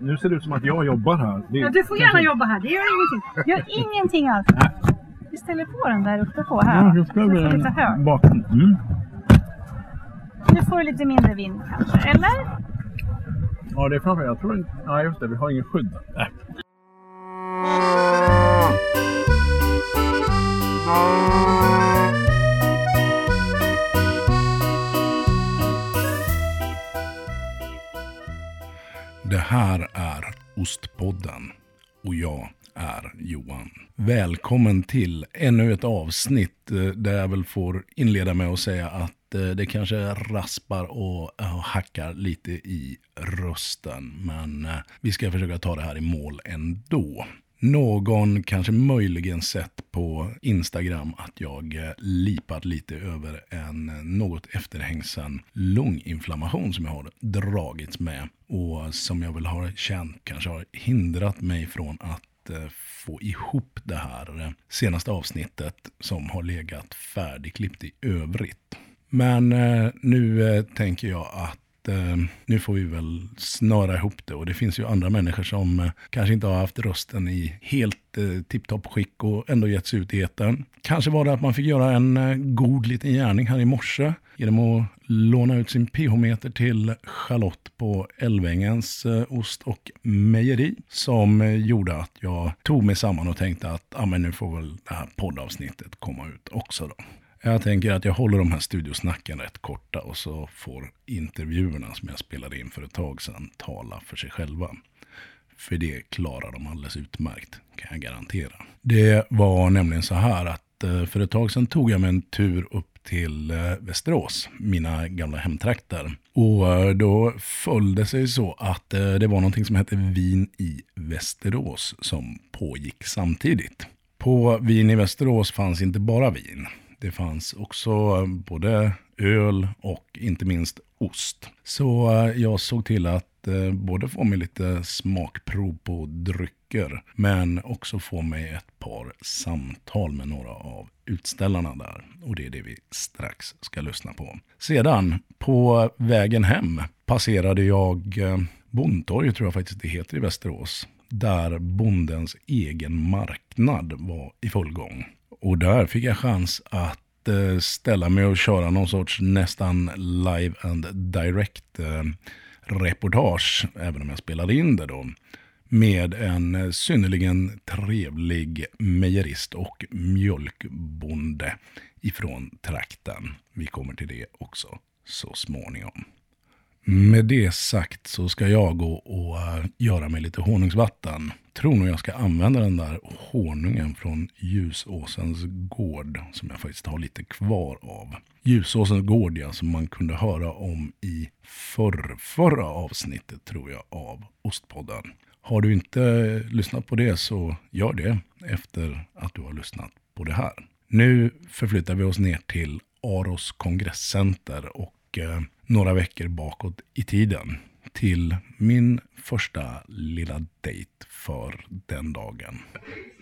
nu 0.00 0.16
ser 0.16 0.28
det 0.28 0.34
ut 0.34 0.42
som 0.42 0.52
att 0.52 0.64
jag 0.64 0.86
jobbar 0.86 1.16
här. 1.16 1.42
Det, 1.48 1.58
Ja, 1.58 1.68
du 1.68 1.84
får 1.84 1.98
gärna 1.98 2.20
jobba 2.22 2.44
här, 2.44 2.60
det 2.60 2.68
gör 2.68 2.82
ingenting. 2.94 3.22
Gör 3.46 3.64
ingenting 3.94 4.28
alls. 4.28 4.46
Vi 5.30 5.36
ställer 5.36 5.64
på 5.64 5.88
den 5.88 6.02
där 6.02 6.18
uppe 6.18 6.44
på 6.44 6.60
här. 6.60 6.86
Ja, 6.86 6.94
jag 6.96 7.06
får 7.08 7.32
väl 7.34 7.56
lite 7.56 7.68
hög. 7.68 8.04
bak. 8.04 8.24
Mm. 8.24 8.76
Nu 10.52 10.62
får 10.68 10.78
du 10.78 10.84
lite 10.84 11.04
mindre 11.04 11.34
vind 11.34 11.60
kanske, 11.70 12.08
eller? 12.08 12.60
Ja, 13.76 13.88
det 13.88 13.96
är 13.96 14.00
framför. 14.00 14.24
Jag 14.24 14.40
tror 14.40 14.58
inte... 14.58 14.70
Ja, 14.86 15.02
just 15.02 15.20
det. 15.20 15.26
Vi 15.28 15.36
har 15.36 15.50
ingen 15.50 15.64
skydd. 15.64 15.92
Äh. 16.16 16.26
Det 29.22 29.38
här 29.38 29.78
är 29.78 29.89
Ostpodden 30.60 31.52
och 32.04 32.14
jag 32.14 32.50
är 32.74 33.12
Johan. 33.18 33.70
Välkommen 33.96 34.82
till 34.82 35.26
ännu 35.32 35.72
ett 35.72 35.84
avsnitt 35.84 36.70
eh, 36.70 36.84
där 36.84 37.12
jag 37.12 37.28
väl 37.28 37.44
får 37.44 37.84
inleda 37.96 38.34
med 38.34 38.48
att 38.48 38.58
säga 38.58 38.88
att 38.88 39.34
eh, 39.34 39.48
det 39.48 39.66
kanske 39.66 39.96
raspar 40.14 40.84
eh, 40.84 40.90
och 40.90 41.64
hackar 41.64 42.14
lite 42.14 42.50
i 42.50 42.98
rösten. 43.20 44.12
Men 44.24 44.68
vi 45.00 45.12
ska 45.12 45.32
försöka 45.32 45.58
ta 45.58 45.76
det 45.76 45.82
här 45.82 45.96
i 45.96 46.00
mål 46.00 46.40
ändå. 46.44 47.26
Någon 47.62 48.42
kanske 48.42 48.72
möjligen 48.72 49.42
sett 49.42 49.82
på 49.90 50.30
Instagram 50.42 51.14
att 51.18 51.40
jag 51.40 51.74
eh, 51.74 51.90
lipat 51.98 52.64
lite 52.64 52.96
över 52.96 53.44
en 53.50 53.88
eh, 53.88 53.94
något 53.94 54.46
efterhängsen 54.50 55.40
lunginflammation 55.52 56.72
som 56.72 56.84
jag 56.84 56.92
har 56.92 57.10
dragits 57.20 57.98
med. 57.98 58.28
Och 58.48 58.94
som 58.94 59.22
jag 59.22 59.32
väl 59.32 59.46
har 59.46 59.72
känt 59.76 60.16
kanske 60.24 60.50
har 60.50 60.64
hindrat 60.72 61.40
mig 61.40 61.66
från 61.66 61.98
att 62.00 62.50
eh, 62.50 62.68
få 63.04 63.22
ihop 63.22 63.80
det 63.84 63.96
här 63.96 64.54
senaste 64.68 65.10
avsnittet 65.10 65.76
som 66.00 66.30
har 66.30 66.42
legat 66.42 66.94
färdigklippt 66.94 67.84
i 67.84 67.92
övrigt. 68.02 68.76
Men 69.08 69.48
nu 70.02 70.62
tänker 70.76 71.08
jag 71.08 71.28
att 71.32 71.59
eh, 71.88 72.16
nu 72.46 72.58
får 72.58 72.74
vi 72.74 72.84
väl 72.84 73.28
snöra 73.36 73.96
ihop 73.96 74.26
det. 74.26 74.34
Och 74.34 74.46
det 74.46 74.54
finns 74.54 74.78
ju 74.78 74.86
andra 74.86 75.10
människor 75.10 75.42
som 75.42 75.80
eh, 75.80 75.90
kanske 76.10 76.34
inte 76.34 76.46
har 76.46 76.58
haft 76.58 76.78
rösten 76.78 77.28
i 77.28 77.54
helt 77.62 78.18
eh, 78.18 78.42
tipptopp 78.48 78.86
skick 78.86 79.24
och 79.24 79.50
ändå 79.50 79.68
gett 79.68 79.86
sig 79.86 80.00
ut 80.00 80.14
i 80.14 80.20
etern. 80.20 80.64
Kanske 80.82 81.10
var 81.10 81.24
det 81.24 81.32
att 81.32 81.42
man 81.42 81.54
fick 81.54 81.66
göra 81.66 81.92
en 81.92 82.16
eh, 82.16 82.36
god 82.36 82.86
liten 82.86 83.12
gärning 83.12 83.46
här 83.46 83.60
i 83.60 83.64
morse 83.64 84.12
genom 84.36 84.58
att 84.58 84.86
låna 85.10 85.56
ut 85.56 85.70
sin 85.70 85.86
pH-meter 85.86 86.50
till 86.50 86.94
Charlotte 87.02 87.70
på 87.76 88.08
Älvängens 88.18 89.06
eh, 89.06 89.24
ost 89.28 89.62
och 89.62 89.90
mejeri 90.02 90.74
som 90.88 91.40
eh, 91.40 91.54
gjorde 91.54 91.96
att 91.96 92.12
jag 92.20 92.52
tog 92.62 92.84
mig 92.84 92.96
samman 92.96 93.28
och 93.28 93.36
tänkte 93.36 93.70
att 93.70 93.94
ah, 93.96 94.06
men 94.06 94.22
nu 94.22 94.32
får 94.32 94.56
väl 94.56 94.76
det 94.88 94.94
här 94.94 95.08
poddavsnittet 95.16 95.96
komma 95.98 96.28
ut 96.28 96.48
också 96.52 96.86
då. 96.86 96.94
Jag 97.42 97.62
tänker 97.62 97.92
att 97.92 98.04
jag 98.04 98.12
håller 98.12 98.38
de 98.38 98.52
här 98.52 98.58
studiosnacken 98.58 99.38
rätt 99.38 99.58
korta 99.58 100.00
och 100.00 100.16
så 100.16 100.48
får 100.54 100.90
intervjuerna 101.06 101.94
som 101.94 102.08
jag 102.08 102.18
spelade 102.18 102.60
in 102.60 102.70
för 102.70 102.82
ett 102.82 102.92
tag 102.92 103.22
sedan 103.22 103.50
tala 103.56 104.00
för 104.06 104.16
sig 104.16 104.30
själva. 104.30 104.70
För 105.56 105.76
det 105.76 106.10
klarar 106.10 106.52
de 106.52 106.66
alldeles 106.66 106.96
utmärkt, 106.96 107.60
kan 107.76 107.88
jag 107.90 108.00
garantera. 108.00 108.52
Det 108.82 109.26
var 109.30 109.70
nämligen 109.70 110.02
så 110.02 110.14
här 110.14 110.46
att 110.46 110.84
eh, 110.84 111.04
för 111.06 111.20
ett 111.20 111.30
tag 111.30 111.50
sedan 111.50 111.66
tog 111.66 111.90
jag 111.90 112.00
mig 112.00 112.08
en 112.08 112.22
tur 112.22 112.66
upp 112.70 112.98
till 113.02 113.50
eh, 113.50 113.56
Västerås, 113.80 114.48
mina 114.58 115.08
gamla 115.08 115.38
hemtrakter. 115.38 116.16
Och 116.32 116.74
eh, 116.74 116.94
då 116.94 117.32
följde 117.38 118.02
det 118.02 118.06
sig 118.06 118.28
så 118.28 118.52
att 118.52 118.90
det 118.90 119.26
var 119.26 119.40
någonting 119.40 119.64
som 119.64 119.76
hette 119.76 119.96
Vin 119.96 120.50
i 120.58 120.82
Västerås 120.94 121.94
som 122.00 122.38
pågick 122.52 123.04
samtidigt. 123.04 123.86
På 124.18 124.58
Vin 124.58 124.90
i 124.90 124.94
Västerås 124.94 125.52
fanns 125.52 125.82
inte 125.82 125.98
bara 126.00 126.30
vin. 126.30 126.66
Det 127.00 127.10
fanns 127.10 127.52
också 127.52 127.90
eh, 127.90 128.26
både 128.26 128.92
öl 129.18 129.68
och 129.80 130.18
inte 130.20 130.44
minst 130.44 130.80
ost. 130.98 131.48
Så 131.64 132.10
eh, 132.12 132.40
jag 132.40 132.60
såg 132.60 132.84
till 132.84 133.06
att 133.06 133.48
eh, 133.48 133.72
både 133.72 134.08
få 134.08 134.24
mig 134.24 134.38
lite 134.38 134.84
smakprov 134.84 135.78
på 135.82 136.06
drycker 136.08 137.02
men 137.14 137.60
också 137.64 137.98
få 137.98 138.22
mig 138.22 138.48
ett 138.48 138.78
par 138.78 139.12
samtal 139.22 140.12
med 140.12 140.28
några 140.28 140.50
av 140.50 140.88
utställarna 141.04 141.74
där. 141.74 142.04
Och 142.22 142.36
det 142.36 142.46
är 142.46 142.50
det 142.50 142.62
vi 142.62 142.76
strax 142.90 143.54
ska 143.60 143.80
lyssna 143.80 144.12
på. 144.12 144.38
Sedan, 144.58 145.18
på 145.38 145.90
vägen 145.96 146.44
hem 146.44 146.82
passerade 147.06 147.62
jag 147.62 148.18
Bondtorget 148.70 149.36
tror 149.36 149.46
jag 149.46 149.54
faktiskt 149.54 149.80
det 149.80 149.88
heter 149.88 150.16
i 150.16 150.20
Västerås. 150.20 150.88
Där 151.08 151.58
bondens 151.58 152.36
egen 152.46 153.10
marknad 153.10 153.92
var 153.98 154.32
i 154.40 154.48
full 154.48 154.72
gång. 154.72 155.04
Och 155.40 155.58
där 155.58 155.86
fick 155.86 156.04
jag 156.04 156.18
chans 156.18 156.62
att 156.70 157.28
eh, 157.28 157.58
ställa 157.58 158.08
mig 158.08 158.24
och 158.24 158.36
köra 158.36 158.70
någon 158.70 158.88
sorts 158.88 159.20
nästan 159.20 159.90
live 159.96 160.54
and 160.60 160.86
direct 160.94 161.78
eh, 161.78 162.02
reportage, 162.62 163.66
även 163.74 164.02
om 164.02 164.08
jag 164.08 164.18
spelade 164.18 164.54
in 164.54 164.76
det 164.76 164.86
då, 164.86 165.06
med 165.64 166.14
en 166.14 166.54
eh, 166.54 166.70
synnerligen 166.70 167.60
trevlig 167.64 168.66
mejerist 168.78 169.54
och 169.54 169.84
mjölkbonde 169.90 171.56
ifrån 172.00 172.58
trakten. 172.62 173.34
Vi 173.52 173.66
kommer 173.66 173.94
till 173.94 174.08
det 174.08 174.26
också 174.38 174.78
så 175.04 175.34
småningom. 175.34 176.04
Med 176.84 177.24
det 177.24 177.54
sagt 177.54 178.06
så 178.06 178.28
ska 178.28 178.48
jag 178.48 178.76
gå 178.76 178.92
och 178.92 179.38
eh, 179.38 179.64
göra 179.78 180.08
mig 180.08 180.20
lite 180.20 180.40
honungsvatten. 180.40 181.32
Tror 181.52 181.74
nog 181.74 181.88
jag 181.88 181.98
ska 181.98 182.12
använda 182.12 182.60
den 182.60 182.76
där 182.76 183.00
honungen 183.04 183.94
från 183.94 184.28
Ljusåsens 184.36 185.38
gård 185.46 186.20
som 186.32 186.48
jag 186.48 186.60
faktiskt 186.60 186.86
har 186.86 186.98
lite 186.98 187.24
kvar 187.24 187.78
av. 187.82 188.14
Ljusåsens 188.42 189.06
gård 189.06 189.38
ja, 189.38 189.52
som 189.52 189.70
man 189.70 189.86
kunde 189.86 190.14
höra 190.14 190.52
om 190.52 190.92
i 191.00 191.28
förr, 191.44 192.16
förra 192.18 192.66
avsnittet 192.66 193.44
tror 193.44 193.70
jag 193.70 193.82
av 193.88 194.24
Ostpodden. 194.42 195.02
Har 195.40 195.60
du 195.60 195.72
inte 195.72 196.00
lyssnat 196.50 196.86
på 196.86 196.96
det 196.96 197.16
så 197.16 197.56
gör 197.70 197.92
det 197.92 198.18
efter 198.46 199.04
att 199.14 199.34
du 199.34 199.42
har 199.42 199.52
lyssnat 199.52 199.90
på 200.14 200.24
det 200.24 200.32
här. 200.32 200.52
Nu 200.88 201.30
förflyttar 201.50 201.94
vi 201.94 202.04
oss 202.04 202.18
ner 202.18 202.38
till 202.46 202.80
Aros 203.02 203.52
kongresscenter 203.52 204.76
och 204.76 204.94
eh, 205.18 205.40
några 205.66 205.94
veckor 205.94 206.28
bakåt 206.28 206.80
i 206.94 207.02
tiden 207.02 207.56
till 207.92 208.36
min 208.58 209.00
första 209.16 209.82
lilla 209.88 210.46
dejt 210.60 210.90
för 211.08 211.64
den 211.86 212.12
dagen. 212.12 212.58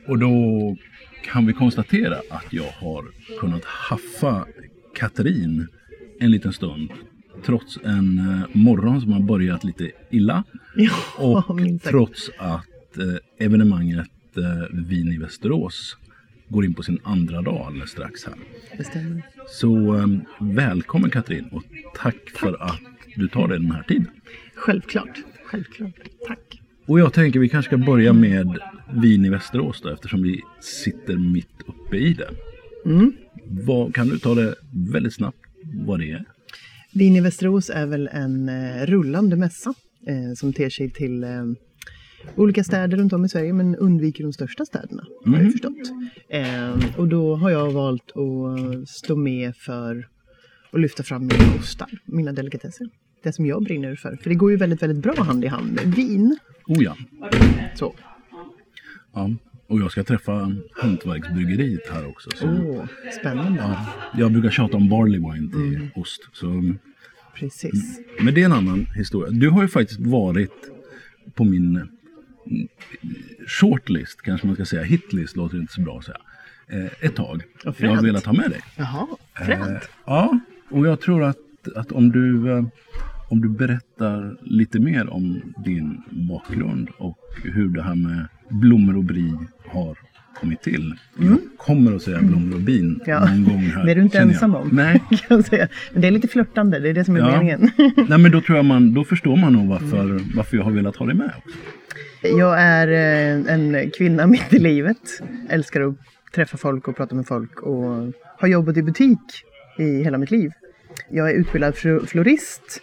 Och 0.06 0.18
då 0.18 0.76
kan 1.24 1.46
vi 1.46 1.52
konstatera 1.52 2.16
att 2.30 2.52
jag 2.52 2.70
har 2.70 3.04
kunnat 3.40 3.64
haffa 3.64 4.46
Katrin 4.94 5.68
en 6.20 6.30
liten 6.30 6.52
stund. 6.52 6.90
Trots 7.44 7.78
en 7.84 8.18
eh, 8.18 8.56
morgon 8.56 9.00
som 9.00 9.12
har 9.12 9.20
börjat 9.20 9.64
lite 9.64 9.90
illa. 10.10 10.44
Ja, 10.76 10.94
Och 11.18 11.58
trots 11.82 12.30
att 12.38 12.98
eh, 12.98 13.46
evenemanget 13.46 14.08
Vin 14.70 15.12
i 15.12 15.18
Västerås 15.18 15.96
går 16.48 16.64
in 16.64 16.74
på 16.74 16.82
sin 16.82 16.98
andra 17.02 17.42
dag 17.42 17.66
alldeles 17.66 17.90
strax 17.90 18.24
här. 18.24 18.34
Det 18.76 18.84
stämmer. 18.84 19.22
Så 19.48 19.96
eh, 19.96 20.06
välkommen 20.40 21.10
Katrin 21.10 21.48
och 21.52 21.62
tack, 21.94 22.30
för 22.34 22.62
att 22.62 22.80
du 23.16 23.28
tar 23.28 23.48
dig 23.48 23.58
den 23.58 23.70
här 23.70 23.82
tiden. 23.82 24.10
Självklart. 24.54 25.18
Självklart. 25.44 25.94
Tack. 26.26 26.60
Och 26.86 27.00
jag 27.00 27.12
tänker 27.12 27.40
vi 27.40 27.48
kanske 27.48 27.68
ska 27.68 27.86
börja 27.86 28.12
med 28.12 28.58
Vin 29.02 29.24
i 29.24 29.30
Västerås 29.30 29.80
då 29.80 29.88
eftersom 29.88 30.22
vi 30.22 30.40
sitter 30.60 31.16
mitt 31.16 31.62
uppe 31.66 31.96
i 31.96 32.14
det. 32.14 32.30
Mm. 32.84 33.12
Vad, 33.44 33.94
kan 33.94 34.08
du 34.08 34.18
ta 34.18 34.34
det 34.34 34.54
väldigt 34.72 35.14
snabbt 35.14 35.38
vad 35.74 36.00
det 36.00 36.10
är? 36.10 36.24
Vin 36.92 37.16
i 37.16 37.20
Västerås 37.20 37.70
är 37.70 37.86
väl 37.86 38.08
en 38.12 38.48
eh, 38.48 38.86
rullande 38.86 39.36
mässa 39.36 39.74
eh, 40.06 40.34
som 40.36 40.52
ter 40.52 40.70
sig 40.70 40.90
till 40.90 41.24
eh, 41.24 41.30
olika 42.36 42.64
städer 42.64 42.96
runt 42.96 43.12
om 43.12 43.24
i 43.24 43.28
Sverige 43.28 43.52
men 43.52 43.76
undviker 43.76 44.24
de 44.24 44.32
största 44.32 44.64
städerna 44.64 45.06
har 45.24 45.32
jag 45.32 45.42
Mhm. 45.42 45.52
förstått. 45.52 45.92
Eh, 46.28 46.98
och 46.98 47.08
då 47.08 47.36
har 47.36 47.50
jag 47.50 47.70
valt 47.72 48.12
att 48.16 48.88
stå 48.88 49.16
med 49.16 49.56
för 49.56 50.08
att 50.72 50.80
lyfta 50.80 51.02
fram 51.02 51.22
mina 51.26 51.54
ostar, 51.58 51.88
mina 52.04 52.32
delikatesser. 52.32 52.88
Det 53.22 53.32
som 53.32 53.46
jag 53.46 53.62
brinner 53.64 53.94
för. 53.96 54.16
För 54.22 54.30
det 54.30 54.36
går 54.36 54.50
ju 54.50 54.56
väldigt, 54.56 54.82
väldigt 54.82 55.02
bra 55.02 55.14
hand 55.22 55.44
i 55.44 55.46
hand 55.48 55.72
med 55.72 55.84
vin. 55.94 56.38
Oh 56.66 56.82
ja. 56.84 56.96
Så. 57.74 57.94
ja. 59.14 59.30
Och 59.66 59.80
jag 59.80 59.90
ska 59.90 60.04
träffa 60.04 60.52
Hantverksbryggeriet 60.72 61.88
här 61.92 62.06
också. 62.08 62.30
Så, 62.34 62.46
Åh, 62.48 62.84
spännande. 63.20 63.58
ja, 63.60 63.86
jag 64.18 64.32
brukar 64.32 64.50
tjata 64.50 64.76
om 64.76 64.88
barley 64.88 65.20
wine 65.20 65.50
till 65.50 65.88
ost. 65.94 66.20
Så, 66.32 66.74
Precis. 67.34 68.00
men 68.20 68.34
det 68.34 68.40
är 68.40 68.44
en 68.44 68.52
annan 68.52 68.86
historia. 68.96 69.30
Du 69.30 69.48
har 69.50 69.62
ju 69.62 69.68
faktiskt 69.68 70.00
varit 70.00 70.70
på 71.34 71.44
min 71.44 71.76
mm, 71.76 71.88
shortlist, 73.46 74.22
kanske 74.22 74.46
man 74.46 74.56
ska 74.56 74.64
säga. 74.64 74.82
Hitlist 74.82 75.36
låter 75.36 75.56
inte 75.58 75.72
så 75.72 75.80
bra 75.80 75.98
att 75.98 76.04
säga. 76.04 76.18
Eh, 76.68 76.86
ett 77.00 77.16
tag. 77.16 77.42
Jag 77.78 77.88
har 77.94 78.02
velat 78.02 78.24
ha 78.26 78.32
med 78.32 78.50
dig. 78.50 78.60
Jaha, 78.76 79.06
Eh, 79.40 79.46
fränt. 79.46 79.88
ja, 80.06 80.38
och 80.70 80.86
jag 80.86 81.00
tror 81.00 81.24
att, 81.24 81.36
att 81.76 81.92
om 81.92 82.12
du... 82.12 82.50
Eh, 82.52 82.64
om 83.30 83.40
du 83.40 83.48
berättar 83.48 84.36
lite 84.42 84.78
mer 84.80 85.08
om 85.08 85.42
din 85.64 86.02
bakgrund 86.10 86.88
och 86.98 87.18
hur 87.44 87.68
det 87.68 87.82
här 87.82 87.94
med 87.94 88.26
blommor 88.48 88.96
och 88.96 89.04
bri 89.04 89.34
har 89.66 89.98
kommit 90.40 90.62
till. 90.62 90.94
Jag 91.18 91.38
kommer 91.56 91.96
att 91.96 92.02
säga 92.02 92.18
blommor 92.22 92.54
och 92.54 92.60
bin 92.60 92.84
Mm. 92.84 93.00
Ja. 93.06 93.20
någon 93.20 93.44
gång 93.44 93.60
här. 93.60 93.84
Det 93.86 93.90
är 93.90 93.94
du 93.94 94.02
inte 94.02 94.18
ensam 94.18 94.54
om. 94.54 94.68
Nej. 94.72 95.02
kan 95.28 95.42
säga. 95.42 95.68
Men 95.92 96.02
det 96.02 96.08
är 96.08 96.10
lite 96.12 96.28
flörtande, 96.28 96.78
det 96.78 96.88
är 96.88 96.94
det 96.94 97.04
som 97.04 97.16
är 97.16 97.20
Ja. 97.20 97.30
meningen. 97.30 97.70
Nej, 98.08 98.18
men 98.18 98.30
då 98.32 98.40
tror 98.40 98.56
jag 98.58 98.64
man, 98.64 98.94
då 98.94 99.04
förstår 99.04 99.36
man 99.36 99.52
nog 99.52 99.68
varför, 99.68 100.36
varför 100.36 100.56
jag 100.56 100.64
har 100.64 100.70
velat 100.70 100.96
ha 100.96 101.06
dig 101.06 101.14
med 101.14 101.32
också. 101.38 101.58
Jag 102.38 102.60
är 102.60 102.88
eh, 102.88 103.54
en 103.54 103.90
kvinna 103.98 104.26
mitt 104.26 104.52
i 104.52 104.58
livet. 104.58 104.96
Älskar 105.48 105.80
att 105.80 105.94
träffa 106.34 106.56
folk 106.56 106.88
och 106.88 106.96
prata 106.96 107.14
med 107.14 107.26
folk 107.26 107.60
och 107.62 108.12
har 108.38 108.48
jobbat 108.48 108.76
i 108.76 108.82
butik 108.82 109.18
i 109.78 110.02
hela 110.02 110.18
mitt 110.18 110.30
liv. 110.30 110.50
Jag 111.10 111.30
är 111.30 111.34
utbildad 111.34 111.74
fl- 111.74 112.06
florist 112.06 112.80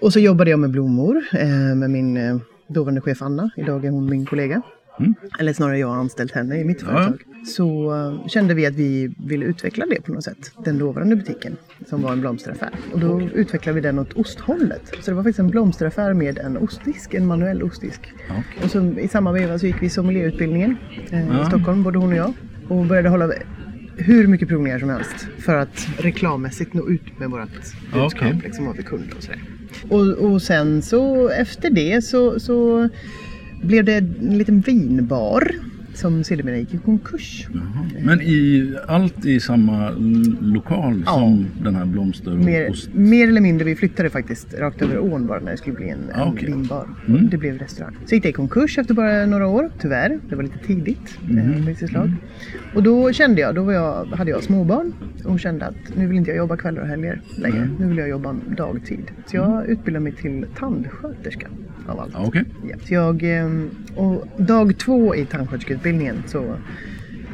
och 0.00 0.12
så 0.12 0.20
jobbade 0.20 0.50
jag 0.50 0.58
med 0.58 0.70
blommor 0.70 1.22
eh, 1.32 1.48
med 1.76 1.90
min 1.90 2.16
eh, 2.16 2.36
dåvarande 2.68 3.00
chef 3.00 3.22
Anna. 3.22 3.50
Idag 3.56 3.84
är 3.84 3.90
hon 3.90 4.10
min 4.10 4.26
kollega. 4.26 4.62
Mm. 4.98 5.14
Eller 5.38 5.52
snarare 5.52 5.78
jag 5.78 5.86
har 5.88 5.96
anställt 5.96 6.32
henne 6.32 6.60
i 6.60 6.64
mitt 6.64 6.82
Ja. 6.82 6.86
företag. 6.88 7.20
Så 7.46 7.94
eh, 8.22 8.28
kände 8.28 8.54
vi 8.54 8.66
att 8.66 8.74
vi 8.74 9.14
ville 9.26 9.44
utveckla 9.44 9.86
det 9.90 10.02
på 10.02 10.12
något 10.12 10.24
sätt. 10.24 10.52
Den 10.64 10.78
dåvarande 10.78 11.16
butiken 11.16 11.56
som 11.86 12.02
var 12.02 12.12
en 12.12 12.20
blomsteraffär. 12.20 12.70
Och 12.92 13.00
då 13.00 13.20
utvecklade 13.34 13.74
vi 13.74 13.80
den 13.80 13.98
åt 13.98 14.12
osthållet. 14.12 14.92
Så 15.00 15.10
det 15.10 15.14
var 15.14 15.22
faktiskt 15.22 15.38
en 15.38 15.50
blomsteraffär 15.50 16.14
med 16.14 16.38
en 16.38 16.56
ostdisk, 16.56 17.14
en 17.14 17.26
manuell 17.26 17.62
ostdisk. 17.62 18.12
Ja, 18.28 18.34
okej. 18.38 18.64
Och 18.64 18.70
så, 18.70 18.98
i 19.00 19.08
samma 19.08 19.32
veva 19.32 19.58
så 19.58 19.66
gick 19.66 19.82
vi 19.82 19.88
sommelierutbildningen 19.88 20.76
eh, 21.10 21.28
Ja. 21.28 21.42
i 21.42 21.46
Stockholm, 21.46 21.82
både 21.82 21.98
hon 21.98 22.10
och 22.12 22.16
jag. 22.18 22.32
Och 22.68 22.86
började 22.86 23.08
hålla 23.08 23.32
hur 23.96 24.26
mycket 24.26 24.48
provningar 24.48 24.78
som 24.78 24.88
helst 24.90 25.28
för 25.38 25.56
att 25.56 25.88
reklammässigt 25.98 26.74
nå 26.74 26.88
ut 26.88 27.18
med 27.18 27.30
vårt 27.30 27.40
Ja, 27.40 28.02
budskap 28.02 28.22
okej. 28.28 28.40
liksom, 28.44 28.68
av 28.68 28.74
kunder 28.74 29.16
och 29.16 29.22
sådär. 29.22 29.40
Och, 29.88 30.30
och 30.32 30.42
sen 30.42 30.82
så 30.82 31.28
efter 31.28 31.70
det 31.70 32.02
så, 32.04 32.40
så 32.40 32.88
blev 33.60 33.84
det 33.84 33.94
en 33.96 34.38
liten 34.38 34.60
vinbar 34.60 35.50
som 35.94 36.24
sedermera 36.24 36.56
gick 36.56 36.74
i 36.74 36.78
konkurs. 36.78 37.46
Jaha. 37.54 37.86
Men 38.04 38.20
i, 38.20 38.74
allt 38.88 39.24
i 39.26 39.40
samma 39.40 39.90
lokal 40.40 41.02
Ja. 41.06 41.12
som 41.12 41.46
den 41.62 41.74
här 41.74 41.84
blomster 41.84 42.32
och 42.32 42.38
Mer, 42.38 42.70
ost... 42.70 42.90
mer 42.94 43.28
eller 43.28 43.40
mindre, 43.40 43.64
vi 43.64 43.76
flyttade 43.76 44.10
faktiskt 44.10 44.54
rakt 44.54 44.82
över 44.82 44.98
ån 44.98 45.26
bara 45.26 45.40
när 45.40 45.50
det 45.50 45.56
skulle 45.56 45.76
bli 45.76 45.88
en, 45.88 45.98
Ah, 46.14 46.26
en 46.28 46.36
vinbar. 46.36 46.88
Mm. 47.08 47.28
Det 47.30 47.36
blev 47.36 47.58
restaurang. 47.58 47.96
Så 48.06 48.14
gick 48.14 48.22
det 48.22 48.28
i 48.28 48.32
konkurs 48.32 48.78
efter 48.78 48.94
bara 48.94 49.26
några 49.26 49.46
år, 49.46 49.70
tyvärr. 49.80 50.18
Det 50.28 50.36
var 50.36 50.42
lite 50.42 50.58
tidigt. 50.58 51.18
Mm. 51.30 51.76
slag. 51.76 52.12
Och 52.74 52.82
då 52.82 53.12
kände 53.12 53.40
jag, 53.40 53.54
då 53.54 53.72
jag, 53.72 54.04
hade 54.04 54.30
jag 54.30 54.42
småbarn 54.42 54.92
och 55.24 55.40
kände 55.40 55.66
att 55.66 55.96
nu 55.96 56.06
vill 56.06 56.16
inte 56.16 56.30
jag 56.30 56.36
jobba 56.38 56.56
kvällar 56.56 56.82
och 56.82 56.88
helger 56.88 57.20
längre. 57.36 57.56
Mm. 57.58 57.76
Nu 57.80 57.86
vill 57.86 57.98
jag 57.98 58.08
jobba 58.08 58.36
dagtid. 58.56 59.10
Så 59.26 59.36
jag 59.36 59.66
utbildade 59.66 60.02
mig 60.02 60.12
till 60.12 60.46
tandsköterska 60.58 61.48
av 61.88 62.00
allt. 62.00 62.12
Ja. 62.14 62.42
Så 62.84 62.94
jag, 62.94 63.22
ehm, 63.22 63.70
och 63.96 64.26
dag 64.38 64.78
två 64.78 65.14
i 65.14 65.24
tandsköterskeutbildningen 65.26 66.22
så 66.26 66.56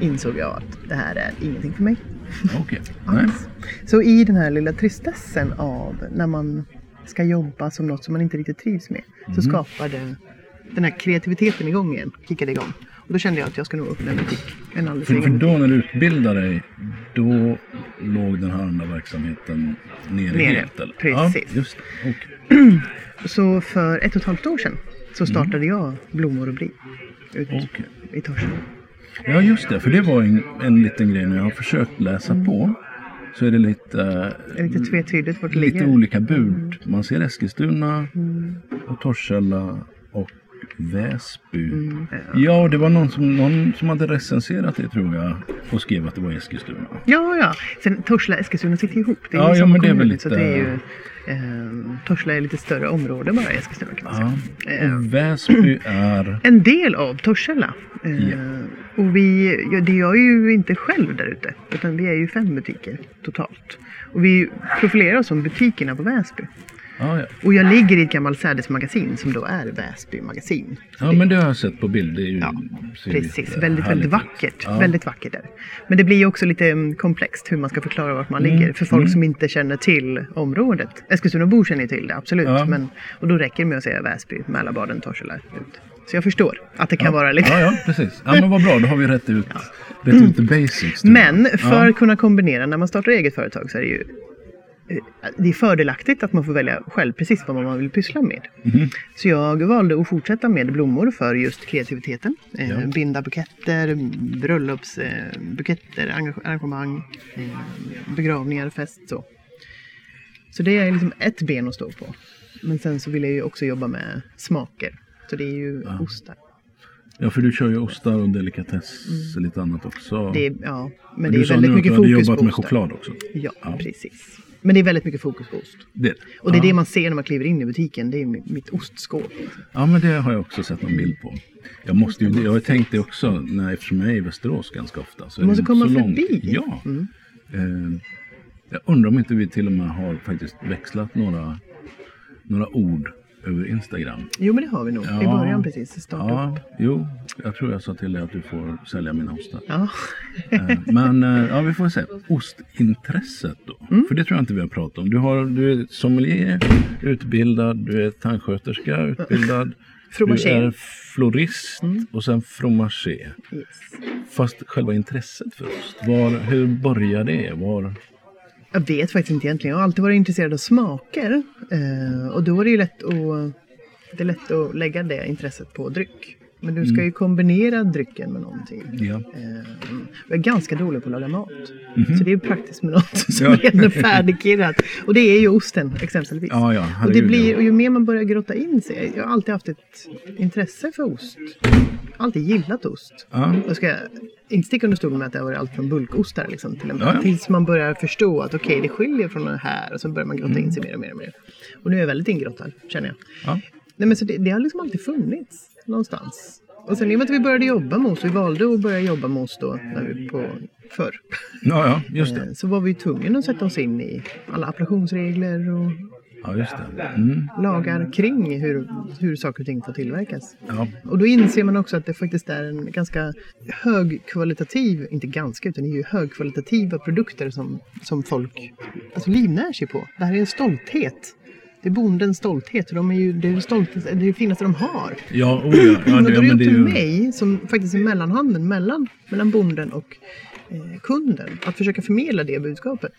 insåg 0.01 0.37
jag 0.39 0.57
att 0.57 0.89
det 0.89 0.95
här 0.95 1.17
är 1.17 1.31
ingenting 1.43 1.73
för 1.73 1.83
mig. 1.83 1.97
Nej. 3.07 3.23
alls. 3.25 3.49
Så 3.87 4.03
i 4.03 4.25
den 4.25 4.37
här 4.37 4.51
lilla 4.51 4.73
tristessen 4.73 5.53
av 5.53 5.97
när 6.15 6.27
man 6.27 6.65
ska 7.07 7.25
jobba 7.25 7.71
som 7.71 7.87
något 7.87 8.05
som 8.05 8.13
man 8.13 8.21
inte 8.23 8.37
riktigt 8.37 8.59
trivs 8.59 8.91
med 8.91 9.03
Mhm. 9.27 9.35
så 9.35 9.43
skapar 9.43 9.89
det 9.89 10.15
den 10.71 10.85
här 10.85 10.99
kreativiteten 10.99 11.69
igång 11.69 11.95
igen, 11.95 12.11
kickade 12.29 12.53
igång. 12.53 12.73
Och 12.97 13.13
då 13.13 13.19
kände 13.19 13.41
jag 13.41 13.47
att 13.49 13.57
jag 13.57 13.67
ska 13.67 13.77
nog 13.77 13.89
öppna 13.89 14.11
en 14.11 14.17
butik. 14.17 14.45
En 14.77 14.89
alldeles 14.89 15.09
För, 15.09 15.21
för 15.21 15.31
då 15.31 15.47
när 15.59 15.69
du 15.69 15.75
utbildade 15.75 16.41
dig, 16.41 16.63
då 17.15 17.57
låg 18.03 18.41
den 18.41 18.51
här 18.51 18.63
andra 18.63 18.87
verksamheten 18.87 19.77
nere, 20.11 20.37
Nere, 20.37 20.43
helt? 20.55 20.81
Eller? 20.81 20.95
precis. 20.99 21.45
Ja, 21.49 21.57
just 21.57 21.77
det. 22.05 22.13
Så 23.25 23.61
för 23.61 23.99
ett 24.05 24.11
och 24.17 24.21
ett 24.23 24.25
halvt 24.27 24.47
år 24.47 24.59
sedan 24.59 24.77
så 25.15 25.27
startade 25.27 25.67
jag 25.67 25.93
Blommor 26.11 26.49
och 26.49 26.55
Bli 26.55 26.71
ut 27.35 27.49
Mm. 27.51 27.65
Okej. 27.65 27.85
i 28.13 28.21
Torshälla. 28.21 28.53
Ja, 29.25 29.41
just 29.43 29.69
det. 29.69 29.81
För 29.81 29.91
det 29.91 30.01
var 30.01 30.23
en, 30.23 30.43
en 30.63 30.83
liten 30.83 31.11
grej 31.15 31.27
när 31.27 31.37
jag 31.37 31.43
har 31.43 31.51
försökt 31.51 32.01
läsa 32.01 32.45
på. 32.47 32.75
Så 33.35 33.47
är 33.47 33.51
det 33.51 33.59
lite, 33.59 33.97
Det 33.97 34.61
är 34.61 34.63
lite 34.69 34.79
tvetydigt 34.85 35.43
vart 35.43 35.53
det 35.53 35.59
lite 35.59 35.79
ligger. 35.79 35.89
olika 35.91 36.21
bud. 36.21 36.77
Man 36.85 37.05
ser 37.05 37.21
Eskilstuna 37.21 38.07
Mm. 38.15 38.55
och 38.89 39.01
Torshälla 39.01 39.79
och 40.13 40.31
Väsby. 40.77 41.65
Mm. 41.73 42.07
Ja, 42.35 42.69
det 42.69 42.77
var 42.77 42.89
någon 42.89 43.11
som, 43.11 43.37
någon 43.37 43.73
som 43.79 43.89
hade 43.89 44.07
recenserat 44.07 44.77
det 44.77 44.89
tror 44.89 45.15
jag 45.15 45.37
och 45.71 45.81
skrev 45.81 46.07
att 46.09 46.15
det 46.15 46.21
var 46.21 46.33
Eskilstuna. 46.33 46.79
Ja, 47.05 47.37
ja. 47.37 47.55
Sen 47.83 48.03
Torslanda 48.03 48.39
och 48.39 48.45
Eskilstuna 48.45 48.77
sitter 48.77 48.99
ihop. 48.99 49.19
Det 49.31 49.37
är 49.37 49.41
Ja, 49.41 49.57
ja, 49.57 49.67
men 49.67 49.81
det 49.81 49.89
är 49.89 49.95
väl 49.95 50.19
Så 50.21 50.29
lite- 50.29 50.41
det 50.41 50.45
är 50.53 50.57
ju, 50.57 50.79
eh, 51.27 51.37
Torslanda 52.07 52.37
är 52.37 52.41
lite 52.41 52.57
större 52.57 52.89
område 52.89 53.33
bara 53.33 53.53
i 53.53 53.57
Eskilstuna 53.57 53.95
kan 53.95 54.05
man 54.05 54.15
säga. 54.15 54.33
Ja. 54.81 54.97
Och 54.97 55.15
Väsby 55.15 55.79
är... 55.85 56.41
en 56.43 56.63
del 56.63 56.95
av 56.95 57.15
Torshälla. 57.15 57.75
Eh, 58.05 58.29
Ja. 58.29 58.37
Och 58.97 59.17
vi, 59.17 59.57
ja, 59.73 59.81
det 59.81 59.93
är 59.93 59.97
jag 59.99 60.17
ju 60.17 60.53
inte 60.53 60.75
själv 60.75 61.17
där 61.17 61.27
ute. 61.27 61.55
Utan 61.71 61.97
vi 61.97 62.07
är 62.07 62.13
ju 62.13 62.29
fem 62.29 62.55
butiker 62.55 62.99
totalt. 63.25 63.79
Och 64.13 64.25
vi 64.25 64.49
profilerar 64.81 65.19
oss 65.19 65.27
som 65.27 65.43
butikerna 65.43 65.97
på 65.97 66.03
Väsby. 66.03 66.43
Ja, 66.99 67.19
ja. 67.19 67.27
Och 67.43 67.55
jag 67.55 67.67
ligger 67.67 67.97
i 67.97 68.03
ett 68.03 68.13
gammalt 68.13 68.39
sädesmagasin 68.39 69.17
som 69.17 69.33
då 69.33 69.45
är 69.45 69.67
Väsby 69.67 70.21
magasin. 70.21 70.77
ja, 71.01 71.13
men 71.13 71.29
det 71.29 71.37
har 71.37 71.47
jag 71.47 71.57
sett 71.57 71.81
på 71.81 71.89
bild. 71.89 72.17
Det 72.17 72.23
ju, 72.23 72.39
Ja, 72.39 72.55
Precis, 73.05 73.57
väldigt, 73.57 73.87
väldigt 73.87 74.11
vackert. 74.11 74.65
Ja. 74.65 74.79
Väldigt 74.79 75.07
vackert 75.07 75.35
är 75.35 75.39
det. 75.39 75.49
Men 75.89 75.99
det 75.99 76.05
blir 76.05 76.17
ju 76.17 76.27
också 76.27 76.47
lite 76.47 76.67
mm, 76.67 76.95
komplext 76.95 77.53
hur 77.53 77.57
man 77.57 77.71
ska 77.71 77.81
förklara 77.81 78.15
vart 78.15 78.31
man 78.31 78.45
Mm, 78.45 78.59
ligger. 78.59 78.73
För 78.73 78.85
folk 78.85 79.01
mm. 79.01 79.13
som 79.13 79.23
inte 79.23 79.49
känner 79.49 79.77
till 79.77 80.25
området. 80.35 80.89
Eskilstunabor 81.11 81.65
känner 81.65 81.83
ju 81.83 81.89
till 81.89 82.07
det, 82.07 82.17
absolut. 82.17 82.47
Ja. 82.49 82.65
Men, 82.65 82.89
och 83.21 83.29
då 83.29 83.39
räcker 83.39 83.57
det 83.57 83.69
med 83.69 83.79
att 83.79 83.85
säga 83.85 84.03
Väsby, 84.03 84.43
Mälarbaden, 84.47 85.01
Torshälla 85.01 85.35
ut. 85.35 85.81
Så 86.07 86.17
jag 86.17 86.25
förstår 86.25 86.61
att 86.77 86.91
det 86.91 86.97
kan 86.97 87.13
vara 87.13 87.33
lite... 87.33 87.53
Ja, 87.53 87.61
ja, 87.61 87.73
precis. 87.87 88.23
Ja, 88.25 88.33
men 88.33 88.51
vad 88.51 88.63
bra. 88.63 88.79
Då 88.79 88.87
har 88.87 88.97
vi 88.97 89.07
rätt 89.07 89.31
ut, 89.31 89.47
rätt 90.03 90.15
ut 90.15 90.37
the 90.37 90.43
basics. 90.43 91.03
tror 91.03 91.17
jag. 91.17 91.35
Men 91.35 91.59
för 91.59 91.89
att 91.89 91.97
kunna 91.97 92.17
kombinera, 92.17 92.67
när 92.67 92.77
man 92.77 92.89
startar 92.89 93.13
eget 93.13 93.35
företag 93.35 93.71
så 93.71 93.79
är 93.79 93.83
det 93.83 93.89
ju 93.89 94.05
det 95.39 95.49
är 95.49 95.53
fördelaktigt 95.53 96.23
att 96.23 96.33
man 96.33 96.45
får 96.45 96.53
välja 96.53 96.83
själv 96.87 97.13
precis 97.13 97.45
vad 97.47 97.65
man 97.65 97.79
vill 97.79 97.91
pyssla 97.91 98.23
med. 98.23 98.41
Mhm. 98.63 98.89
Så 99.17 99.29
jag 99.29 99.63
valde 99.67 100.01
att 100.01 100.09
fortsätta 100.09 100.49
med 100.49 100.73
blommor 100.73 101.11
för 101.11 101.35
just 101.35 101.67
kreativiteten. 101.67 102.37
Eh, 102.59 102.71
Ja. 102.71 102.77
Binda 102.95 103.23
buketter, 103.23 103.95
bröllopsbuketter, 104.41 106.09
eh, 106.09 106.15
arrangemang, 106.45 107.03
eh, 107.35 108.15
begravningar, 108.17 108.71
fest 108.71 109.09
så. 109.09 109.25
Så 110.51 110.63
det 110.63 110.79
är 110.79 110.91
liksom 110.93 111.13
ett 111.19 111.43
ben 111.43 111.69
att 111.69 111.75
stå 111.75 111.91
på. 111.91 112.15
Men 112.63 112.79
sen 112.79 113.01
så 113.01 113.11
vill 113.11 113.23
jag 113.23 113.33
ju 113.33 113.43
också 113.43 113.65
jobba 113.65 113.87
med 113.89 114.23
smaker. 114.37 114.99
Så 115.31 115.37
det 115.37 115.45
är 115.45 115.55
ju 115.55 115.83
Ja. 115.85 115.99
ostar. 116.01 116.35
Ja, 117.19 117.31
för 117.31 117.41
du 117.43 117.53
kör 117.53 117.69
ju 117.69 117.79
ostar 117.79 118.15
och 118.15 118.29
delikatess 118.29 119.07
och 119.37 119.43
lite 119.43 119.63
annat 119.63 119.87
också. 119.87 120.17
Mm. 120.17 120.33
Det 120.33 120.53
ja, 120.67 120.91
men 121.15 121.23
Men 121.23 121.31
det 121.33 121.39
du 121.39 121.43
är 121.43 121.47
sa 121.47 121.55
väldigt 121.55 121.71
nu 121.71 121.75
att 121.75 121.77
mycket 121.77 121.93
du 121.93 121.97
hade 121.97 122.09
fokus 122.15 122.27
jobbat 122.29 122.39
på 122.39 122.45
med 122.45 122.53
ostar. 122.53 122.63
choklad 122.63 122.93
också. 122.93 123.13
Ja, 123.35 123.51
Ja. 123.63 123.77
precis. 123.81 124.39
Men 124.67 124.75
det 124.75 124.81
är 124.81 124.85
väldigt 124.85 125.05
mycket 125.05 125.21
fokus 125.21 125.47
på 125.49 125.57
ost. 125.57 125.77
Det. 125.93 126.15
Och 126.41 126.53
det 126.53 126.57
är 126.59 126.61
ja. 126.61 126.63
det 126.69 126.73
man 126.73 126.87
ser 126.87 127.03
när 127.11 127.15
man 127.15 127.25
kliver 127.25 127.45
in 127.45 127.63
i 127.63 127.67
butiken. 127.67 128.11
Det 128.11 128.23
är 128.23 128.27
mi- 128.27 128.53
mitt 128.53 128.69
ostskåp. 128.69 129.33
Ja, 129.73 129.87
men 129.87 130.01
det 130.01 130.09
har 130.09 130.33
jag 130.33 130.41
också 130.41 130.63
sett 130.63 130.83
någon 130.83 130.97
bild 130.97 131.21
på. 131.23 131.35
Jag, 131.85 131.97
måste 131.97 132.25
ju, 132.25 132.43
jag 132.45 132.53
har 132.53 132.61
tänkt 132.61 132.91
det 132.91 132.99
också, 132.99 133.41
när, 133.41 133.73
eftersom 133.73 134.01
jag 134.01 134.11
är 134.11 134.15
i 134.15 134.21
Västerås 134.21 134.71
ganska 134.71 135.01
ofta. 135.01 135.31
Så 135.31 135.41
Du 135.41 135.47
måste 135.47 135.63
komma 135.65 135.87
så 135.89 135.93
långt. 135.93 136.17
förbi. 136.17 136.41
Ja. 136.43 136.83
Mm. 136.85 137.07
Eh, 137.53 138.01
jag 138.71 138.81
undrar 138.85 139.09
om 139.09 139.19
inte 139.19 139.35
vi 139.35 139.47
till 139.47 139.67
och 139.67 139.73
med 139.73 139.89
har 139.89 140.15
faktiskt 140.25 140.57
växlat 140.69 141.15
några, 141.15 141.59
några 142.43 142.77
ord 142.77 143.11
över 143.47 143.67
Instagram. 143.67 144.21
Jo, 144.39 144.55
men 144.55 144.65
det 144.65 144.71
har 144.71 144.85
vi 144.85 144.93
nog. 144.93 145.05
I 145.05 145.09
Ja. 145.23 145.39
början 145.39 145.63
precis. 145.63 145.91
Starta 146.03 146.29
Ja, 146.29 146.55
upp. 146.57 146.75
jo, 146.79 147.07
jag 147.45 147.55
tror 147.57 147.73
jag 147.73 147.83
sa 147.83 147.95
till 147.95 148.13
dig 148.13 148.23
att 148.23 148.33
du 148.33 148.43
får 148.43 148.79
sälja 148.87 149.13
mina 149.13 149.33
ostar. 149.33 149.61
Ja. 149.67 149.89
Eh, 150.51 150.79
Men 150.87 151.23
eh, 151.23 151.47
ja, 151.51 151.61
vi 151.61 151.75
får 151.75 151.89
se. 151.89 152.05
Ostintresset 152.29 153.59
då? 153.67 153.87
Mm. 153.91 154.05
För 154.09 154.15
det 154.15 154.25
tror 154.25 154.37
jag 154.37 154.43
inte 154.43 154.55
vi 154.55 154.61
har 154.61 154.69
pratat 154.69 154.99
om. 154.99 155.11
Du, 155.11 155.17
har, 155.19 155.45
du 155.47 155.73
är 155.73 155.87
sommelier, 155.91 156.61
utbildad, 157.03 157.77
du 157.87 158.07
är 158.07 158.11
tandsköterska, 158.11 159.01
utbildad. 159.03 159.69
Du 159.69 159.75
Fromager. 160.19 160.63
är 160.63 160.71
florist 161.15 161.83
Mm. 161.83 162.07
och 162.13 162.25
sen 162.25 162.43
fromager. 162.43 163.35
Yes. 163.53 163.67
Fast 164.31 164.57
själva 164.67 164.95
intresset 164.95 165.55
för 165.55 165.65
ost, 165.65 165.97
var, 166.07 166.31
hur 166.31 166.67
började 166.67 167.33
det? 167.33 167.53
Var, 167.55 167.95
jag 168.77 168.87
vet 168.87 169.13
faktiskt 169.13 169.31
inte 169.31 169.47
egentligen. 169.47 169.73
Jag 169.73 169.79
har 169.79 169.85
alltid 169.85 170.03
varit 170.03 170.17
intresserad 170.17 170.53
av 170.53 170.57
smaker. 170.57 171.43
Eh, 171.71 172.29
och 172.29 172.43
då 172.43 172.61
är 172.61 172.65
det 172.65 172.71
ju 172.71 172.77
lätt 172.77 173.03
att, 173.03 173.53
det 174.13 174.23
är 174.23 174.25
lätt 174.25 174.51
att 174.51 174.75
lägga 174.75 175.03
det 175.03 175.27
intresset 175.27 175.73
på 175.73 175.89
dryck. 175.89 176.37
Men 176.67 176.75
du 176.75 176.87
ska 176.87 177.05
ju 177.05 177.13
kombinera 177.13 177.85
drycken 177.85 178.33
med 178.33 178.43
någonting. 178.43 178.83
Ja. 178.93 179.15
Eh, 179.15 179.67
jag 180.29 180.39
är 180.39 180.43
ganska 180.43 180.77
dålig 180.77 181.03
på 181.03 181.09
att 181.09 181.13
laga 181.13 181.29
mat. 181.29 181.51
Så 182.19 182.25
det 182.25 182.33
är 182.33 182.37
praktiskt 182.37 182.83
med 182.83 182.93
något 182.93 183.19
som. 183.33 183.47
Ja. 183.47 183.71
är 183.71 183.89
färdigkirrat. 183.89 184.77
Och 185.07 185.15
det 185.15 185.21
är 185.21 185.41
ju 185.41 185.49
osten 185.49 185.93
exempelvis. 186.03 186.51
Ja, 186.53 186.75
ja, 186.75 186.87
och, 187.07 187.13
det 187.13 187.23
blir, 187.23 187.57
och 187.57 187.63
ju 187.63 187.73
mer 187.73 187.91
man 187.91 188.05
börjar 188.05 188.23
grotta 188.23 188.55
in 188.55 188.83
sig. 188.83 189.13
Jag 189.17 189.25
har 189.25 189.33
alltid 189.33 189.53
haft 189.53 189.69
ett 189.69 190.09
intresse 190.37 190.93
för 190.97 191.03
ost. 191.03 191.39
Alltid 192.17 192.43
gillat 192.43 192.85
ost. 192.87 193.27
Ja. 193.31 193.55
Jag 193.67 193.77
ska 193.77 193.95
inte 194.49 194.67
sticka 194.67 194.87
under 194.87 194.97
stol 194.97 195.13
med 195.13 195.27
att 195.27 195.33
det 195.33 195.39
har 195.39 195.45
varit 195.45 195.59
allt 195.59 195.75
från 195.75 195.89
bulkostar 195.89 196.47
liksom, 196.51 196.77
till 196.77 196.91
en, 196.91 196.99
Ja, 197.01 197.23
tills 197.23 197.49
man 197.49 197.65
börjar 197.65 197.95
förstå 197.95 198.41
att 198.41 198.55
okej, 198.55 198.81
det 198.83 198.89
skiljer 198.89 199.29
från 199.29 199.45
det 199.45 199.61
här. 199.63 199.95
Och 199.95 200.01
så 200.01 200.09
börjar 200.09 200.27
man 200.27 200.37
grotta 200.37 200.59
in 200.59 200.73
sig 200.73 200.83
mer 200.83 200.95
och 200.95 201.01
mer 201.01 201.11
och 201.13 201.19
mer. 201.19 201.33
Och 201.83 201.91
nu 201.91 201.97
är 201.97 202.01
jag 202.01 202.07
väldigt 202.07 202.29
ingrottad, 202.29 202.73
känner 202.89 203.07
jag. 203.07 203.17
Ja. 203.45 203.61
Nej, 203.97 204.09
men 204.09 204.17
så 204.17 204.25
det, 204.25 204.37
det 204.37 204.51
har 204.51 204.61
liksom 204.61 204.81
alltid 204.81 205.01
funnits 205.01 205.69
någonstans. 205.87 206.63
Och 206.89 206.99
sen 206.99 207.11
i 207.11 207.15
och 207.15 207.19
med 207.19 207.25
att 207.25 207.31
vi 207.31 207.41
började 207.41 207.65
jobba 207.65 207.99
med 207.99 208.13
ost, 208.13 208.25
vi 208.25 208.29
valde 208.29 208.75
att 208.75 208.81
börja 208.81 209.01
jobba 209.01 209.29
med 209.29 209.43
ost 209.43 209.61
då, 209.61 209.73
när 209.95 210.03
vi 210.05 210.29
på, 210.29 210.45
förr. 210.91 211.15
ja, 211.63 211.87
ja, 211.87 212.17
just 212.17 212.35
det. 212.35 212.41
Eh, 212.41 212.53
Så 212.53 212.67
var 212.67 212.81
vi 212.81 212.95
tvungna 212.95 213.39
att 213.39 213.45
sätta 213.45 213.65
oss 213.65 213.79
in 213.79 214.01
i 214.01 214.23
alla 214.53 214.67
appellationsregler 214.67 215.71
och 215.71 215.91
Ja, 216.45 216.57
just 216.57 216.75
det. 216.97 217.03
Mm. 217.03 217.49
lagar 217.63 218.13
kring 218.13 218.61
hur, 218.61 218.89
hur 219.21 219.37
saker 219.37 219.63
och 219.63 219.67
ting 219.67 219.83
får 219.83 219.93
tillverkas. 219.93 220.57
Ja. 220.69 220.87
Och 221.05 221.19
då 221.19 221.27
inser 221.27 221.65
man 221.65 221.77
också 221.77 221.97
att 221.97 222.07
det 222.07 222.15
faktiskt 222.15 222.49
är 222.49 222.65
en 222.65 222.91
ganska 222.91 223.33
högkvalitativ, 223.83 225.07
inte 225.11 225.27
ganska, 225.27 225.69
utan 225.69 225.85
det 225.85 225.91
är 225.91 225.95
ju 225.95 226.03
högkvalitativa 226.07 226.99
produkter 226.99 227.51
som, 227.51 227.79
som 228.03 228.23
folk 228.23 228.73
alltså 229.15 229.31
livnär 229.31 229.73
sig 229.73 229.87
på. 229.89 230.09
Det 230.19 230.25
här 230.25 230.35
är 230.35 230.39
en 230.39 230.47
stolthet. 230.47 231.35
Det 231.87 231.91
är 231.91 231.95
bondens 231.95 232.39
stolthet. 232.39 232.89
De 232.89 233.11
är 233.11 233.15
ju, 233.15 233.33
det 233.33 233.49
är 233.49 234.15
det, 234.15 234.33
finaste 234.33 234.65
de 234.65 234.75
har. 234.75 235.15
Ja, 235.33 235.63
oh 235.65 235.77
ja. 235.77 235.99
ja, 236.07 236.21
det, 236.21 236.35
det 236.35 236.43
men 236.43 236.59
det 236.59 236.65
är 236.65 236.69
till 236.69 236.73
ju... 236.73 236.79
mig, 236.79 237.33
som 237.33 237.59
faktiskt 237.69 237.95
är 237.95 237.99
mellanhanden 237.99 238.69
mellan, 238.69 239.09
mellan 239.29 239.51
bonden 239.51 239.93
och 239.93 240.17
eh, 240.69 241.01
kunden, 241.03 241.59
att 241.65 241.77
försöka 241.77 242.03
förmedla 242.03 242.45
det 242.45 242.63
budskapet. 242.63 243.13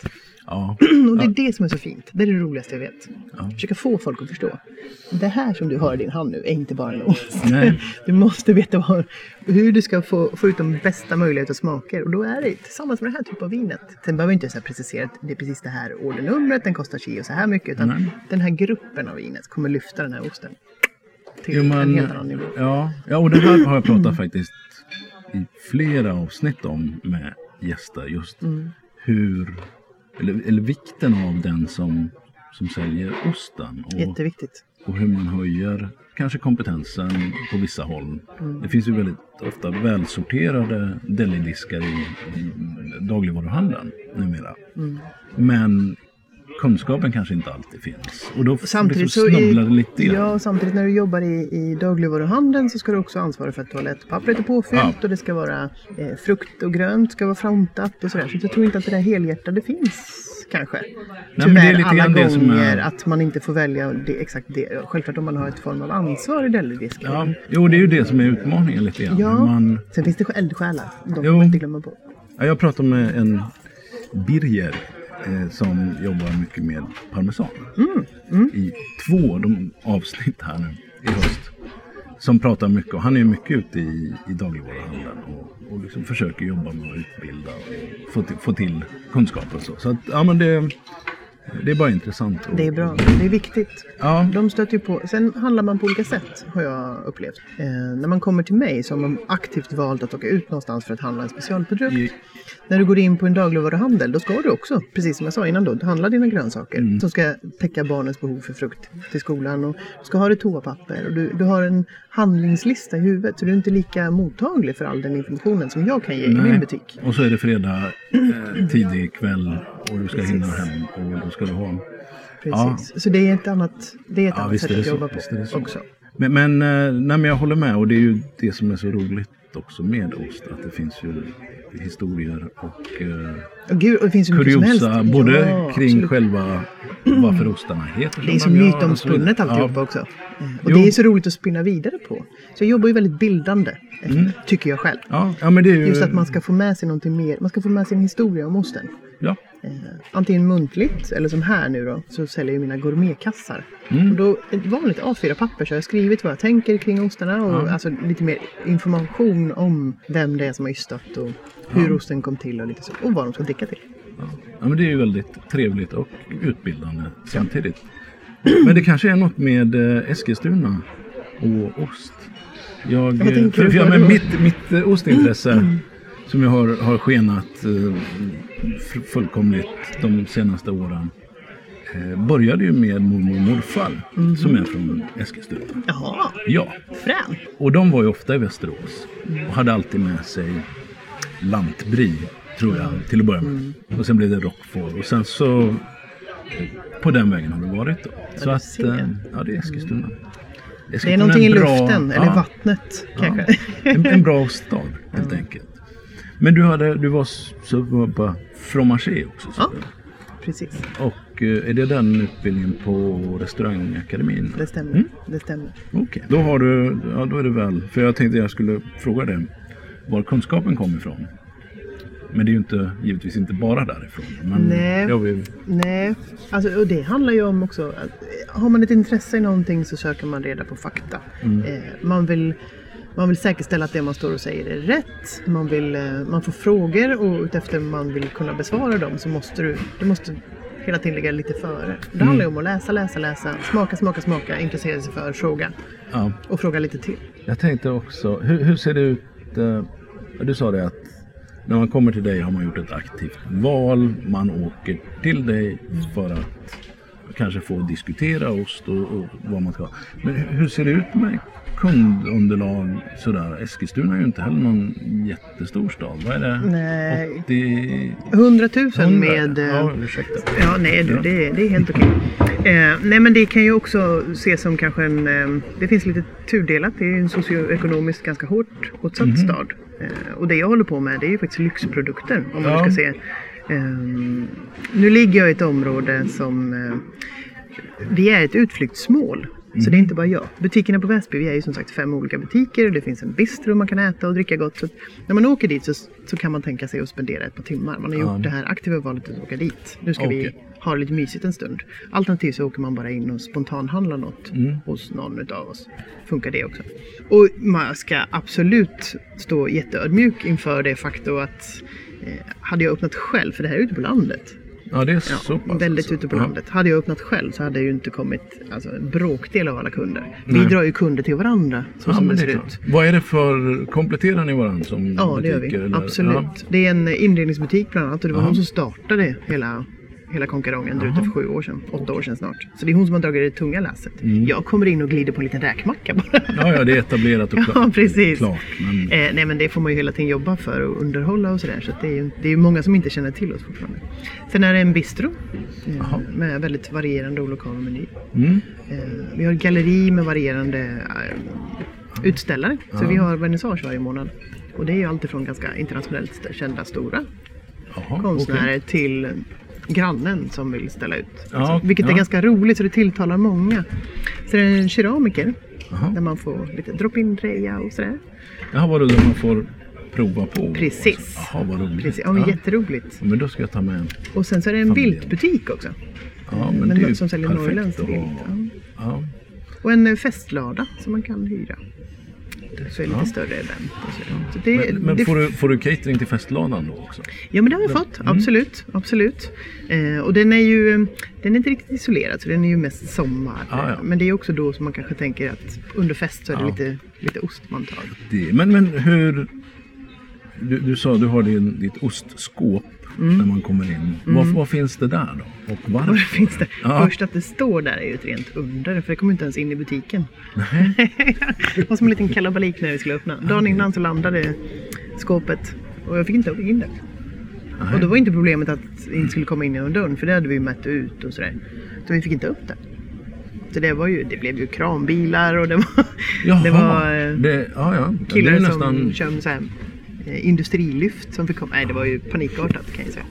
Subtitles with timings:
[0.47, 0.77] Ja.
[1.09, 2.09] Och det är det som är så fint.
[2.11, 3.07] Det är det roligaste jag vet.
[3.37, 3.49] Ja.
[3.49, 4.59] Försöka få folk att förstå.
[5.11, 7.43] Det här som du har i din hand nu är inte bara en ost.
[7.45, 7.81] Nej.
[8.05, 9.03] Du måste veta vad,
[9.45, 12.03] hur du ska få, få ut de bästa möjliga smaker.
[12.03, 13.81] Och då är det tillsammans med det här typen av vinet.
[14.05, 17.21] Sen behöver inte så precisera att det är precis det här ordernumret, den kostar si
[17.21, 17.69] och så här mycket.
[17.69, 18.07] Utan Nej.
[18.29, 20.51] den här gruppen av vinet kommer lyfta den här osten
[21.43, 22.43] till Jo, men, en helt annan nivå.
[22.57, 24.51] ja, ja, och det här har jag pratat faktiskt
[25.33, 28.05] i flera avsnitt om med gäster.
[28.05, 28.69] Just Mm.
[29.03, 29.55] hur,
[30.19, 32.09] eller, eller vikten av den som,
[32.53, 33.83] som säljer osten.
[33.93, 34.63] Och, Jätteviktigt.
[34.85, 37.11] och hur man höjer kanske kompetensen
[37.51, 38.19] på vissa håll.
[38.39, 38.61] Mm.
[38.61, 42.05] Det finns ju väldigt ofta välsorterade delidiskar i,
[42.39, 42.51] i
[43.01, 44.55] dagligvaruhandeln numera.
[44.75, 44.99] Mm.
[45.35, 45.95] Men
[46.59, 48.31] kunskapen kanske inte alltid finns.
[48.37, 50.15] Och då Samtidigt liksom så snubblar det lite grann.
[50.15, 53.69] ja, samtidigt när du jobbar i, i dagligvaruhandeln så ska du också ansvara för att
[53.69, 54.93] toalettpappret är påfyllt Ja.
[55.03, 58.27] och det ska vara eh, frukt och grönt ska vara frontat och sådär.
[58.27, 60.77] Så jag tror inte att det där helhjärtade finns kanske.
[61.35, 63.53] men det är Tyvärr lite alla grann det som gånger är- att man inte får
[63.53, 64.81] välja det, exakt det.
[64.85, 67.11] Självklart om man har ett form av ansvar i delidisken.
[67.11, 69.17] Ja, jo, det är ju det som är utmaningen lite grann.
[69.19, 69.45] Ja.
[69.45, 70.85] Man, Sen finns det eldsjälar.
[71.05, 71.35] De får Jo.
[71.37, 71.93] man inte glömma på.
[72.39, 73.41] ja, jag pratade med en
[74.27, 74.75] Birger
[75.27, 77.47] eh, som jobbar mycket med parmesan.
[78.31, 78.73] Mm, I
[79.07, 80.67] två de avsnitt här nu
[81.09, 81.39] i höst.
[82.19, 86.03] Som pratar mycket, och han är ju mycket ute i, i dagligvaruhandeln och, och liksom
[86.03, 89.75] försöker jobba med att utbilda och få till, få till kunskap och så.
[89.77, 90.69] Så att, ja men det,
[91.63, 92.45] det är bara intressant.
[92.45, 92.95] Och, Det är bra.
[93.19, 93.85] Det är viktigt.
[93.99, 95.01] Ja, De stöter ju på.
[95.09, 97.41] Sen handlar man på olika sätt har jag upplevt.
[97.57, 97.65] Eh,
[97.97, 100.93] när man kommer till mig så har man aktivt valt att åka ut någonstans för
[100.93, 101.93] att handla en specialprodukt.
[101.93, 102.11] i,
[102.67, 105.47] När du går in på en dagligvaruhandel då ska du också, precis som jag sa
[105.47, 106.99] innan då, handla dina grönsaker Mm.
[106.99, 109.65] som ska täcka barnens behov för frukt till skolan.
[109.65, 113.45] Och du ska ha det toapapper och du, du har en handlingslista i huvudet så
[113.45, 116.43] du är inte lika mottaglig för all den informationen som jag kan ge i min
[116.43, 116.59] Nej.
[116.59, 116.99] butik.
[117.03, 117.81] Och så är det fredag
[118.13, 119.57] eh, tidig kväll
[119.91, 121.79] och du ska hinna hem och då ska du ha
[122.43, 123.03] Precis.
[123.03, 125.19] Så det är ett annat, det är ett Ja, annat sätt att så, jobba på
[125.57, 125.79] också.
[126.17, 128.75] Men, men, eh, nej, men jag håller med och det är ju det som är
[128.75, 130.43] så roligt också med ost.
[130.51, 131.13] Att det finns ju
[131.83, 136.09] historier och eh, gud, och kuriosa både Ja, kring absolut.
[136.09, 136.61] själva
[137.03, 139.81] varför ostarna heter Det är så mytomspunnet alltihopa Ja.
[139.81, 139.99] också.
[140.63, 140.77] Och Jo.
[140.77, 142.25] det är så roligt att spinna vidare på.
[142.55, 143.71] Så jag jobbar ju väldigt bildande,
[144.03, 144.31] eh, Mm.
[144.47, 144.97] tycker jag själv.
[145.09, 145.87] Ja, ja, men det är ju...
[145.87, 147.37] Just att man ska få med sig någonting mer.
[147.41, 148.87] Man ska få med sig en historia om osten.
[149.19, 149.35] Ja, Eh,
[150.11, 153.65] antingen muntligt eller som här nu då så säljer jag mina gourmetkassar.
[153.87, 154.11] Mm.
[154.11, 157.67] Och då, ett vanligt A4-papper så har jag skrivit vad jag tänker kring ostarna och
[157.67, 157.71] Ja.
[157.71, 161.29] alltså lite mer information om vem det är som har ystat och
[161.69, 162.91] hur osten kom till och lite så.
[163.01, 163.79] Och vad de ska dricka till.
[164.59, 166.07] ja, men det är ju väldigt trevligt och
[166.41, 167.83] utbildande samtidigt.
[168.65, 170.81] Men det kanske är något med eh, Eskilstuna
[171.39, 172.13] och ost.
[172.89, 174.07] Jag, tänker eh, för, för jag, då?
[174.07, 175.79] mitt, mitt eh, ostintresse
[176.27, 177.93] som jag har, har skenat eh,
[179.13, 179.67] fullkomligt
[180.01, 181.09] de senaste åren
[181.95, 183.91] eh, började ju med mormor och morfar
[184.35, 185.61] som är från Eskilstuna.
[185.87, 186.73] Jaha, Ja,
[187.03, 187.35] frän.
[187.57, 189.07] och de var ju ofta i Västerås
[189.49, 190.53] och hade alltid med sig
[191.41, 192.13] lantbri,
[192.59, 193.73] tror jag, till att börja med.
[193.97, 195.73] Och sen blev det Rockford och sen så eh,
[197.03, 198.09] på den vägen har det varit då.
[198.35, 200.07] Så att, eh, ja det är Eskilstuna.
[200.07, 203.57] Det är Eskilstuna någonting i en bra- luften eller ja, vattnet ja, kanske.
[203.83, 205.76] en, en bra stad helt enkelt.
[206.39, 209.49] Men du, hade, du var på fromager också.
[209.57, 209.71] Ja.
[210.41, 214.53] Precis, Och eh, är det den utbildningen på restaurangakademin?
[214.57, 214.91] det stämmer.
[214.91, 215.09] Mm.
[215.25, 215.71] Det stämmer.
[215.91, 219.25] Okej, då har du, ja då är det väl, för jag tänkte jag skulle fråga
[219.25, 219.47] dig
[220.07, 221.27] var kunskapen kom ifrån.
[222.33, 224.25] Men det är ju inte, givetvis inte bara därifrån.
[224.43, 225.05] Men Nej.
[225.05, 226.15] Det har vi, Nej,
[226.49, 229.97] alltså, och det handlar ju om också att har man ett intresse i någonting så
[229.97, 231.17] söker man reda på fakta.
[231.41, 231.61] Mm.
[231.63, 232.53] Eh, man vill
[233.17, 235.41] Man vill säkerställa att det man står och säger är rätt.
[235.47, 239.61] Man, vill, eh, man får frågor och utefter man vill kunna besvara dem så måste
[239.61, 240.35] du, du måste
[240.85, 241.95] hela tiden ligga lite före.
[242.11, 245.71] Det handlar ju om att läsa, läsa, läsa, smaka, smaka, smaka, intressera sig för, fråga
[246.11, 246.31] Ja.
[246.47, 247.17] och fråga lite till.
[247.45, 249.23] Jag tänkte också, hur, hur ser det ut?
[249.57, 249.83] eh,
[250.41, 250.93] Du sa det att
[251.65, 254.13] när man kommer till dig har man gjort ett aktivt val.
[254.27, 255.77] Man åker till dig
[256.15, 256.45] för att
[257.35, 259.89] kanske få diskutera ost och, och vad man ska.
[260.23, 261.39] Men hur hur ser det ut med
[261.77, 263.63] kundunderlag sådär?
[263.63, 264.93] Eskilstuna är ju inte heller någon
[265.27, 266.23] jättestor stad.
[266.25, 266.61] Vad är det?
[266.71, 267.31] Nej.
[267.45, 268.15] 80...
[268.33, 269.19] 100 000 100?
[269.19, 269.57] med...
[269.57, 270.39] eh, Ja, ursäkta.
[270.59, 272.07] Ja, nej, du, det, det är helt okej.
[272.65, 275.27] Eh, nej, men det kan ju också ses som kanske en...
[275.27, 276.93] Eh, det finns lite tudelat.
[276.97, 279.37] Det är en socioekonomiskt ganska hårt utsatt Mhm.
[279.37, 279.73] stad.
[280.01, 282.43] Eh, och det jag håller på med det är ju faktiskt lyxprodukter.
[282.53, 282.79] Om man Ja.
[282.79, 283.05] ska se.
[283.69, 283.81] Eh,
[284.91, 286.73] nu ligger jag i ett område som...
[286.73, 286.95] Eh,
[288.09, 289.47] vi är ett utflyktsmål.
[289.83, 290.47] Så det är inte bara jag.
[290.59, 292.89] Butikerna på Väsby, vi är ju som sagt fem olika butiker.
[292.91, 294.77] Det finns en bistro man kan äta och dricka gott.
[294.77, 294.87] Så
[295.27, 295.93] när man åker dit så,
[296.25, 297.99] så kan man tänka sig att spendera ett par timmar.
[297.99, 298.37] Man har gjort Ja.
[298.43, 299.97] det här aktiva valet att åka dit.
[300.01, 300.37] Nu ska Okej.
[300.37, 301.81] vi ha det lite mysigt en stund.
[302.11, 304.51] Alternativt så åker man bara in och spontanhandlar något
[304.85, 305.87] hos någon utav oss.
[306.25, 306.83] Funkar det också.
[307.29, 311.83] Och man ska absolut stå jätteödmjuk inför det faktum att
[312.23, 314.53] eh, hade jag öppnat själv, för det här är ute på landet.
[314.91, 315.81] Ja, det är Ja, så pass.
[315.81, 316.13] väldigt alltså.
[316.13, 316.41] ute på Ja.
[316.41, 316.69] landet.
[316.69, 318.41] Hade jag öppnat själv så hade jag ju inte kommit
[318.71, 320.37] alltså, en bråkdel av alla kunder.
[320.45, 320.67] Vi Nej.
[320.67, 322.79] drar ju kunder till varandra så Ja, som det det ser ut.
[322.87, 325.61] Vad är det för, kompletterar ni varandra som Ja, det gör vi.
[325.61, 325.97] butiker, eller?
[325.97, 326.33] Absolut.
[326.35, 326.53] Ja.
[326.69, 328.45] Det är en inredningsbutik bland annat och det var Ja.
[328.45, 329.85] hon som startade hela,
[330.31, 331.81] hela konkarongen där ute för sju år sedan.
[331.91, 332.67] Åtta år sedan snart.
[332.79, 334.23] Så det är hon som har dragit det tunga lasset.
[334.23, 334.45] Mm.
[334.45, 336.41] Jag kommer in och glider på en liten räkmacka bara.
[336.57, 337.75] Ja, ja, det är etablerat och klart.
[337.75, 338.37] Ja, precis.
[338.37, 339.11] klart men...
[339.11, 341.81] Eh, nej men det får man ju hela tiden jobba för och underhålla och sådär.
[341.81, 343.99] Så att det är ju det är många som inte känner till oss fortfarande.
[344.51, 345.31] Sen är det en bistro
[345.87, 348.05] eh, med väldigt varierande och lokal meny.
[348.35, 348.61] Mm.
[348.89, 348.97] Eh,
[349.37, 352.77] vi har galleri med varierande eh, utställare.
[352.91, 354.29] Så vi har vernissage varje månad.
[354.77, 357.25] Och det är ju alltifrån ganska internationellt kända stora
[357.95, 358.81] Jaha, konstnärer okej.
[358.81, 359.27] till
[359.87, 361.25] grannen som vill ställa ut.
[361.51, 362.15] Ja, Alltså, vilket är ja.
[362.17, 363.83] ganska roligt så det tilltalar många.
[364.51, 365.53] Så det är en keramiker
[365.91, 366.09] Jaha.
[366.09, 368.17] där man får lite drop-in dreja och sådär.
[368.73, 369.65] Jaha, var det man får
[370.13, 370.73] prova på?
[370.73, 371.37] Precis.
[371.53, 372.03] Jaha, vad roligt.
[372.03, 372.21] Precis.
[372.25, 373.21] Ja, men jätteroligt.
[373.21, 374.07] Men då ska jag ta med en.
[374.33, 375.19] Och sen så är det en Familjen.
[375.19, 375.87] viltbutik också.
[376.51, 378.09] Ja, men, Men det är som säljer norrländskt vilt.
[378.47, 378.67] Ja.
[378.97, 379.23] Ja.
[379.81, 381.75] Och en eh, festlada som man kan hyra.
[382.91, 383.25] Så är det lite Ja.
[383.25, 384.53] större event så.
[384.53, 387.21] så det, Men, men det, får, du, får du catering till festladan då också?
[387.51, 388.37] Ja men det har vi fått, Mm.
[388.37, 388.85] absolut.
[388.91, 389.51] absolut.
[389.89, 391.07] Eh, och den är ju
[391.41, 393.61] den är inte riktigt isolerad så den är ju mest sommar.
[393.69, 393.97] Ah, ja.
[394.03, 396.63] Men det är också då som man kanske tänker att under fest så är det
[396.63, 396.69] Ja.
[396.69, 398.03] lite, lite ost man tar.
[398.29, 399.47] Det, men, men hur...
[400.61, 402.83] Du, du sa du har din, ditt ostskåp
[403.17, 404.15] när man kommer in.
[404.25, 405.73] Vad, vad finns det där då?
[405.73, 406.13] Och varför?
[406.13, 406.67] Det finns det.
[406.83, 407.05] Ja.
[407.05, 409.57] Först att det står där är ju ett rent under för det kommer inte ens
[409.57, 410.25] in i butiken.
[410.55, 411.13] Nej.
[411.75, 413.37] det var som en liten kalabalik när vi skulle öppna.
[413.41, 414.53] Dagen innan så landade
[415.17, 415.75] skåpet
[416.07, 416.89] och jag fick inte in det.
[417.93, 420.33] Och då var inte problemet att det inte skulle komma in genom dörren för det
[420.33, 421.53] hade vi ju mätt ut och sådär.
[422.07, 422.75] Så vi fick inte upp det.
[423.71, 425.85] Så det, var ju, det blev ju kranbilar och det var,
[426.45, 428.13] Jaha, det var eh, det, ja, ja.
[428.27, 429.13] killar det är som nästan...
[429.13, 429.43] kör med
[430.35, 431.75] industrilyft som fick komma.
[431.75, 433.25] Nej, det var ju panikartat kan jag säga.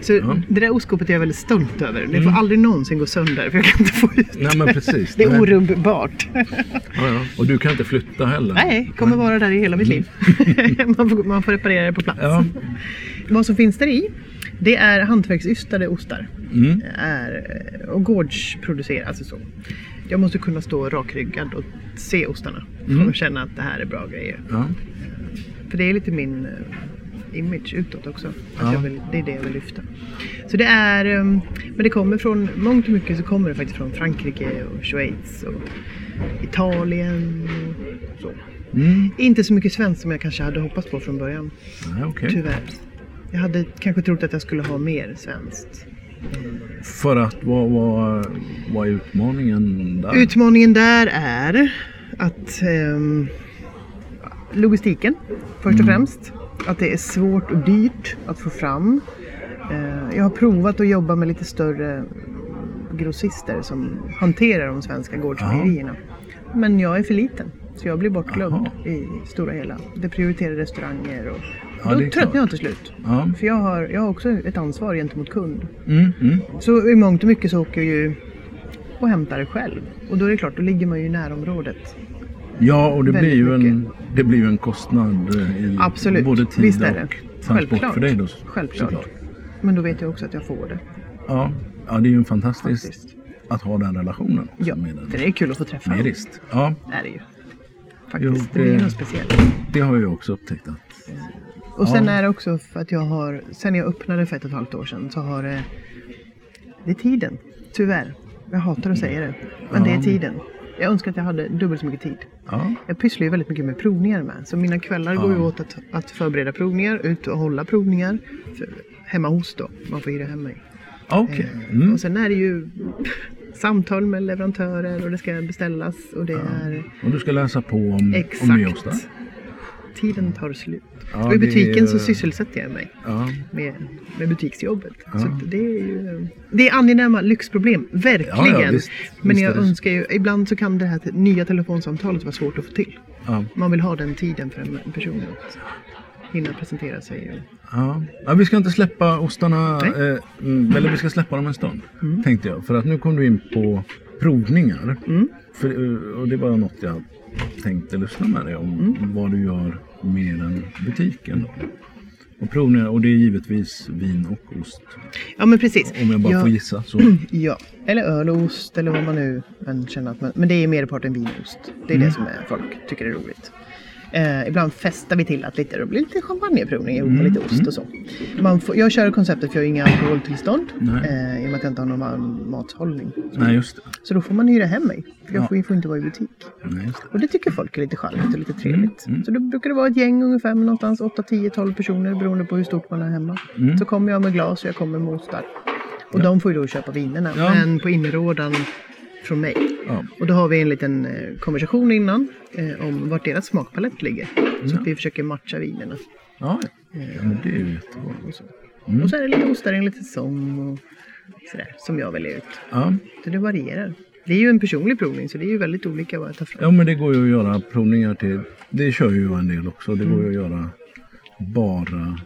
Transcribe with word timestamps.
Så 0.00 0.12
Ja. 0.12 0.36
det 0.48 0.60
där 0.60 0.74
ostskåpet 0.74 1.08
är 1.08 1.12
jag 1.12 1.20
väldigt 1.20 1.38
stolt 1.38 1.82
över. 1.82 2.00
Det 2.00 2.06
får 2.06 2.16
Mm. 2.16 2.34
aldrig 2.34 2.58
någonsin 2.58 2.98
gå 2.98 3.06
sönder 3.06 3.50
för 3.50 3.58
jag 3.58 3.64
kan 3.64 3.80
inte 3.80 3.92
få 3.92 4.10
ut 4.16 4.32
det. 4.32 4.38
Nej 4.44 4.56
men 4.56 4.66
precis. 4.74 5.14
Det 5.16 5.24
är 5.24 5.40
orubbbart. 5.40 6.28
Ja, 6.34 6.44
ja. 6.96 7.20
Och 7.38 7.46
du 7.46 7.58
kan 7.58 7.70
inte 7.70 7.84
flytta 7.84 8.26
heller? 8.26 8.54
Nej, 8.54 8.92
kommer 8.96 9.16
vara 9.16 9.38
där 9.38 9.50
i 9.50 9.58
hela 9.58 9.76
mitt 9.76 9.88
liv. 9.88 10.08
man, 10.98 11.10
får, 11.10 11.24
man 11.24 11.42
får 11.42 11.52
reparera 11.52 11.86
det 11.86 11.92
på 11.92 12.00
plats. 12.00 12.18
Ja. 12.22 12.44
Vad 13.28 13.46
som 13.46 13.56
finns 13.56 13.78
där 13.78 13.86
i, 13.86 14.08
det 14.58 14.76
är 14.76 15.00
hantverksystade 15.00 15.88
ostar. 15.88 16.28
Mm. 16.54 16.82
Är, 16.98 17.60
eh, 17.84 17.88
och 17.88 18.04
gårdsproducerade, 18.04 19.08
alltså 19.08 19.24
så. 19.24 19.38
Jag 20.08 20.20
måste 20.20 20.38
kunna 20.38 20.60
stå 20.60 20.88
rakryggad 20.88 21.54
och 21.54 21.64
se 21.96 22.26
ostarna. 22.26 22.62
Mm. 22.88 23.06
Och 23.08 23.14
känna 23.14 23.42
att 23.42 23.56
det 23.56 23.62
här 23.62 23.80
är 23.80 23.84
bra 23.84 24.06
grejer. 24.06 24.40
Ja. 24.50 24.66
För 25.72 25.78
det 25.78 25.84
är 25.84 25.94
lite 25.94 26.10
min 26.10 26.46
eh, 26.46 27.38
image 27.38 27.74
utåt 27.74 28.06
också. 28.06 28.28
Att 28.56 28.72
Ja. 28.72 28.80
vill, 28.80 29.00
det 29.12 29.18
är 29.18 29.22
det 29.22 29.32
jag 29.32 29.42
vill 29.42 29.52
lyfta. 29.52 29.82
Så 30.48 30.56
det 30.56 30.64
är, 30.64 31.04
eh, 31.04 31.24
men 31.24 31.42
det 31.76 31.90
kommer 31.90 32.18
från, 32.18 32.48
mångt 32.56 32.86
och 32.86 32.92
mycket 32.92 33.16
så 33.16 33.22
kommer 33.22 33.48
det 33.48 33.54
faktiskt 33.54 33.76
från 33.76 33.92
Frankrike 33.92 34.64
och 34.64 34.84
Schweiz 34.84 35.42
och 35.42 35.62
Italien 36.42 37.48
och 38.14 38.20
så. 38.20 38.30
Mm. 38.76 39.10
Inte 39.18 39.44
så 39.44 39.54
mycket 39.54 39.72
svenskt 39.72 40.02
som 40.02 40.10
jag 40.10 40.20
kanske 40.20 40.42
hade 40.42 40.60
hoppats 40.60 40.90
på 40.90 41.00
från 41.00 41.18
början. 41.18 41.50
Nej, 41.94 42.04
okej. 42.04 42.30
Tyvärr. 42.30 42.60
Jag 43.30 43.40
hade 43.40 43.64
kanske 43.78 44.02
trott 44.02 44.22
att 44.22 44.32
jag 44.32 44.42
skulle 44.42 44.62
ha 44.62 44.78
mer 44.78 45.14
svenskt. 45.18 45.86
För 46.82 47.16
att 47.16 47.36
vad, 47.42 47.70
vad, 47.70 48.26
vad 48.74 48.88
är 48.88 48.90
utmaningen 48.90 50.00
där? 50.00 50.16
Utmaningen 50.16 50.72
där 50.72 51.10
är 51.12 51.72
att 52.18 52.62
ehm, 52.62 53.28
logistiken 54.52 55.14
först 55.60 55.80
och 55.80 55.86
främst. 55.86 56.32
Att 56.66 56.78
det 56.78 56.92
är 56.92 56.96
svårt 56.96 57.50
och 57.50 57.58
dyrt 57.58 58.16
att 58.26 58.38
få 58.38 58.50
fram. 58.50 59.00
Eh, 59.70 60.16
jag 60.16 60.22
har 60.22 60.30
provat 60.30 60.80
att 60.80 60.88
jobba 60.88 61.16
med 61.16 61.28
lite 61.28 61.44
större 61.44 62.04
grossister 62.92 63.62
som 63.62 63.98
hanterar 64.16 64.66
de 64.66 64.82
svenska 64.82 65.16
gårdsmejerierna. 65.16 65.96
Men 66.54 66.80
jag 66.80 66.98
är 66.98 67.02
för 67.02 67.14
liten. 67.14 67.52
Så 67.76 67.88
jag 67.88 67.98
blir 67.98 68.10
bortglömd 68.10 68.68
i 68.86 69.08
stora 69.26 69.52
hela. 69.52 69.76
Det 69.96 70.08
prioriterar 70.08 70.54
restauranger 70.54 71.28
och 71.28 71.38
Ja, 71.84 71.94
då 71.94 72.10
tröttnar 72.10 72.40
jag 72.40 72.50
till 72.50 72.58
slut. 72.58 72.92
Ja. 73.04 73.30
För 73.38 73.46
jag 73.46 73.54
har, 73.54 73.82
jag 73.82 74.00
har 74.00 74.08
också 74.08 74.30
ett 74.30 74.56
ansvar 74.56 74.94
gentemot 74.94 75.30
kund. 75.30 75.66
Mm, 75.86 76.12
mm. 76.20 76.38
Så 76.60 76.88
i 76.90 76.96
mångt 76.96 77.22
och 77.22 77.28
mycket 77.28 77.50
så 77.50 77.60
åker 77.60 77.80
jag 77.80 77.84
ju 77.84 78.14
och 79.00 79.08
hämtar 79.08 79.38
det 79.38 79.46
själv. 79.46 79.80
Och 80.10 80.18
då 80.18 80.24
är 80.24 80.30
det 80.30 80.36
klart, 80.36 80.56
då 80.56 80.62
ligger 80.62 80.86
man 80.86 81.00
ju 81.00 81.06
i 81.06 81.08
närområdet. 81.08 81.96
Ja, 82.62 82.88
och 82.88 83.04
det 83.04 83.12
blir, 83.12 83.34
ju 83.34 83.54
en, 83.54 83.88
det 84.14 84.24
blir 84.24 84.38
ju 84.38 84.46
en 84.46 84.58
kostnad 84.58 85.34
eh, 85.36 85.64
i 85.64 85.76
Absolut, 85.80 86.24
både 86.24 86.46
tid 86.46 86.64
visst 86.64 86.80
är 86.82 86.94
det. 86.94 87.02
och 87.04 87.10
transport 87.44 87.68
Självklart. 87.68 87.94
för 87.94 88.00
dig 88.00 88.14
då. 88.14 88.26
Självklart. 88.44 88.90
såklart. 88.90 89.08
Men 89.60 89.74
då 89.74 89.82
vet 89.82 90.00
jag 90.00 90.10
också 90.10 90.24
att 90.24 90.34
jag 90.34 90.46
får 90.46 90.68
det. 90.68 90.78
Ja, 91.28 91.52
ja, 91.88 91.98
det 91.98 92.08
är 92.08 92.10
ju 92.10 92.24
fantastiskt 92.24 92.84
Faktiskt. 92.86 93.16
att 93.48 93.62
ha 93.62 93.78
den 93.78 93.96
relationen. 93.96 94.48
Ja, 94.56 94.76
med 94.76 94.90
en 94.98 95.10
för 95.10 95.18
det 95.18 95.26
är 95.26 95.30
kul 95.32 95.50
att 95.50 95.58
få 95.58 95.64
träffa 95.64 95.90
mejerist. 95.90 96.40
Ja, 96.50 96.74
Är 96.92 97.02
det 97.02 97.08
ju. 97.08 97.18
faktiskt. 98.08 98.24
Jo, 98.24 98.32
det... 98.32 98.58
det- 98.58 98.64
blir 98.64 98.82
något 98.82 98.92
speciellt. 98.92 99.34
Det 99.72 99.80
har 99.80 99.96
jag 99.96 100.12
också 100.12 100.32
upptäckt. 100.32 100.68
Att, 100.68 100.74
Och 101.76 101.88
sen 101.88 102.04
Ja. 102.04 102.10
är 102.10 102.22
det 102.22 102.28
också 102.28 102.58
för 102.58 102.80
att 102.80 102.92
jag 102.92 103.00
har, 103.00 103.42
sen 103.50 103.74
jag 103.74 103.86
öppnade 103.86 104.26
för 104.26 104.36
ett 104.36 104.44
och 104.44 104.50
ett 104.50 104.56
halvt 104.56 104.74
år 104.74 104.84
sedan 104.84 105.10
så 105.10 105.20
har 105.20 105.42
det, 105.42 105.62
det 106.84 106.90
är 106.90 106.94
tiden. 106.94 107.38
Tyvärr. 107.72 108.14
Jag 108.50 108.58
hatar 108.58 108.90
att 108.90 108.98
säga 108.98 109.20
det. 109.20 109.34
Men 109.72 109.82
det 109.82 109.90
är 109.90 109.96
Ja. 109.96 110.02
tiden. 110.02 110.34
Jag 110.82 110.92
önskar 110.92 111.10
att 111.10 111.16
jag 111.16 111.24
hade 111.24 111.48
dubbelt 111.48 111.80
så 111.80 111.86
mycket 111.86 112.00
tid. 112.00 112.16
ja, 112.50 112.74
Jag 112.86 112.98
pysslar 112.98 113.24
ju 113.24 113.30
väldigt 113.30 113.48
mycket 113.48 113.64
med 113.64 113.78
provningar 113.78 114.22
med. 114.22 114.48
Så 114.48 114.56
mina 114.56 114.78
kvällar 114.78 115.16
går 115.16 115.32
ju 115.32 115.38
åt 115.40 115.60
att, 115.60 115.76
att 115.90 116.10
förbereda 116.10 116.52
provningar, 116.52 117.06
ut 117.06 117.26
och 117.26 117.38
hålla 117.38 117.64
provningar. 117.64 118.18
För, 118.58 118.68
hemma 119.04 119.28
hos 119.28 119.54
då. 119.54 119.68
Man 119.90 120.00
får 120.00 120.10
hyra 120.10 120.24
hem 120.24 120.42
mig. 120.42 120.56
okej. 121.08 121.50
Eh, 121.68 121.74
Mm. 121.74 121.92
Och 121.92 122.00
sen 122.00 122.16
är 122.16 122.28
det 122.28 122.34
ju 122.34 122.68
samtal 123.54 124.06
med 124.06 124.22
leverantörer 124.22 125.04
och 125.04 125.10
det 125.10 125.18
ska 125.18 125.32
beställas 125.42 125.94
och 126.16 126.26
det 126.26 126.32
är 126.32 126.84
Och 127.04 127.10
du 127.10 127.18
ska 127.18 127.32
läsa 127.32 127.62
på 127.62 127.76
om, 127.76 128.14
om 128.42 128.56
nyostar? 128.56 128.94
Tiden 129.94 130.32
tar 130.32 130.52
slut. 130.52 130.82
Ja, 131.12 131.26
och 131.26 131.34
i 131.34 131.38
butiken 131.38 131.82
är- 131.84 131.86
så 131.86 131.98
sysselsätter 131.98 132.60
jag 132.60 132.70
mig 132.70 132.90
Ja, 133.06 133.28
med, 133.50 133.74
med 134.18 134.28
butiksjobbet. 134.28 134.92
Ja. 135.12 135.18
Så 135.18 135.28
det 135.46 135.56
är 135.56 135.86
ju 135.86 136.26
det 136.50 136.68
är 136.68 136.74
angenäma 136.74 137.20
lyxproblem, 137.20 137.88
verkligen. 137.92 138.72
Visst. 138.72 138.90
Men 139.20 139.28
Visst 139.28 139.42
jag 139.42 139.56
önskar 139.56 139.90
ju, 139.90 140.06
ibland 140.10 140.48
så 140.48 140.56
kan 140.56 140.78
det 140.78 140.86
här 140.86 141.00
nya 141.12 141.44
telefonsamtalet 141.44 142.22
vara 142.24 142.32
svårt 142.32 142.58
att 142.58 142.64
få 142.64 142.72
till. 142.72 142.98
Man 143.54 143.70
vill 143.70 143.80
ha 143.80 143.96
den 143.96 144.14
tiden 144.14 144.50
för 144.50 144.60
en 144.62 144.92
person 144.92 145.22
att 145.32 145.58
hinna 146.32 146.52
presentera 146.58 147.00
sig. 147.00 147.42
Ja. 147.72 148.02
ja, 148.26 148.34
vi 148.34 148.44
ska 148.44 148.56
inte 148.56 148.70
släppa 148.70 149.18
ostarna, 149.18 149.80
eh, 149.86 150.18
mm, 150.46 150.76
eller 150.76 150.90
vi 150.90 150.96
ska 150.96 151.10
släppa 151.10 151.36
dem 151.36 151.46
en 151.46 151.54
stund. 151.54 151.80
Mm. 152.02 152.22
Tänkte 152.22 152.48
jag. 152.48 152.66
För 152.66 152.74
att 152.74 152.84
nu 152.84 152.98
kom 152.98 153.16
du 153.16 153.26
in 153.26 153.40
på 153.54 153.84
provningar. 154.20 154.96
Mm. 155.06 155.28
För, 155.54 155.68
eh, 155.84 156.20
och 156.20 156.28
det 156.28 156.36
var 156.36 156.56
något 156.56 156.74
jag 156.80 157.02
tänkte 157.62 157.96
lyssna 157.96 158.26
med 158.28 158.46
dig 158.46 158.56
om. 158.56 158.80
Mm. 158.80 159.14
Vad 159.14 159.30
du 159.30 159.44
gör 159.44 159.78
mer 160.02 160.34
än 160.34 160.64
butiken. 160.86 161.42
Då. 161.60 161.66
Och 162.40 162.50
provningar, 162.50 162.86
och 162.88 163.00
det 163.00 163.08
är 163.08 163.16
givetvis 163.16 163.88
vin 163.90 164.26
och 164.30 164.56
ost. 164.60 164.82
ja 165.38 165.46
men 165.46 165.58
precis. 165.58 165.92
Om 166.02 166.10
jag 166.10 166.20
bara 166.20 166.32
ja, 166.32 166.40
får 166.40 166.48
gissa 166.48 166.82
så. 166.82 167.00
Ja, 167.30 167.58
eller 167.86 168.02
öl 168.02 168.28
och 168.30 168.36
ost 168.36 168.78
eller 168.78 168.90
vad 168.90 169.04
man 169.04 169.14
nu 169.14 169.42
än 169.66 169.86
känner 169.86 170.10
att 170.10 170.20
man... 170.20 170.32
Men 170.34 170.48
det 170.48 170.54
är 170.54 170.68
merparten 170.68 171.12
vinost. 171.12 171.58
Det 171.86 171.92
är 171.92 171.96
Mm. 171.96 172.08
det 172.08 172.14
som 172.14 172.22
är, 172.26 172.44
folk 172.48 172.88
tycker 172.88 173.04
är 173.06 173.10
roligt. 173.10 173.52
Eh, 174.12 174.48
ibland 174.48 174.72
festar 174.72 175.16
vi 175.16 175.24
till 175.24 175.44
att 175.44 175.56
lite, 175.58 175.78
det 175.78 175.86
blir 175.86 176.00
lite 176.00 176.20
champagneprovning 176.22 176.96
ihop 176.96 177.10
med 177.10 177.24
lite 177.24 177.40
ost 177.40 177.66
och 177.66 177.74
så. 177.74 177.86
Man 178.40 178.60
får, 178.60 178.76
jag 178.76 178.92
kör 178.92 179.10
konceptet 179.10 179.52
för 179.52 179.58
jag 179.58 179.62
har 179.64 179.68
inga 179.68 179.84
alkoholtillstånd. 179.84 180.72
Eh, 181.04 181.42
I 181.42 181.46
och 181.46 181.50
med 181.50 181.54
att 181.54 181.62
jag 181.62 181.70
inte 181.70 181.82
har 181.82 181.86
någon 181.88 182.50
mathållning. 182.50 183.12
Nej, 183.32 183.54
just 183.54 183.76
det. 183.76 183.82
Så 184.02 184.14
då 184.14 184.20
får 184.20 184.34
man 184.34 184.48
hyra 184.48 184.66
hem 184.66 184.82
mig. 184.82 185.04
För 185.26 185.34
jag 185.34 185.42
Ja. 185.42 185.48
får, 185.48 185.56
jag 185.56 185.66
får 185.66 185.76
inte 185.76 185.88
vara 185.88 185.98
i 185.98 186.00
butik. 186.00 186.30
Nej, 186.64 186.86
just 186.86 187.02
det. 187.02 187.08
Och 187.12 187.20
det 187.20 187.28
tycker 187.28 187.50
folk 187.50 187.76
är 187.76 187.82
lite 187.82 187.96
charmigt 187.96 188.32
och 188.32 188.38
lite 188.38 188.52
trevligt. 188.52 189.06
Mm, 189.06 189.14
mm. 189.14 189.24
Så 189.24 189.30
då 189.30 189.40
brukar 189.40 189.70
det 189.70 189.74
vara 189.76 189.86
ett 189.88 189.96
gäng 189.96 190.22
ungefär 190.22 190.54
med 190.54 190.66
någonstans 190.66 191.00
8, 191.00 191.22
10, 191.22 191.50
12 191.50 191.74
personer 191.74 192.14
beroende 192.14 192.44
på 192.44 192.56
hur 192.56 192.64
stort 192.64 192.90
man 192.90 193.02
är 193.02 193.10
hemma. 193.10 193.38
Mm. 193.58 193.78
Så 193.78 193.84
kommer 193.84 194.12
jag 194.12 194.22
med 194.22 194.32
glas 194.32 194.62
och 194.62 194.68
jag 194.68 194.76
kommer 194.76 194.98
med 194.98 195.14
ostar. 195.14 195.44
Och 196.12 196.20
de 196.22 196.40
får 196.40 196.52
ju 196.52 196.58
då 196.58 196.66
köpa 196.66 196.92
vinerna. 196.92 197.30
Ja. 197.36 197.54
Men 197.54 197.78
på 197.78 197.90
inrådan 197.90 198.52
från 199.22 199.40
mig. 199.40 199.56
Ja. 199.86 200.04
Och 200.20 200.26
då 200.26 200.34
har 200.34 200.48
vi 200.48 200.60
en 200.60 200.68
liten 200.68 201.06
eh, 201.06 201.38
konversation 201.40 201.92
innan 201.92 202.28
eh, 202.52 202.86
om 202.86 203.08
vart 203.08 203.24
deras 203.24 203.46
smakpalett 203.46 204.02
ligger. 204.02 204.28
Så 204.66 204.76
att 204.76 204.86
vi 204.86 204.94
försöker 204.96 205.22
matcha 205.22 205.58
vinerna. 205.58 205.96
Ja, 206.38 206.60
ja. 206.92 207.00
ja 207.16 207.22
men 207.22 207.36
det 207.42 207.48
är 207.48 207.58
ju 207.58 207.72
jättebra. 207.74 208.14
Och 208.28 208.34
så, 208.34 208.44
Mm. 208.88 209.02
och 209.02 209.10
så 209.10 209.16
är 209.16 209.20
det 209.20 209.28
lite 209.28 209.44
ostar 209.50 209.72
enligt 209.72 209.96
säsong 209.96 210.58
och 210.58 210.78
sådär 211.50 211.74
som 211.78 211.98
jag 211.98 212.12
väljer 212.12 212.36
ut. 212.36 212.42
Ja. 212.70 212.94
Så 213.24 213.30
det 213.30 213.38
varierar. 213.38 213.94
Det 214.26 214.32
är 214.34 214.38
ju 214.38 214.48
en 214.48 214.60
personlig 214.60 214.98
provning 214.98 215.28
så 215.28 215.38
det 215.38 215.44
är 215.44 215.48
ju 215.48 215.58
väldigt 215.58 215.86
olika 215.86 216.18
vad 216.18 216.28
jag 216.28 216.36
tar 216.36 216.46
fram. 216.46 216.62
ja, 216.64 216.70
men 216.70 216.86
det 216.86 216.94
går 216.94 217.14
ju 217.14 217.22
att 217.24 217.30
göra 217.30 217.60
provningar 217.60 218.14
till. 218.14 218.40
Det 218.70 218.92
kör 218.92 219.10
ju 219.10 219.22
jag 219.24 219.38
en 219.38 219.48
del 219.48 219.68
också. 219.68 219.94
Det 219.94 220.04
går 220.04 220.12
Mm. 220.12 220.22
ju 220.24 220.28
att 220.28 220.50
göra 220.50 220.68
bara, 221.38 222.18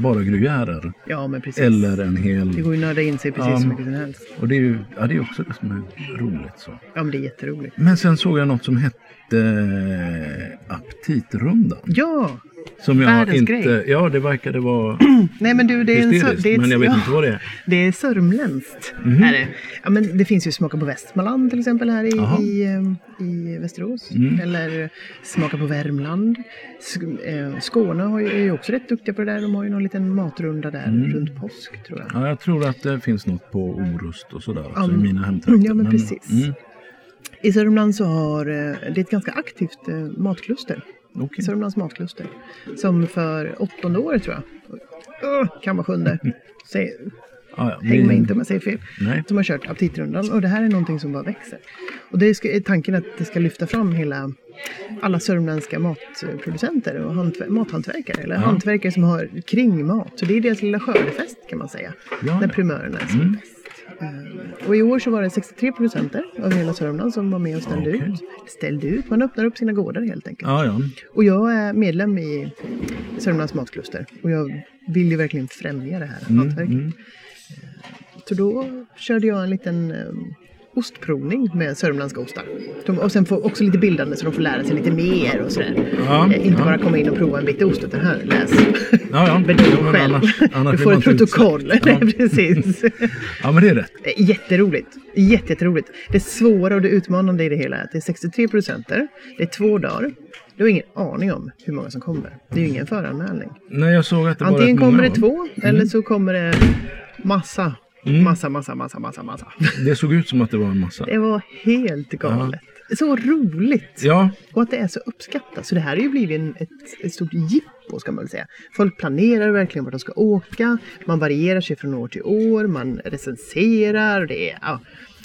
bara 0.00 0.22
gruyärer. 0.22 0.92
Ja 1.06 1.26
men 1.28 1.40
precis. 1.40 1.62
Eller 1.64 1.98
en 1.98 2.14
Det 2.14 2.20
hel. 2.20 2.62
går 2.62 2.74
ju 2.74 2.80
att 2.82 2.88
nörda 2.88 3.02
in 3.02 3.18
sig 3.18 3.32
precis 3.32 3.50
Ja. 3.50 3.58
så 3.60 3.66
mycket 3.66 3.84
som 3.84 3.94
helst. 3.94 4.22
Och 4.40 4.48
det 4.48 4.54
är 4.56 4.60
ju 4.60 4.78
ja, 4.98 5.06
det 5.06 5.14
är 5.14 5.20
också 5.20 5.42
det 5.42 5.54
som 5.54 5.70
är 5.70 6.16
roligt. 6.18 6.52
Så. 6.56 6.70
Ja 6.94 7.02
men 7.02 7.10
det 7.10 7.18
är 7.18 7.22
jätteroligt. 7.22 7.76
Men 7.76 7.96
sen 7.96 8.16
såg 8.16 8.38
jag 8.38 8.48
något 8.48 8.64
som 8.64 8.76
hette 8.76 9.38
eh, 10.68 10.74
Aptitrundan. 10.76 11.78
Ja! 11.84 12.30
Som 12.80 13.00
jag 13.00 13.06
Världens 13.06 13.38
inte, 13.38 13.52
grej. 13.52 13.84
ja 13.86 14.08
det 14.08 14.20
verkade 14.20 14.60
vara 14.60 14.98
Nej 15.40 15.54
men 15.54 15.66
du 15.66 15.84
det 15.84 15.98
är 15.98 16.02
en 16.02 16.10
det 16.10 16.16
är 16.18 16.54
ett, 16.54 16.60
Men 16.60 16.70
jag 16.70 16.78
vet 16.78 16.88
ja, 16.88 16.94
inte 16.94 17.10
vad 17.10 17.22
det 17.22 17.28
är. 17.28 17.42
Det 17.66 17.76
är 17.86 17.92
sörmländskt. 17.92 18.94
Mhm. 19.04 19.22
Är 19.22 19.32
det. 19.32 19.48
Ja, 19.84 19.90
men 19.90 20.18
det 20.18 20.24
finns 20.24 20.46
ju 20.46 20.52
Smaka 20.52 20.78
på 20.78 20.84
Västmanland 20.84 21.50
till 21.50 21.58
exempel 21.58 21.90
här 21.90 22.04
i, 22.04 22.42
i, 22.44 22.62
eh, 22.64 23.26
i 23.26 23.58
Västerås. 23.58 24.10
Mm. 24.10 24.40
Eller 24.40 24.90
Smaka 25.22 25.58
på 25.58 25.66
Värmland. 25.66 26.36
Eh, 27.24 27.58
Skåne 27.60 28.02
har 28.02 28.20
ju, 28.20 28.26
är 28.28 28.38
ju 28.38 28.52
också 28.52 28.72
rätt 28.72 28.88
duktiga 28.88 29.14
på 29.14 29.24
det 29.24 29.32
där. 29.32 29.40
De 29.40 29.54
har 29.54 29.64
ju 29.64 29.70
någon 29.70 29.82
liten 29.82 30.14
matrunda 30.14 30.70
där 30.70 30.84
Mm. 30.88 31.12
runt 31.12 31.36
påsk 31.40 31.84
tror 31.86 31.98
jag. 31.98 32.22
Ja, 32.22 32.28
jag 32.28 32.40
tror 32.40 32.66
att 32.68 32.82
det 32.82 33.00
finns 33.00 33.26
något 33.26 33.50
på 33.52 33.70
Orust 33.70 34.32
och 34.32 34.42
sådär 34.42 34.60
också 34.66 34.72
Ja, 34.80 34.84
i 34.84 34.88
men- 34.88 35.02
mina 35.02 35.22
hemtrakter. 35.26 35.66
ja, 35.68 35.74
men 35.74 35.90
precis. 35.90 36.30
Mm, 36.42 36.54
I 37.42 37.52
Sörmland 37.52 37.94
så 37.94 38.04
har 38.04 38.46
eh, 38.46 38.92
det 38.94 39.00
ett 39.00 39.10
ganska 39.10 39.32
aktivt 39.32 39.78
matkluster. 40.16 40.82
Okej. 41.14 41.44
Sörmlands 41.44 41.76
matkluster. 41.76 42.26
Som 42.76 43.06
för 43.06 43.62
åttonde 43.62 43.98
året 43.98 44.22
tror 44.22 44.34
jag. 44.34 44.42
Öh, 45.40 45.46
kan 45.62 45.76
vara 45.76 45.84
sjunde. 45.84 46.18
Säg, 46.72 46.96
Ja, 47.56 47.70
ja, 47.82 47.88
häng 47.88 48.06
mig 48.06 48.16
inte 48.16 48.32
om 48.32 48.38
jag 48.38 48.46
säger 48.46 48.60
fel. 48.60 48.78
Nej. 49.00 49.24
Som 49.28 49.36
har 49.36 49.44
kört 49.44 49.66
aptitrundan 49.70 50.30
och 50.32 50.40
det 50.40 50.48
här 50.48 50.62
är 50.64 50.68
någonting 50.68 51.00
som 51.00 51.12
bara 51.12 51.22
växer. 51.22 51.58
Och 52.10 52.18
det 52.18 52.26
är 52.44 52.60
tanken 52.60 52.94
att 52.94 53.04
det 53.18 53.24
ska 53.24 53.38
lyfta 53.40 53.66
fram 53.66 53.92
hela 53.92 54.32
alla 55.02 55.20
sörmländska 55.20 55.78
matproducenter 55.78 56.94
och 57.00 57.14
hantver- 57.14 57.48
mathantverkare 57.48 58.22
eller 58.22 58.34
Ja. 58.34 58.40
hantverkare 58.40 58.92
som 58.92 59.02
har 59.02 59.40
kring 59.46 59.86
mat. 59.86 60.12
Så 60.16 60.24
det 60.26 60.36
är 60.36 60.40
deras 60.40 60.62
lilla 60.62 60.80
skördefest 60.80 61.36
kan 61.48 61.58
man 61.58 61.68
säga. 61.68 61.92
Ja, 62.26 62.40
när 62.40 62.48
primörerna 62.48 62.98
är 62.98 63.06
som 63.06 63.20
Mm. 63.20 63.32
bäst. 63.32 63.49
Eh, 64.00 64.68
Och 64.68 64.76
i 64.76 64.82
år 64.82 64.98
så 64.98 65.10
var 65.10 65.22
det 65.22 65.30
63 65.30 65.72
producenter 65.72 66.24
av 66.42 66.52
hela 66.52 66.74
Sörmland 66.74 67.14
som 67.14 67.30
var 67.30 67.38
med 67.38 67.56
och 67.56 67.62
ställde 67.62 67.90
Okej. 67.90 68.08
ut. 68.08 68.20
Ställde 68.50 68.86
ut, 68.86 69.10
man 69.10 69.22
öppnar 69.22 69.44
upp 69.44 69.58
sina 69.58 69.72
gårdar 69.72 70.02
helt 70.02 70.28
enkelt. 70.28 70.48
Ja, 70.48 70.64
ja. 70.64 70.80
Och 71.14 71.24
jag 71.24 71.54
är 71.54 71.72
medlem 71.72 72.18
i 72.18 72.52
Sörmlands 73.18 73.54
matkluster 73.54 74.06
och 74.22 74.30
jag 74.30 74.62
vill 74.88 75.10
ju 75.10 75.16
verkligen 75.16 75.48
främja 75.48 75.98
det 75.98 76.06
här 76.06 76.18
Mm, 76.28 76.38
hantverket. 76.38 76.74
mm. 76.74 76.92
Så 78.28 78.34
då 78.34 78.66
körde 78.96 79.26
jag 79.26 79.42
en 79.44 79.50
liten 79.50 79.90
um, 79.92 80.34
ostprovning 80.76 81.50
med 81.54 81.76
sörmländska 81.78 82.20
ostar. 82.20 82.44
De, 82.86 82.98
och 82.98 83.12
sen 83.12 83.24
får 83.24 83.46
också 83.46 83.64
lite 83.64 83.78
bildande 83.78 84.16
så 84.16 84.24
de 84.24 84.32
får 84.32 84.42
lära 84.42 84.64
sig 84.64 84.74
lite 84.76 84.90
mer 84.90 85.40
och 85.44 85.52
sådär. 85.52 85.74
Ja, 86.06 86.26
Eh, 86.32 86.46
inte 86.46 86.58
ja. 86.60 86.64
bara 86.64 86.78
komma 86.78 86.98
in 86.98 87.08
och 87.10 87.16
prova 87.16 87.38
en 87.38 87.44
bit 87.44 87.62
ost 87.62 87.84
utan 87.84 88.00
här, 88.00 88.18
läs. 88.24 88.52
Ja, 89.12 89.26
ja. 89.28 89.38
Bedöm 89.46 89.84
men 89.84 89.92
själv. 89.92 90.14
annars- 90.14 90.42
annars 90.52 90.76
du 90.76 90.82
får 90.82 90.92
ett 90.92 91.04
protokoll. 91.04 91.72
Ja. 91.74 91.78
Nej, 92.00 92.12
precis. 92.12 92.82
ja, 93.42 93.52
men 93.52 93.62
det 93.62 93.68
är 93.68 93.74
rätt. 93.74 93.90
Eh, 94.02 94.12
Jätteroligt. 94.28 94.88
Jätte, 95.14 95.52
jätteroligt. 95.52 95.88
Det 96.12 96.20
svåra 96.20 96.74
och 96.74 96.82
det 96.82 96.88
utmanande 96.88 97.44
i 97.44 97.48
det 97.48 97.56
hela 97.56 97.76
är 97.76 97.84
att 97.84 97.92
det 97.92 97.98
är 97.98 98.02
63 98.02 98.48
procenter. 98.48 99.08
Det 99.36 99.42
är 99.42 99.46
två 99.46 99.78
dagar. 99.78 100.10
Du 100.56 100.64
har 100.64 100.68
ingen 100.68 100.84
aning 100.94 101.32
om 101.32 101.50
hur 101.64 101.72
många 101.72 101.90
som 101.90 102.00
kommer. 102.00 102.30
Det 102.50 102.60
är 102.60 102.64
ju 102.64 102.68
ingen 102.68 102.86
föranmälning. 102.86 103.50
Nej, 103.70 103.94
jag 103.94 104.04
såg 104.04 104.28
att 104.28 104.38
det 104.38 104.44
Antingen 104.44 104.76
många, 104.78 104.90
kommer 104.90 105.02
det 105.08 105.10
två 105.14 105.48
eller 105.62 105.84
så 105.86 106.02
kommer 106.02 106.32
det 106.32 106.54
massa. 107.16 107.74
Mm. 108.04 108.24
Massa, 108.24 108.48
massa, 108.48 108.74
massa, 108.74 108.98
massa, 108.98 109.22
massa. 109.22 109.46
Det 109.84 109.96
såg 109.96 110.12
ut 110.12 110.28
som 110.28 110.42
att 110.42 110.50
det 110.50 110.56
var 110.56 110.66
en 110.66 110.80
massa. 110.80 111.04
Det 111.04 111.18
var 111.18 111.42
helt 111.64 112.10
galet. 112.10 112.60
Så 112.98 113.16
roligt! 113.16 114.00
Ja, 114.02 114.30
Och 114.52 114.62
att 114.62 114.70
det 114.70 114.76
är 114.76 114.88
så 114.88 115.00
uppskattat. 115.06 115.66
Så 115.66 115.74
det 115.74 115.80
här 115.80 115.96
har 115.96 116.02
ju 116.02 116.08
blivit 116.08 116.40
en, 116.40 116.54
ett, 116.58 116.68
ett 117.02 117.12
stort 117.12 117.32
jippo 117.32 117.98
ska 118.00 118.12
man 118.12 118.24
väl 118.24 118.28
säga. 118.28 118.46
Folk 118.76 118.98
planerar 118.98 119.50
verkligen 119.50 119.84
vart 119.84 119.92
de 119.92 120.00
ska 120.00 120.12
åka. 120.16 120.78
Man 121.06 121.18
varierar 121.18 121.60
sig 121.60 121.76
från 121.76 121.94
år 121.94 122.08
till 122.08 122.22
år. 122.22 122.66
Man 122.66 123.00
recenserar. 123.04 124.26
Det 124.26 124.50
är, 124.50 124.58
ja. 124.62 124.80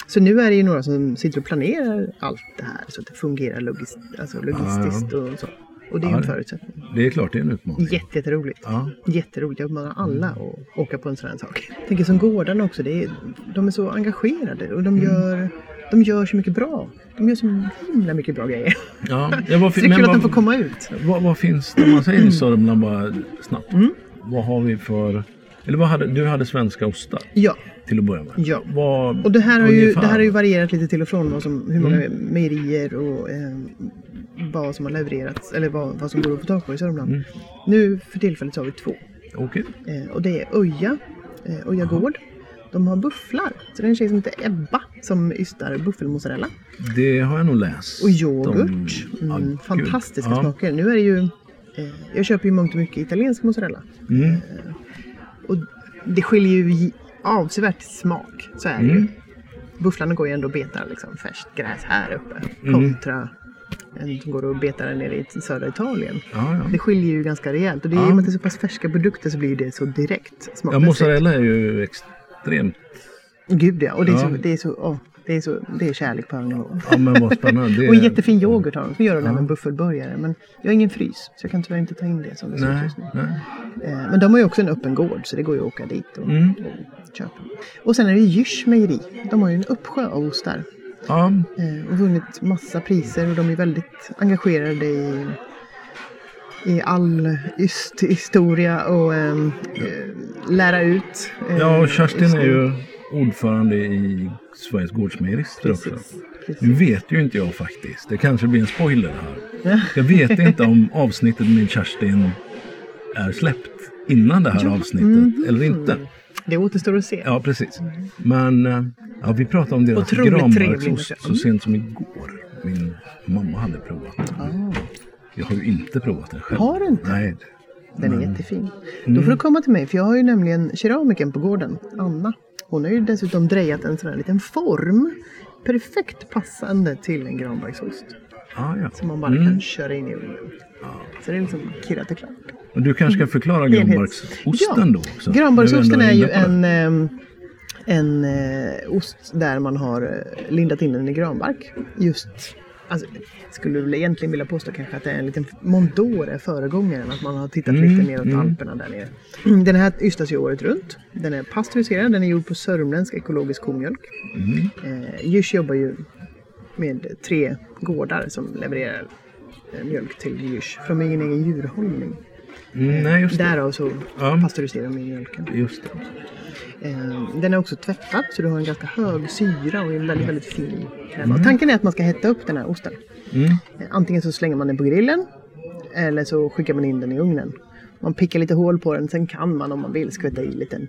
Så 0.06 0.20
nu 0.20 0.40
är 0.40 0.50
det 0.50 0.56
ju 0.56 0.62
några 0.62 0.82
som 0.82 1.16
sitter 1.16 1.38
och 1.40 1.46
planerar 1.46 2.12
allt 2.18 2.40
det 2.56 2.64
här 2.64 2.84
så 2.88 3.00
att 3.00 3.06
det 3.06 3.14
fungerar 3.14 3.60
logist, 3.60 3.98
alltså 4.18 4.42
logistiskt 4.42 5.12
och 5.12 5.38
så. 5.38 5.46
Och 5.90 6.00
det 6.00 6.06
är 6.06 6.10
Ja, 6.10 6.16
en 6.16 6.22
förutsättning. 6.22 6.70
det 6.94 7.06
är 7.06 7.10
klart 7.10 7.32
det 7.32 7.38
är 7.38 7.42
en 7.42 7.50
utmaning. 7.50 7.86
Jätte, 7.90 8.18
jätteroligt. 8.18 8.60
Ja. 8.64 8.90
Jätteroligt. 9.06 9.60
Jag 9.60 9.66
uppmanar 9.66 9.92
alla 9.96 10.26
att 10.26 10.78
åka 10.78 10.98
på 10.98 11.08
en 11.08 11.16
sån 11.16 11.30
här 11.30 11.36
sak. 11.36 11.68
Jag 11.78 11.88
tänker 11.88 12.04
som 12.04 12.18
gårdarna 12.18 12.64
också. 12.64 12.82
Det 12.82 13.04
är, 13.04 13.10
de 13.54 13.66
är 13.66 13.70
så 13.70 13.90
engagerade 13.90 14.74
och 14.74 14.82
de 14.82 14.98
gör, 14.98 15.48
de 15.90 16.02
gör 16.02 16.26
så 16.26 16.36
mycket 16.36 16.54
bra. 16.54 16.88
De 17.16 17.28
gör 17.28 17.36
så 17.36 17.62
himla 17.92 18.14
mycket 18.14 18.34
bra 18.34 18.46
grejer. 18.46 18.74
Ja, 19.08 19.32
ja 19.48 19.58
vad, 19.58 19.74
Så 19.74 19.80
det 19.80 19.86
är 19.86 19.94
kul 19.96 20.04
att 20.04 20.12
de 20.12 20.20
får 20.20 20.28
komma 20.28 20.56
ut. 20.56 20.90
vad, 21.04 21.22
vad 21.22 21.38
finns 21.38 21.74
om 21.76 21.90
man 21.90 22.04
säger 22.04 22.24
i 22.26 22.32
Sörmland 22.32 22.80
bara 22.80 23.14
snabbt. 23.40 23.72
Mm. 23.72 23.94
Vad 24.22 24.44
har 24.44 24.60
vi 24.60 24.76
för, 24.76 25.24
eller 25.66 25.78
vad 25.78 25.88
hade, 25.88 26.06
du 26.06 26.26
hade 26.26 26.46
svenska 26.46 26.86
ostar 26.86 27.20
Ja, 27.32 27.56
till 27.86 27.98
att 27.98 28.04
börja 28.04 28.22
med. 28.22 28.32
Ja. 28.36 28.62
Vad, 28.74 29.24
och 29.24 29.32
det 29.32 29.40
här 29.40 29.60
har 29.60 29.68
ju, 29.68 29.92
det 29.92 30.00
här 30.06 30.12
har 30.12 30.18
ju 30.24 30.30
varierat 30.30 30.72
lite 30.72 30.88
till 30.88 31.02
och 31.02 31.08
från 31.08 31.30
vad 31.30 31.42
som, 31.42 31.70
hur 31.70 31.80
många 31.80 31.96
Mm. 32.04 32.12
mejerier 32.12 32.94
och 32.94 33.30
eh, 33.30 33.58
vad 34.52 34.74
som 34.74 34.84
har 34.84 34.92
levererats 34.92 35.52
eller 35.52 35.68
vad, 35.68 35.98
vad 35.98 36.10
som 36.10 36.22
går 36.22 36.34
att 36.34 36.40
få 36.40 36.46
tag 36.46 36.66
på 36.66 36.74
i 36.74 36.78
Sörmland. 36.78 37.10
Mm. 37.10 37.22
Nu 37.66 37.98
för 38.10 38.18
tillfället 38.18 38.54
så 38.54 38.60
har 38.60 38.66
vi 38.66 38.72
två. 38.72 38.94
Okej. 39.34 39.64
Eh, 39.86 40.10
och 40.12 40.22
det 40.22 40.40
är 40.42 40.48
Öja, 40.60 40.98
eh, 41.44 41.68
Öja 41.68 41.84
Gård. 41.84 42.18
De 42.72 42.86
har 42.88 42.96
bufflar. 42.96 43.52
Så 43.74 43.82
det 43.82 43.86
är 43.86 43.88
en 43.88 43.96
tjej 43.96 44.08
som 44.08 44.16
heter 44.16 44.34
Ebba 44.46 44.82
som 45.02 45.32
ystar 45.32 45.78
buffelmozzarella. 45.78 46.46
Det 46.96 47.20
har 47.20 47.36
jag 47.36 47.46
nog 47.46 47.56
läst. 47.56 48.02
Och 48.04 48.10
yoghurt. 48.10 49.06
Mm, 49.22 49.40
gud. 49.48 49.60
fantastiska 49.60 50.30
Ja. 50.30 50.40
smaker. 50.40 50.72
Nu 50.72 50.90
är 50.90 50.94
det 50.94 51.00
ju... 51.00 51.18
Eh, 51.18 51.84
jag 52.14 52.24
köper 52.24 52.44
ju 52.46 52.52
mångt 52.52 52.70
och 52.74 52.80
mycket 52.80 52.96
italiensk 52.98 53.42
mozzarella. 53.42 53.82
Mm. 54.10 54.36
Och 55.48 55.56
det 56.04 56.22
skiljer 56.22 56.52
ju 56.68 56.90
avsevärt 57.22 57.82
smak. 57.82 58.48
Så 58.56 58.68
är 58.68 58.78
det 58.78 58.84
Mm. 58.90 58.96
ju. 58.96 59.06
Bufflarna 59.78 60.14
går 60.14 60.28
ju 60.28 60.34
ändå 60.34 60.46
och 60.48 60.52
betar 60.52 60.86
liksom 60.90 61.16
färskt 61.16 61.48
gräs 61.56 61.80
här 61.84 62.12
uppe. 62.12 62.34
Mm. 62.62 62.74
Kontra 62.74 63.28
en 64.00 64.20
som 64.20 64.32
går 64.32 64.44
och 64.44 64.56
betar 64.56 64.94
nere 64.94 65.14
i 65.16 65.40
södra 65.40 65.68
Italien. 65.68 66.20
Ja, 66.32 66.54
ja. 66.56 66.60
Det 66.72 66.78
skiljer 66.78 67.12
ju 67.12 67.22
ganska 67.22 67.52
rejält. 67.52 67.84
Och 67.84 67.90
det 67.90 67.96
är, 67.96 68.00
Ja. 68.00 68.08
i 68.08 68.10
och 68.10 68.16
med 68.16 68.18
att 68.22 68.26
det 68.26 68.30
är 68.30 68.32
så 68.32 68.38
pass 68.38 68.58
färska 68.58 68.88
produkter 68.88 69.30
så 69.30 69.38
blir 69.38 69.56
det 69.56 69.74
så 69.74 69.84
direkt 69.84 70.32
ja, 70.38 70.56
smakmässigt. 70.56 70.86
mozzarella 70.86 71.34
är 71.34 71.40
ju 71.40 71.82
extremt... 71.82 72.74
Gud 73.48 73.82
ja. 73.82 73.92
Och 73.94 74.04
det 74.04 74.12
är, 74.12 74.14
Ja. 74.14 74.20
Så, 74.20 74.28
det, 74.28 74.52
är 74.52 74.56
så, 74.56 74.74
åh, 74.74 74.96
det, 75.26 75.36
är 75.36 75.40
så, 75.40 75.58
det 75.78 75.88
är 75.88 75.92
kärlek 75.92 76.28
på 76.28 76.36
hög 76.36 76.46
nivå. 76.46 76.80
Ja, 76.90 76.98
men 76.98 77.14
vad 77.22 77.34
spännande. 77.34 77.68
Det 77.80 77.88
Och 77.88 77.94
är- 77.94 78.00
jättefin 78.02 78.42
yoghurt 78.42 78.74
har 78.74 78.82
de. 78.82 78.94
Så 78.94 79.02
gör 79.02 79.14
de 79.14 79.24
Ja. 79.24 79.30
även 79.32 79.46
buffelburgare. 79.46 80.16
Men 80.16 80.34
jag 80.62 80.68
har 80.68 80.74
ingen 80.74 80.90
frys. 80.90 81.16
Så 81.36 81.44
jag 81.44 81.50
kan 81.50 81.62
tyvärr 81.62 81.78
inte 81.80 81.94
ta 81.94 82.06
in 82.06 82.22
det 82.22 82.38
som 82.38 82.50
det 82.50 82.58
ser 82.58 82.66
ut 82.66 82.72
Nej, 82.74 82.82
just 82.84 82.96
nu. 82.98 83.04
nej. 83.14 83.92
Eh, 83.92 84.10
Men 84.10 84.20
de 84.20 84.32
har 84.32 84.38
ju 84.38 84.44
också 84.44 84.60
en 84.60 84.68
öppen 84.68 84.94
gård 84.94 85.20
så 85.24 85.36
det 85.36 85.42
går 85.42 85.54
ju 85.54 85.60
att 85.60 85.66
åka 85.66 85.86
dit 85.86 86.16
och, 86.18 86.24
Mm. 86.30 86.50
och 86.50 87.16
köpa. 87.16 87.30
Och 87.84 87.96
sen 87.96 88.06
är 88.06 88.14
det 88.14 88.20
Jysch 88.20 88.64
mejeri. 88.66 88.98
De 89.30 89.42
har 89.42 89.48
ju 89.48 89.54
en 89.56 89.64
uppsjö 89.64 90.06
av 90.06 90.24
ostar. 90.24 90.62
Ja, 91.08 91.26
Eh, 91.58 91.92
och 91.92 91.98
vunnit 91.98 92.42
massa 92.42 92.80
priser 92.80 93.30
och 93.30 93.36
de 93.36 93.50
är 93.50 93.56
väldigt 93.56 94.10
engagerade 94.18 94.86
i, 94.86 95.26
i 96.64 96.80
all 96.84 97.38
ysthistoria 97.58 98.84
och 98.84 99.14
ehm, 99.14 99.52
eh, 99.74 100.50
lära 100.52 100.82
ut. 100.82 101.30
eh, 101.50 101.56
ja 101.58 101.78
och 101.78 101.88
Kerstin 101.88 102.34
är 102.36 102.44
ju 102.44 102.72
ordförande 103.12 103.76
i 103.76 104.30
Sveriges 104.56 104.90
Gårdsmejerister 104.90 105.72
också. 105.72 105.90
Precis. 106.46 106.62
Nu 106.62 106.72
vet 106.74 107.12
ju 107.12 107.22
inte 107.22 107.38
jag 107.38 107.54
faktiskt. 107.54 108.08
Det 108.08 108.16
kanske 108.16 108.46
blir 108.46 108.60
en 108.60 108.66
spoiler 108.66 109.08
här. 109.08 109.36
Ja. 109.72 109.80
Jag 109.96 110.02
vet 110.04 110.38
inte 110.38 110.62
om 110.62 110.88
avsnittet 110.92 111.48
med 111.48 111.70
Kerstin 111.70 112.30
är 113.16 113.32
släppt 113.32 113.70
innan 114.08 114.42
det 114.42 114.50
här 114.50 114.66
avsnittet 114.66 115.48
eller 115.48 115.62
inte. 115.64 115.96
Det 116.46 116.56
återstår 116.56 116.96
att 116.96 117.04
se. 117.04 117.22
Ja, 117.24 117.40
precis. 117.40 117.80
Men 118.16 118.66
eh, 118.66 118.84
ja, 119.22 119.32
vi 119.32 119.44
pratade 119.44 119.74
om 119.76 119.86
deras 119.86 120.10
granbarksost 120.10 121.12
så 121.18 121.34
sent 121.34 121.62
som 121.62 121.74
igår. 121.74 122.30
Min 122.64 122.94
mamma 123.24 123.58
hade 123.58 123.78
provat 123.78 124.16
den. 124.16 124.40
Ah, 124.40 124.74
Jag 125.34 125.44
har 125.46 125.56
ju 125.56 125.64
inte 125.64 126.00
provat 126.00 126.30
den 126.30 126.40
själv. 126.40 126.60
Har 126.60 126.80
du 126.80 126.86
inte? 126.86 127.08
Nej. 127.08 127.36
den 127.96 128.12
är 128.12 128.16
Men- 128.16 128.30
jättefin. 128.30 128.58
Mm. 129.04 129.14
Då 129.18 129.22
får 129.22 129.30
du 129.30 129.36
komma 129.36 129.60
till 129.60 129.72
mig 129.72 129.86
för 129.86 129.96
jag 129.98 130.04
har 130.04 130.16
ju 130.16 130.22
nämligen 130.22 130.70
keramiken 130.76 131.32
på 131.32 131.38
gården, 131.40 131.78
Anna. 131.98 132.32
Hon 132.68 132.84
har 132.84 132.90
ju 132.90 133.00
dessutom 133.00 133.48
drejat 133.48 133.84
en 133.84 133.98
sån 133.98 134.10
här 134.10 134.16
liten 134.16 134.40
form. 134.40 135.10
Perfekt 135.64 136.30
passande 136.30 136.96
till 136.96 137.26
en 137.26 137.36
granbarksost. 137.38 138.04
Ah, 138.56 138.76
ja. 138.82 138.90
Som 138.94 139.08
man 139.08 139.20
bara 139.20 139.32
Mm. 139.32 139.44
kan 139.44 139.60
köra 139.60 139.94
in 139.94 140.08
i 140.08 140.14
ugnen. 140.14 140.36
Så 141.24 141.30
det 141.30 141.36
är 141.36 141.40
liksom 141.40 141.72
kirrat 141.88 142.10
och 142.10 142.16
klart. 142.16 142.30
Och 142.74 142.82
du 142.82 142.94
kanske 142.94 143.18
ska 143.18 143.26
förklara 143.26 143.62
Helhet. 143.68 143.86
granbarksosten 143.86 144.92
då 144.92 144.98
också? 144.98 145.32
Granbarksosten 145.32 146.00
är 146.00 146.12
ju 146.12 146.28
en, 146.28 146.64
ehm, 146.64 147.08
en 147.84 148.24
eh, 148.24 148.72
ost 148.96 149.16
där 149.34 149.58
man 149.58 149.76
har 149.76 150.02
eh, 150.02 150.54
lindat 150.54 150.82
in 150.82 150.92
den 150.92 151.08
i 151.08 151.12
granbark. 151.12 151.72
Just, 151.98 152.28
alltså, 152.88 153.06
skulle 153.50 153.80
väl 153.80 153.94
egentligen 153.94 154.30
vilja 154.30 154.46
påstå 154.46 154.72
kanske 154.72 154.96
att 154.96 155.04
det 155.04 155.10
är 155.10 155.18
en 155.18 155.26
liten 155.26 155.46
Mondore 155.60 156.38
föregångaren. 156.38 157.10
Att 157.10 157.22
man 157.22 157.36
har 157.36 157.48
tittat 157.48 157.74
Mm, 157.74 157.88
lite 157.88 158.10
neråt 158.10 158.24
mm. 158.24 158.40
Alperna 158.40 158.74
där 158.74 158.88
nere. 158.88 159.64
Den 159.64 159.74
här 159.76 159.92
ystas 160.00 160.32
ju 160.32 160.36
året 160.36 160.62
runt. 160.62 160.98
Den 161.12 161.34
är 161.34 161.42
pasteuriserad, 161.42 162.12
den 162.12 162.22
är 162.22 162.26
gjord 162.28 162.46
på 162.46 162.54
sörmländsk 162.54 163.14
ekologisk 163.14 163.62
komjölk. 163.62 164.00
Mm. 164.34 164.68
Eh, 164.84 165.26
Jysch 165.26 165.54
jobbar 165.54 165.74
ju 165.74 165.96
med 166.76 167.06
tre 167.22 167.56
gårdar 167.80 168.28
som 168.28 168.54
levererar 168.54 169.06
eh, 169.72 169.84
mjölk 169.84 170.18
till 170.18 170.52
Jysch 170.52 170.78
från 170.86 170.98
min 170.98 171.22
egen 171.22 171.44
djurhållning. 171.44 172.16
Mm, 172.74 173.02
nej, 173.02 173.22
just 173.22 173.38
det. 173.38 173.44
Därav 173.44 173.70
så 173.70 173.90
Ja. 174.18 174.38
pasteuriserar 174.42 174.84
de 174.84 174.94
mjölken. 174.94 175.48
Just 175.54 175.82
det. 175.82 176.88
Eh, 176.88 177.40
Den 177.40 177.54
är 177.54 177.56
också 177.58 177.76
tvättad 177.76 178.24
så 178.32 178.42
du 178.42 178.48
har 178.48 178.58
en 178.58 178.64
ganska 178.64 178.86
hög 178.86 179.30
syra 179.30 179.82
och 179.82 179.92
en 179.92 180.06
väldigt, 180.06 180.28
väldigt 180.28 180.44
fin 180.44 180.86
kräm. 181.14 181.30
Mm. 181.30 181.42
Tanken 181.44 181.70
är 181.70 181.74
att 181.74 181.82
man 181.82 181.92
ska 181.92 182.02
hetta 182.02 182.28
upp 182.28 182.46
den 182.46 182.56
här 182.56 182.70
osten. 182.70 182.92
Mm. 183.32 183.44
Eh, 183.50 183.86
Antingen 183.90 184.22
så 184.22 184.32
slänger 184.32 184.56
man 184.56 184.66
den 184.66 184.76
på 184.76 184.84
grillen 184.84 185.26
eller 185.94 186.24
så 186.24 186.50
skickar 186.50 186.74
man 186.74 186.84
in 186.84 187.00
den 187.00 187.12
i 187.12 187.18
ugnen. 187.18 187.52
Man 188.00 188.14
pickar 188.14 188.38
lite 188.38 188.54
hål 188.54 188.78
på 188.78 188.94
den, 188.94 189.08
sen 189.08 189.26
kan 189.26 189.56
man 189.56 189.72
om 189.72 189.80
man 189.80 189.92
vill 189.92 190.10
skvätta 190.12 190.42
i 190.42 190.50
lite 190.50 190.86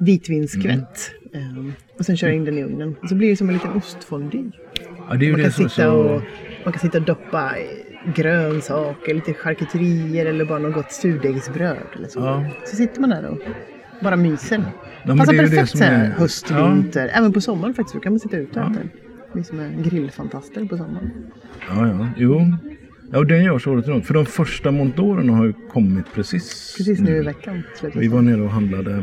vitvinsskvätt. 0.00 1.10
Mm. 1.34 1.66
Eh, 1.68 1.72
Och 1.98 2.04
sen 2.06 2.16
köra 2.16 2.32
in 2.32 2.44
den 2.44 2.58
i 2.58 2.62
ugnen. 2.62 2.96
Så 3.08 3.14
blir 3.14 3.28
det 3.30 3.36
som 3.36 3.48
en 3.48 3.54
liten 3.54 3.70
ostfondue. 3.72 4.50
Ja, 5.08 5.14
Man 5.14 5.42
kan, 5.42 5.52
sitta 5.52 5.68
så... 5.68 5.90
och, 5.92 6.22
man 6.64 6.72
kan 6.72 6.80
sitta 6.80 6.98
och 6.98 7.04
doppa 7.04 7.52
grönsaker, 8.14 9.14
lite 9.14 9.34
charkuterier 9.34 10.26
eller 10.26 10.44
bara 10.44 10.58
något 10.58 10.74
gott 10.74 10.92
surdegsbröd. 10.92 11.76
Eller 11.96 12.08
så. 12.08 12.18
Ja. 12.20 12.44
så 12.66 12.76
sitter 12.76 13.00
man 13.00 13.10
där 13.10 13.24
och 13.26 13.38
bara 14.02 14.16
myser. 14.16 14.64
men 15.06 15.18
Passar 15.18 15.32
perfekt 15.32 15.68
så 15.78 15.84
här 15.84 16.04
är- 16.04 16.10
höst, 16.10 16.46
Ja. 16.50 16.68
vinter. 16.68 17.10
Även 17.14 17.32
på 17.32 17.40
sommaren 17.40 17.74
faktiskt. 17.74 17.94
Då 17.94 18.00
kan 18.00 18.12
man 18.12 18.20
sitta 18.20 18.36
ute 18.36 18.60
och 18.60 18.66
Ja. 18.66 18.70
äta. 18.72 18.80
Vi 19.32 19.44
som 19.44 19.60
är 19.60 19.70
grillfantaster 19.82 20.64
på 20.64 20.76
sommaren. 20.76 21.10
Ja, 21.68 21.86
ja. 21.88 22.08
Jo. 22.16 22.40
Ja, 23.12 23.18
och 23.18 23.26
den 23.26 23.44
görs 23.44 23.66
året 23.66 23.88
runt. 23.88 24.06
För 24.06 24.14
de 24.14 24.26
första 24.26 24.70
montåren 24.70 25.30
har 25.30 25.44
ju 25.44 25.52
kommit 25.52 26.04
precis 26.14 26.74
Precis 26.76 27.00
nu 27.00 27.16
i 27.16 27.22
veckan. 27.22 27.62
Vi 27.94 28.08
var 28.08 28.22
nere 28.22 28.42
och 28.42 28.50
handlade 28.50 29.02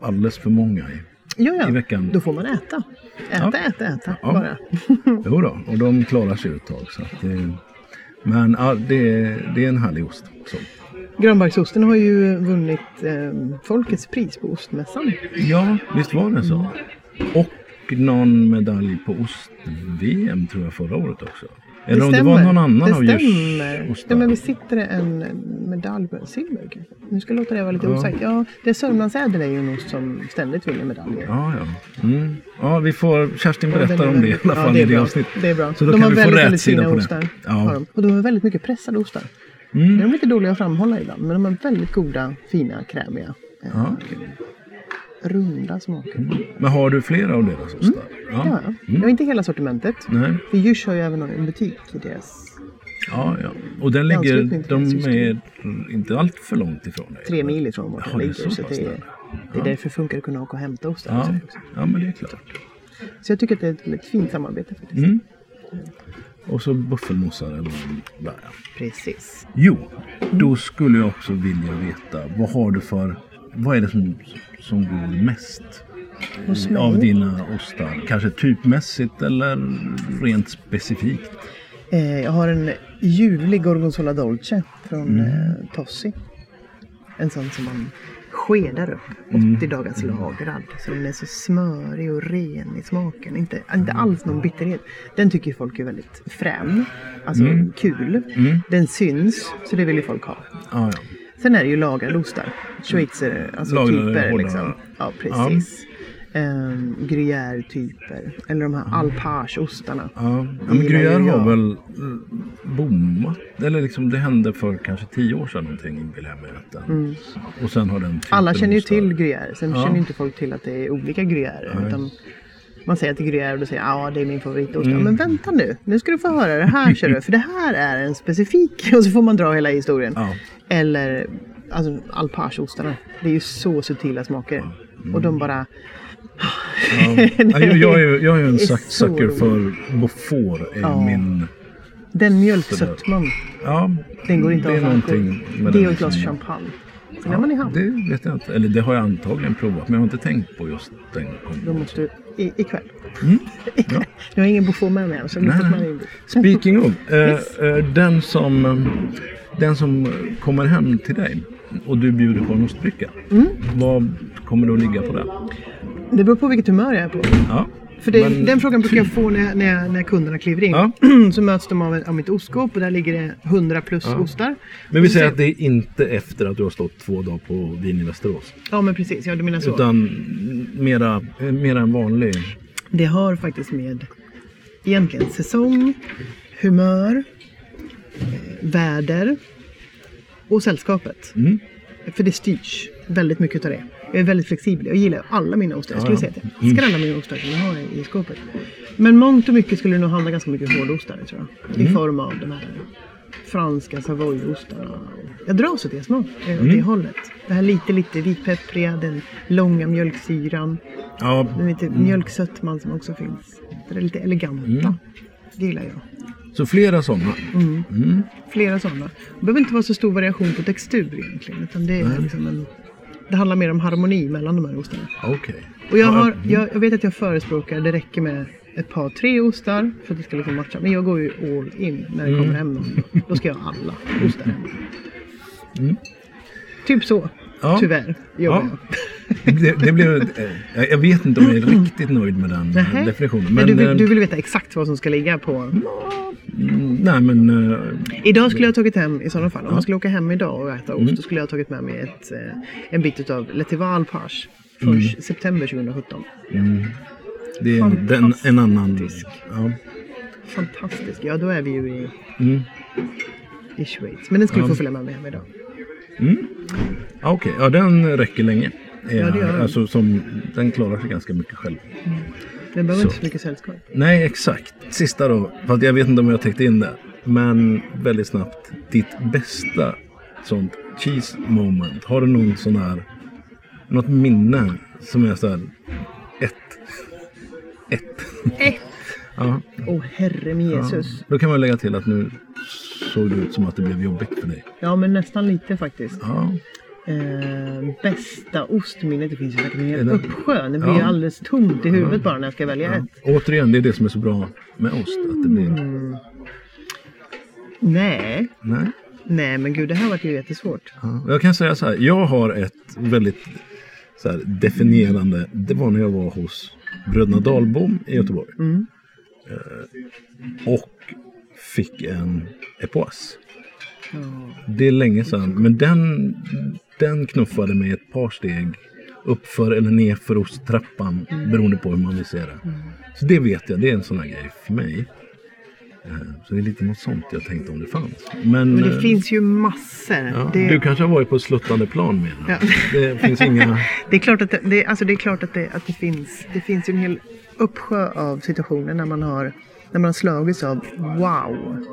alldeles 0.00 0.38
för 0.38 0.50
många 0.50 0.80
i. 0.80 0.92
ja, 1.36 1.52
ja. 1.60 1.68
i 1.68 1.72
veckan. 1.72 2.10
Då 2.12 2.20
får 2.20 2.32
man 2.32 2.46
äta. 2.46 2.82
Äta, 3.30 3.50
Ja. 3.52 3.68
äta, 3.68 3.84
äta. 3.86 4.16
Ja. 4.22 4.32
Bara. 4.32 4.56
Jo 5.24 5.40
då, 5.40 5.58
och 5.66 5.78
de 5.78 6.04
klarar 6.04 6.34
sig 6.36 6.56
ett 6.56 6.66
tag. 6.66 6.86
Så 6.90 7.02
att 7.02 7.20
det, 7.20 7.52
men 8.22 8.56
ja, 8.58 8.74
det, 8.74 9.22
det 9.54 9.64
är 9.64 9.68
en 9.68 9.78
härlig 9.78 10.06
ost. 10.06 10.24
Så. 10.46 10.56
Granbarksosten 11.18 11.82
har 11.82 11.94
ju 11.94 12.36
vunnit 12.36 12.80
eh, 13.02 13.58
Folkets 13.64 14.06
pris 14.06 14.36
på 14.36 14.52
ostmässan. 14.52 15.12
Ja, 15.36 15.76
visst 15.94 16.14
var 16.14 16.30
det 16.30 16.42
så. 16.42 16.66
Och 17.34 17.98
någon 17.98 18.50
medalj 18.50 18.96
på 19.06 19.12
ost-VM 19.12 20.46
tror 20.46 20.64
jag 20.64 20.72
förra 20.72 20.96
året 20.96 21.22
också. 21.22 21.46
Eller 21.86 22.04
om 22.06 22.12
det 22.12 22.22
var 22.22 22.42
någon 22.42 22.58
annan 22.58 22.78
det 22.78 22.84
av 22.84 23.04
stämmer. 23.04 23.18
Djurs 23.86 24.04
Ja, 24.08 24.16
men 24.16 24.28
vi 24.30 24.36
sitter 24.36 24.76
det 24.76 24.82
en 24.84 25.24
medalj 25.70 26.08
på 26.08 26.26
silver 26.26 26.68
kanske. 26.70 26.94
Nu 27.10 27.20
ska 27.20 27.32
jag 27.32 27.38
låta 27.38 27.54
det 27.54 27.60
vara 27.62 27.72
lite 27.72 27.86
Ja. 27.86 27.92
osagt. 27.92 28.16
Ja, 28.20 28.44
det 28.64 28.70
är 28.70 28.74
Sörmlandsädel 28.74 29.40
är 29.40 29.46
ju 29.46 29.58
en 29.58 29.74
ost 29.74 29.90
som 29.90 30.22
ständigt 30.30 30.68
vinner 30.68 30.84
medaljer. 30.84 31.24
Ja, 31.28 31.52
ja. 31.58 31.66
Mm. 32.08 32.36
ja, 32.60 32.78
vi 32.78 32.92
får, 32.92 33.38
Kerstin 33.38 33.70
berättar 33.70 34.08
om 34.08 34.20
det 34.20 34.28
i 34.28 34.32
alla 34.32 34.40
ja, 34.44 34.54
fall 34.54 34.74
det 34.74 34.80
är 34.80 34.82
i 34.82 34.86
det 34.88 34.96
avsnittet. 34.96 35.42
Det 35.42 35.48
är 35.50 35.54
bra. 35.54 35.74
Så 35.74 35.84
då 35.84 35.90
de 35.90 36.00
kan 36.00 36.02
har 36.02 36.10
vi 36.10 36.16
få 36.16 36.20
väldigt, 36.20 36.38
väldigt 36.38 36.52
rätsida 36.52 36.82
fina 36.82 36.88
på 36.90 36.94
det. 36.96 37.02
ostar. 37.02 37.28
Ja. 37.44 37.50
Har 37.52 37.74
de. 37.74 37.86
Och 37.92 38.02
de 38.02 38.10
har 38.10 38.22
väldigt 38.22 38.42
mycket 38.44 38.62
pressade 38.62 38.98
ostar. 38.98 39.22
Mm. 39.74 39.98
De 39.98 40.04
är 40.04 40.08
lite 40.08 40.26
dåliga 40.26 40.52
att 40.52 40.58
framhålla 40.58 41.00
ibland. 41.00 41.22
Men 41.22 41.30
de 41.34 41.44
har 41.44 41.56
väldigt 41.62 41.92
goda, 41.92 42.34
fina, 42.50 42.84
krämiga, 42.84 43.34
eh, 43.62 43.70
Ja. 43.74 43.96
Runda 45.22 45.80
smaker. 45.80 46.46
Men 46.58 46.70
har 46.70 46.90
du 46.90 47.02
flera 47.02 47.36
av 47.36 47.44
deras 47.44 47.74
ostar? 47.74 48.02
Ja, 48.32 48.46
ja. 48.46 48.58
Mm. 48.58 48.76
Jag 48.86 49.00
har 49.00 49.08
inte 49.08 49.24
hela 49.24 49.42
sortimentet. 49.42 49.96
Nej. 50.08 50.34
För 50.50 50.58
Djurs 50.58 50.86
har 50.86 50.94
ju 50.94 51.00
även 51.00 51.22
en 51.22 51.46
butik 51.46 51.78
i 51.92 51.98
deras 51.98 52.48
Ja, 53.10 53.36
ja. 53.42 53.50
Och 53.80 53.92
den 53.92 54.08
ligger, 54.08 54.64
de 54.68 54.82
är 54.84 55.40
inte 55.90 56.18
allt 56.18 56.34
för 56.38 56.56
långt 56.56 56.86
ifrån 56.86 57.14
dig. 57.14 57.24
tre 57.24 57.44
mil 57.44 57.66
ifrån 57.66 57.92
vart 57.92 58.08
Ja, 58.12 58.18
ligger. 58.18 58.32
så 58.32 58.50
Så 58.50 58.62
det 58.68 58.78
är, 58.78 58.84
nära. 58.84 58.90
det 59.52 59.58
är 59.58 59.58
Ja. 59.58 59.64
därför 59.64 59.88
funkar 59.88 60.18
att 60.18 60.24
kunna 60.24 60.42
åka 60.42 60.52
och 60.52 60.58
hämta 60.58 60.88
ostar. 60.88 61.12
Ja, 61.14 61.56
ja, 61.74 61.86
men 61.86 62.00
det 62.00 62.06
är 62.08 62.12
klart. 62.12 62.60
Så 63.22 63.32
jag 63.32 63.38
tycker 63.40 63.54
att 63.54 63.60
det 63.60 63.66
är 63.68 63.72
ett 63.72 63.86
väldigt 63.86 64.04
fint 64.04 64.30
samarbete 64.30 64.74
faktiskt. 64.74 65.04
Mm. 65.06 65.20
Och 66.46 66.62
så 66.62 66.74
buffelmozzarella 66.74 67.70
där. 68.18 68.34
Precis. 68.78 69.46
Jo, 69.54 69.76
då 70.30 70.56
skulle 70.56 70.98
jag 70.98 71.06
också 71.08 71.32
vilja 71.32 71.72
veta 71.72 72.28
vad 72.38 72.50
har 72.50 72.70
du 72.70 72.80
för, 72.80 73.16
vad 73.54 73.76
är 73.76 73.80
det 73.80 73.88
som, 73.88 74.14
som 74.62 74.84
går 74.84 75.22
mest 75.22 75.84
av 76.78 76.98
dina 76.98 77.46
ostar? 77.56 78.00
Kanske 78.08 78.30
typmässigt 78.30 79.22
eller 79.22 79.56
rent 80.24 80.48
specifikt? 80.48 81.30
Eh, 81.92 82.20
jag 82.20 82.30
har 82.32 82.48
en 82.48 82.70
ljuvlig 83.00 83.62
gorgonzola 83.62 84.12
dolce 84.12 84.62
från 84.88 85.08
Mm. 85.08 85.26
eh, 85.26 85.66
Tossi. 85.74 86.12
En 87.18 87.30
sån 87.30 87.50
som 87.50 87.64
man 87.64 87.90
skedar 88.30 88.90
upp. 88.90 89.34
Mm. 89.34 89.56
80 89.56 89.66
dagars 89.66 90.02
lagrad. 90.02 90.62
Så 90.78 90.90
den 90.90 91.06
är 91.06 91.12
så 91.12 91.26
smörig 91.26 92.12
och 92.12 92.22
ren 92.22 92.76
i 92.78 92.82
smaken. 92.82 93.36
Inte, 93.36 93.62
inte 93.74 93.92
alls 93.92 94.24
någon 94.24 94.40
bitterhet. 94.40 94.80
Den 95.16 95.30
tycker 95.30 95.52
folk 95.52 95.78
är 95.78 95.84
väldigt 95.84 96.22
frän. 96.26 96.84
Alltså 97.24 97.44
Mm. 97.44 97.72
kul. 97.76 98.22
Mm. 98.36 98.58
Den 98.70 98.86
syns, 98.86 99.52
så 99.70 99.76
det 99.76 99.84
vill 99.84 99.96
ju 99.96 100.02
folk 100.02 100.24
ha. 100.24 100.36
Ja, 100.72 100.90
ja. 100.92 100.98
Sen 101.42 101.54
är 101.54 101.62
det 101.64 101.70
ju 101.70 101.76
lagrade 101.76 102.18
ostar. 102.18 102.52
Schweizer, 102.84 103.50
alltså 103.58 103.74
Lagrade, 103.74 104.06
typer 104.22 104.38
liksom. 104.38 104.74
Ja, 104.98 105.12
precis. 105.20 105.86
Um, 106.34 106.96
Gruyère-typer. 107.00 108.32
Eller 108.48 108.62
de 108.62 108.74
här 108.74 108.84
alpage-ostarna. 108.92 110.08
Ja, 110.14 110.46
ja 110.68 110.74
men 110.74 110.82
Gruyère 110.82 111.30
har 111.30 111.48
väl 111.50 111.70
eh, 111.70 112.76
bommat. 112.76 113.38
Eller 113.56 113.80
liksom 113.80 114.10
det 114.10 114.18
hände 114.18 114.52
för 114.52 114.76
kanske 114.76 115.06
tio 115.06 115.34
år 115.34 115.46
sedan 115.46 115.64
någonting 115.64 116.12
vill 116.16 116.24
jag 116.24 116.38
mäta. 116.42 117.14
Och 117.64 117.70
sen 117.70 117.90
har 117.90 117.98
den 118.00 118.10
Mm. 118.10 118.20
Alla 118.28 118.54
känner 118.54 118.72
ju 118.72 118.78
ostar- 118.78 118.88
till 118.88 119.12
Gruyère. 119.16 119.54
Sen 119.54 119.70
Ja. 119.70 119.82
känner 119.84 119.98
inte 119.98 120.12
folk 120.12 120.36
till 120.36 120.52
att 120.52 120.62
det 120.64 120.84
är 120.86 120.90
olika 120.90 121.22
Gruyère. 121.22 121.86
Utan 121.88 122.10
man 122.84 122.96
säger 122.96 123.12
att 123.12 123.18
det 123.18 123.24
är 123.24 123.32
Gruyère 123.32 123.52
och 123.52 123.58
då 123.58 123.66
säger 123.66 123.82
ja 123.82 124.10
det 124.14 124.20
är 124.20 124.26
min 124.26 124.40
favoritost. 124.40 124.86
Mm. 124.86 124.98
Ja, 124.98 125.04
men 125.04 125.16
vänta 125.16 125.50
nu, 125.50 125.76
nu 125.84 125.98
ska 125.98 126.12
du 126.12 126.18
få 126.18 126.28
höra 126.40 126.56
det 126.56 126.64
här 126.66 126.94
kör 126.94 127.08
du. 127.08 127.20
För 127.20 127.32
det 127.32 127.38
här 127.56 127.74
är 127.74 128.04
en 128.04 128.14
specifik. 128.14 128.90
Och 128.96 129.04
så 129.04 129.10
får 129.10 129.22
man 129.22 129.36
dra 129.36 129.52
hela 129.52 129.68
historien. 129.68 130.12
Ja. 130.16 130.34
Eller 130.72 131.26
alltså 131.70 131.98
alpageostarna. 132.10 132.94
Det 133.22 133.28
är 133.28 133.32
ju 133.32 133.40
så 133.40 133.82
subtila 133.82 134.24
smaker. 134.24 134.58
Mm. 135.02 135.14
Och 135.14 135.22
de 135.22 135.38
bara... 135.38 135.66
Ja. 136.38 136.48
Ja, 137.38 137.58
jag, 137.60 137.76
jag, 137.76 138.00
är, 138.02 138.18
jag 138.24 138.40
är 138.40 138.44
en 138.44 138.58
sucker 138.58 139.28
för 139.28 139.74
Beaufort. 139.96 140.60
Ja. 140.82 141.04
min... 141.06 141.46
Den 142.12 142.40
mjölksötman. 142.40 143.24
Ja, 143.64 143.90
Den 144.26 144.40
går 144.40 144.52
inte 144.52 144.68
det 144.68 144.74
är 144.74 144.78
av 144.78 144.82
någonting 144.84 145.44
med 145.58 145.72
Det 145.72 145.86
och 145.86 145.92
ett 145.92 145.98
glas 145.98 146.14
som- 146.14 146.22
champagne. 146.22 146.66
Sen 147.22 147.32
är 147.32 147.38
man 147.38 147.50
i 147.50 147.54
hamn. 147.54 147.72
Det 147.74 148.12
vet 148.12 148.24
jag 148.24 148.34
inte. 148.34 148.54
Eller 148.54 148.68
det 148.68 148.80
har 148.80 148.94
jag 148.94 149.02
antagligen 149.04 149.54
provat. 149.54 149.88
Men 149.88 149.92
jag 149.92 149.98
har 150.00 150.04
inte 150.04 150.16
tänkt 150.28 150.58
på 150.58 150.68
just 150.68 150.90
den 151.14 151.26
Då 151.66 151.72
måste 151.72 152.00
du, 152.00 152.08
i, 152.44 152.52
ikväll. 152.60 152.82
Ja. 153.76 154.04
Jag 154.34 154.42
har 154.44 154.48
ingen 154.48 154.64
Beaufort 154.64 154.92
med 154.92 155.08
mig 155.08 155.18
än. 155.18 155.28
Så 155.28 155.40
Nej, 155.40 155.56
nej. 155.70 155.98
Speaking 156.26 156.80
of. 156.80 157.10
Eh, 157.10 157.18
Yes. 157.18 157.58
eh, 157.58 157.84
den, 157.84 158.22
som, 158.22 158.64
eh, 158.66 158.72
den 159.58 159.76
som 159.76 160.08
kommer 160.40 160.64
hem 160.66 160.98
till 160.98 161.14
dig 161.14 161.42
och 161.86 161.98
du 161.98 162.12
bjuder 162.12 162.40
på 162.40 162.52
en 162.52 162.64
ostbricka. 162.64 163.10
Mm. 163.30 163.46
Vad 163.74 164.14
kommer 164.44 164.66
det 164.66 164.72
att 164.72 164.78
ligga 164.78 165.02
på 165.02 165.16
den? 165.16 165.28
Det 166.10 166.24
beror 166.24 166.36
på 166.36 166.48
vilket 166.48 166.66
humör 166.66 166.92
jag 166.92 167.02
är 167.02 167.08
på. 167.08 167.20
Ja. 167.48 167.66
För 168.00 168.10
det, 168.10 168.28
Men- 168.30 168.44
den 168.44 168.60
frågan 168.60 168.80
brukar 168.80 168.96
jag 168.96 169.06
få 169.06 169.30
när, 169.30 169.54
när, 169.54 169.88
när 169.88 170.02
kunderna 170.02 170.38
kliver 170.38 170.64
in. 170.64 170.70
Ja. 170.70 170.92
Så 171.32 171.42
möts 171.42 171.66
de 171.68 171.82
av, 171.82 172.02
av 172.06 172.14
mitt 172.14 172.28
ostskåp 172.28 172.74
och 172.74 172.80
där 172.80 172.90
ligger 172.90 173.12
det 173.12 173.34
100 173.42 173.80
plus 173.80 174.06
ostar. 174.06 174.54
Men 174.90 175.02
vi 175.02 175.08
säger 175.08 175.26
att 175.26 175.36
det 175.36 175.44
är 175.44 175.60
inte 175.60 176.06
efter 176.06 176.46
att 176.46 176.56
du 176.56 176.62
har 176.62 176.70
stått 176.70 176.98
två 176.98 177.22
dagar 177.22 177.38
på 177.38 177.76
vin 177.82 178.00
i 178.00 178.04
Västerås. 178.04 178.54
Ja 178.70 178.80
men 178.80 178.94
precis, 178.94 179.26
ja 179.26 179.36
du 179.36 179.42
menar 179.42 179.60
så. 179.60 179.74
Utan 179.74 180.10
mera, 180.78 181.20
mera 181.38 181.80
en 181.80 181.92
vanlig. 181.92 182.34
Det 182.90 183.04
har 183.04 183.36
faktiskt 183.36 183.72
med 183.72 184.06
egentligen 184.84 185.30
säsong, 185.30 185.94
humör, 186.60 187.24
väder 188.60 189.36
och 190.48 190.62
sällskapet. 190.62 191.32
Mm. 191.36 191.58
För 192.14 192.22
det 192.24 192.32
styrs 192.32 192.88
väldigt 193.06 193.38
mycket 193.38 193.64
av 193.64 193.70
det. 193.70 193.84
Jag 194.12 194.20
är 194.20 194.24
väldigt 194.24 194.46
flexibel. 194.46 194.86
Jag 194.86 194.96
gillar 194.96 195.26
alla 195.30 195.56
mina 195.56 195.76
ostar. 195.76 195.94
Jag 195.94 196.02
skulle 196.02 196.18
säga 196.18 196.32
att 196.36 196.44
jag 196.60 196.68
älskar 196.70 196.86
alla 196.86 196.98
mina 196.98 197.16
ostar 197.16 197.36
som 197.36 197.50
jag 197.50 197.58
har 197.58 197.76
i, 198.00 198.04
skåpet. 198.04 198.36
Men 198.96 199.16
mångt 199.16 199.48
och 199.48 199.54
mycket 199.54 199.78
skulle 199.78 199.94
det 199.94 200.00
nog 200.00 200.10
handla 200.10 200.30
ganska 200.30 200.50
mycket 200.50 200.78
hårdostar 200.78 201.16
tror 201.28 201.46
jag. 201.66 201.76
Mm. 201.76 201.86
I 201.86 201.94
form 201.94 202.20
av 202.20 202.32
de 202.40 202.50
här 202.52 202.68
franska 203.46 204.02
savoyostarna. 204.02 205.00
Jag 205.46 205.56
dras 205.56 205.84
åt 205.84 205.90
det 205.90 206.02
smak, 206.02 206.26
eh, 206.46 206.54
åt 206.54 206.60
Mm. 206.60 206.76
det 206.76 206.82
hållet. 206.82 207.16
Det 207.46 207.54
här 207.54 207.62
lite, 207.62 207.92
lite 207.92 208.20
vitpeppriga, 208.20 208.96
den 208.96 209.22
långa 209.48 209.86
mjölksyran. 209.86 210.78
Ja, 211.20 211.54
Den 211.58 211.68
lite 211.68 211.90
mjölksötman 211.90 212.80
som 212.80 212.92
också 212.92 213.14
finns. 213.14 213.60
Det 213.88 213.96
är 213.96 214.00
lite 214.00 214.18
eleganta. 214.18 214.66
Mm. 214.66 214.94
Det 215.56 215.66
gillar 215.66 215.82
jag. 215.82 216.00
Så 216.52 216.66
flera 216.66 217.02
sådana. 217.02 217.32
Mm. 217.54 218.22
Flera 218.52 218.78
sådana. 218.78 219.10
Det 219.40 219.46
behöver 219.46 219.60
inte 219.60 219.72
vara 219.72 219.82
så 219.82 219.94
stor 219.94 220.12
variation 220.12 220.52
på 220.56 220.62
textur 220.62 221.14
egentligen. 221.14 221.62
Utan 221.62 221.86
det, 221.86 222.00
är 222.00 222.18
liksom 222.22 222.46
en, 222.46 222.66
det 223.28 223.36
handlar 223.36 223.56
mer 223.56 223.70
om 223.70 223.80
harmoni 223.80 224.28
mellan 224.28 224.56
de 224.56 224.64
här 224.64 224.78
ostarna. 224.78 225.08
Okej. 225.24 225.54
Och 225.90 225.98
jag, 225.98 226.06
Ja, 226.06 226.10
har, 226.10 226.32
mm. 226.32 226.50
jag, 226.50 226.68
jag 226.74 226.80
vet 226.80 226.92
att 226.92 227.04
jag 227.04 227.14
förespråkar, 227.14 227.80
det 227.80 227.92
räcker 227.92 228.20
med 228.20 228.44
ett 228.76 228.88
par, 228.88 229.08
tre 229.10 229.40
ostar 229.40 229.92
för 230.06 230.14
att 230.14 230.18
det 230.18 230.24
ska 230.24 230.36
liksom 230.36 230.56
matcha. 230.56 230.78
Men 230.80 230.92
jag 230.92 231.04
går 231.04 231.20
ju 231.20 231.30
all 231.42 231.82
in 231.82 232.06
när 232.16 232.24
det 232.24 232.30
Mm. 232.32 232.42
kommer 232.42 232.54
hem 232.54 232.74
någon. 232.74 233.02
Då 233.28 233.36
ska 233.36 233.48
jag 233.48 233.54
ha 233.54 233.74
alla 233.82 233.94
ostar 234.26 234.44
hem. 234.44 234.62
Mm. 235.78 235.96
Typ 236.86 237.04
så, 237.04 237.28
Ja. 237.62 237.76
tyvärr, 237.80 238.14
Ja. 238.36 238.44
jag. 238.44 238.68
Det, 239.60 239.72
det 239.86 239.92
blev, 239.92 240.16
eh, 240.76 240.84
jag 240.90 240.98
vet 240.98 241.26
inte 241.26 241.40
om 241.40 241.46
jag 241.46 241.56
är 241.56 241.60
riktigt 241.80 242.10
nöjd 242.10 242.38
med 242.38 242.50
den 242.50 242.70
Nähä. 242.70 243.04
definitionen. 243.04 243.54
Men 243.54 243.66
du, 243.66 243.74
vill, 243.74 243.86
eh, 243.86 243.94
du 243.94 244.06
vill 244.06 244.18
veta 244.18 244.36
exakt 244.36 244.76
vad 244.76 244.86
som 244.86 244.96
ska 244.96 245.08
ligga 245.08 245.38
på? 245.38 245.72
Mm, 246.70 246.94
nej 246.94 247.20
men... 247.20 247.72
eh, 247.72 247.78
Idag 248.24 248.50
skulle 248.50 248.66
jag 248.66 248.74
tagit 248.74 248.96
hem, 248.96 249.22
i 249.22 249.30
sådana 249.30 249.50
fall, 249.50 249.60
om 249.62 249.66
Ja. 249.68 249.72
man 249.72 249.82
skulle 249.82 249.96
åka 249.96 250.08
hem 250.08 250.30
idag 250.30 250.60
och 250.60 250.70
äta 250.70 250.94
ost, 250.94 251.02
Mm. 251.02 251.14
då 251.14 251.22
skulle 251.22 251.40
jag 251.40 251.48
tagit 251.48 251.70
med 251.70 251.84
mig 251.84 252.00
ett, 252.00 252.32
eh, 252.32 252.38
en 252.90 253.02
bit 253.02 253.30
av 253.30 253.46
Letival 253.54 254.04
Page 254.04 254.48
från 254.80 254.92
Mm. 254.92 255.02
september 255.22 255.66
2017. 255.66 256.24
Mm, 256.50 256.84
det 257.60 257.78
är 257.78 257.82
en, 257.84 258.06
den, 258.06 258.34
en 258.44 258.58
annan... 258.58 259.08
Ja. 259.50 259.70
Fantastisk. 260.46 261.20
Ja, 261.24 261.36
då 261.36 261.48
är 261.48 261.62
vi 261.62 261.70
ju 261.70 261.88
i, 261.88 262.08
Mm. 262.40 262.60
i 263.76 263.84
Schweiz. 263.84 264.30
Men 264.30 264.40
den 264.40 264.48
skulle 264.48 264.64
Ja. 264.64 264.68
få 264.68 264.74
följa 264.74 264.90
med 264.90 265.04
mig 265.04 265.14
hem 265.14 265.26
idag. 265.26 265.42
Mm. 266.18 266.36
Ja, 267.20 267.30
Okej, 267.32 267.52
ja 267.58 267.68
den 267.68 268.16
räcker 268.16 268.42
länge. 268.42 268.70
Ja, 269.02 269.08
det 269.10 269.38
gör 269.38 269.52
den. 269.52 269.60
alltså, 269.62 269.86
som, 269.86 270.20
den 270.54 270.70
klarar 270.70 271.00
sig 271.00 271.10
ganska 271.10 271.34
mycket 271.34 271.54
själv. 271.54 271.76
Den 272.74 272.86
behöver 272.86 273.02
Så. 273.02 273.08
inte 273.08 273.16
så 273.18 273.24
mycket 273.24 273.40
sällskap. 273.40 273.74
Nej, 273.94 274.22
exakt. 274.22 274.74
Sista 274.90 275.28
då, 275.28 275.52
fast 275.66 275.82
jag 275.82 275.92
vet 275.92 276.08
inte 276.08 276.20
om 276.20 276.28
jag 276.30 276.40
täckte 276.40 276.64
in 276.64 276.80
det. 276.80 276.90
Men 277.24 277.82
väldigt 277.94 278.26
snabbt, 278.26 278.70
ditt 278.90 279.06
bästa 279.32 279.94
sånt 280.44 280.72
cheese 280.98 281.38
moment. 281.38 282.04
Har 282.04 282.20
du 282.20 282.26
någon 282.26 282.56
sån 282.56 282.76
här, 282.76 283.02
något 283.88 284.08
minne 284.08 284.74
som 285.00 285.24
är 285.24 285.34
så 285.34 285.48
här, 285.48 285.60
ett. 286.40 286.54
Ett. 287.90 288.26
Ett! 288.58 288.74
Ja, 289.36 289.60
Åh 289.86 290.02
herre 290.14 290.54
min 290.54 290.70
Jesus. 290.70 291.24
då 291.28 291.38
kan 291.38 291.50
man 291.50 291.60
lägga 291.60 291.76
till 291.76 291.94
att 291.94 292.06
nu 292.06 292.30
såg 293.14 293.30
det 293.30 293.36
ut 293.36 293.54
som 293.54 293.66
att 293.66 293.76
det 293.76 293.82
blev 293.82 294.02
jobbigt 294.02 294.40
för 294.40 294.46
dig. 294.46 294.64
Ja, 294.80 294.96
men 294.96 295.12
nästan 295.12 295.46
lite 295.46 295.76
faktiskt. 295.76 296.18
Ja, 296.22 296.52
Eh, 297.06 297.90
bästa 298.02 298.64
ostminnet, 298.64 299.30
det 299.30 299.36
finns 299.36 299.54
ju 299.54 299.58
säkert 299.58 299.74
en 299.74 299.86
hel 299.86 300.10
uppsjö. 300.10 300.68
Det 300.68 300.78
blir 300.78 300.88
Ja. 300.88 301.02
alldeles 301.04 301.38
tomt 301.38 301.86
i 301.86 301.88
huvudet 301.88 302.22
bara 302.22 302.38
när 302.38 302.46
jag 302.46 302.54
ska 302.54 302.66
välja 302.66 302.88
ja. 302.88 302.94
ett. 302.94 303.22
Återigen, 303.24 303.72
det 303.72 303.78
är 303.78 303.82
det 303.82 303.92
som 303.92 304.04
är 304.06 304.10
så 304.10 304.18
bra 304.18 304.48
med 304.76 304.92
ost. 304.92 305.18
Att 305.30 305.42
det 305.42 305.48
blir, 305.48 305.66
Mm. 305.66 306.16
Nej, 307.80 308.48
nej. 308.60 308.86
nej 309.24 309.58
men 309.58 309.72
gud 309.72 309.88
det 309.88 309.94
här 309.94 310.10
vart 310.10 310.24
ju 310.24 310.32
jättesvårt. 310.32 310.92
Ja, 311.02 311.24
jag 311.28 311.40
kan 311.40 311.54
säga 311.54 311.74
så 311.74 311.86
här, 311.86 311.96
jag 312.00 312.26
har 312.26 312.50
ett 312.50 312.72
väldigt 312.96 313.44
så 314.22 314.30
här, 314.30 314.40
definierande, 314.44 315.48
det 315.52 315.74
var 315.74 315.90
när 315.90 316.00
jag 316.00 316.10
var 316.10 316.30
hos 316.30 316.72
Bröderna 317.12 317.40
Dahlbom 317.40 317.98
i 318.06 318.14
Göteborg. 318.14 318.48
Mm. 318.58 318.86
Eh, 319.50 320.68
och 320.72 320.90
fick 321.74 322.02
en. 322.02 322.46
Ja. 324.12 324.20
Det 324.68 324.86
är 324.88 324.92
länge 324.92 325.24
sedan, 325.24 325.54
men 325.62 325.78
den, 325.78 326.34
den 327.02 327.26
knuffade 327.26 327.74
mig 327.74 327.92
ett 327.92 328.12
par 328.12 328.30
steg 328.30 328.68
uppför 329.24 329.70
eller 329.70 329.90
nerför 329.90 330.36
osttrappan 330.38 331.26
beroende 331.52 331.76
på 331.76 331.90
hur 331.90 331.96
man 331.96 332.14
vill 332.16 332.24
se 332.24 332.38
det. 332.38 332.58
Så 333.16 333.24
det 333.26 333.38
vet 333.38 333.68
jag, 333.70 333.80
det 333.80 333.90
är 333.90 333.94
en 333.94 334.02
sån 334.02 334.18
här 334.18 334.26
grej 334.26 334.50
för 334.66 334.72
mig. 334.72 335.04
Eh, 336.04 336.10
Så 336.44 336.54
det 336.54 336.60
är 336.60 336.62
lite 336.62 336.84
något 336.84 336.98
sånt 336.98 337.24
jag 337.32 337.44
tänkte 337.44 337.72
om 337.72 337.78
det 337.80 337.86
fanns. 337.86 338.14
Men, 338.42 338.74
Men 338.74 338.82
det 338.82 338.94
eh, 338.94 339.00
finns 339.00 339.32
ju 339.32 339.40
massor. 339.40 340.16
Ja, 340.16 340.50
det, 340.52 340.68
Du 340.68 340.80
kanske 340.80 341.04
har 341.04 341.10
varit 341.10 341.28
på 341.28 341.36
ett 341.36 341.42
sluttande 341.42 341.86
plan 341.86 342.22
med 342.22 342.32
Ja. 342.48 342.56
Det 342.92 343.18
finns 343.18 343.40
inga... 343.40 343.78
det 344.10 344.16
är 344.16 344.20
klart 344.20 344.42
att 344.42 344.50
det, 344.50 344.60
det, 344.64 344.84
alltså 344.86 345.04
det, 345.04 345.12
är 345.12 345.16
klart 345.16 345.42
att 345.42 345.54
det, 345.54 345.68
att 345.72 345.86
det 345.86 345.92
finns. 345.92 346.46
Det 346.54 346.60
finns 346.60 346.88
ju 346.88 346.92
en 346.92 346.98
hel 346.98 347.20
uppsjö 347.56 348.08
av 348.10 348.38
situationer 348.40 348.94
när 348.94 349.06
man 349.06 349.22
har, 349.22 349.52
när 349.92 350.00
man 350.00 350.04
har 350.08 350.12
slagits 350.12 350.62
av 350.62 350.76
wow. 350.98 351.86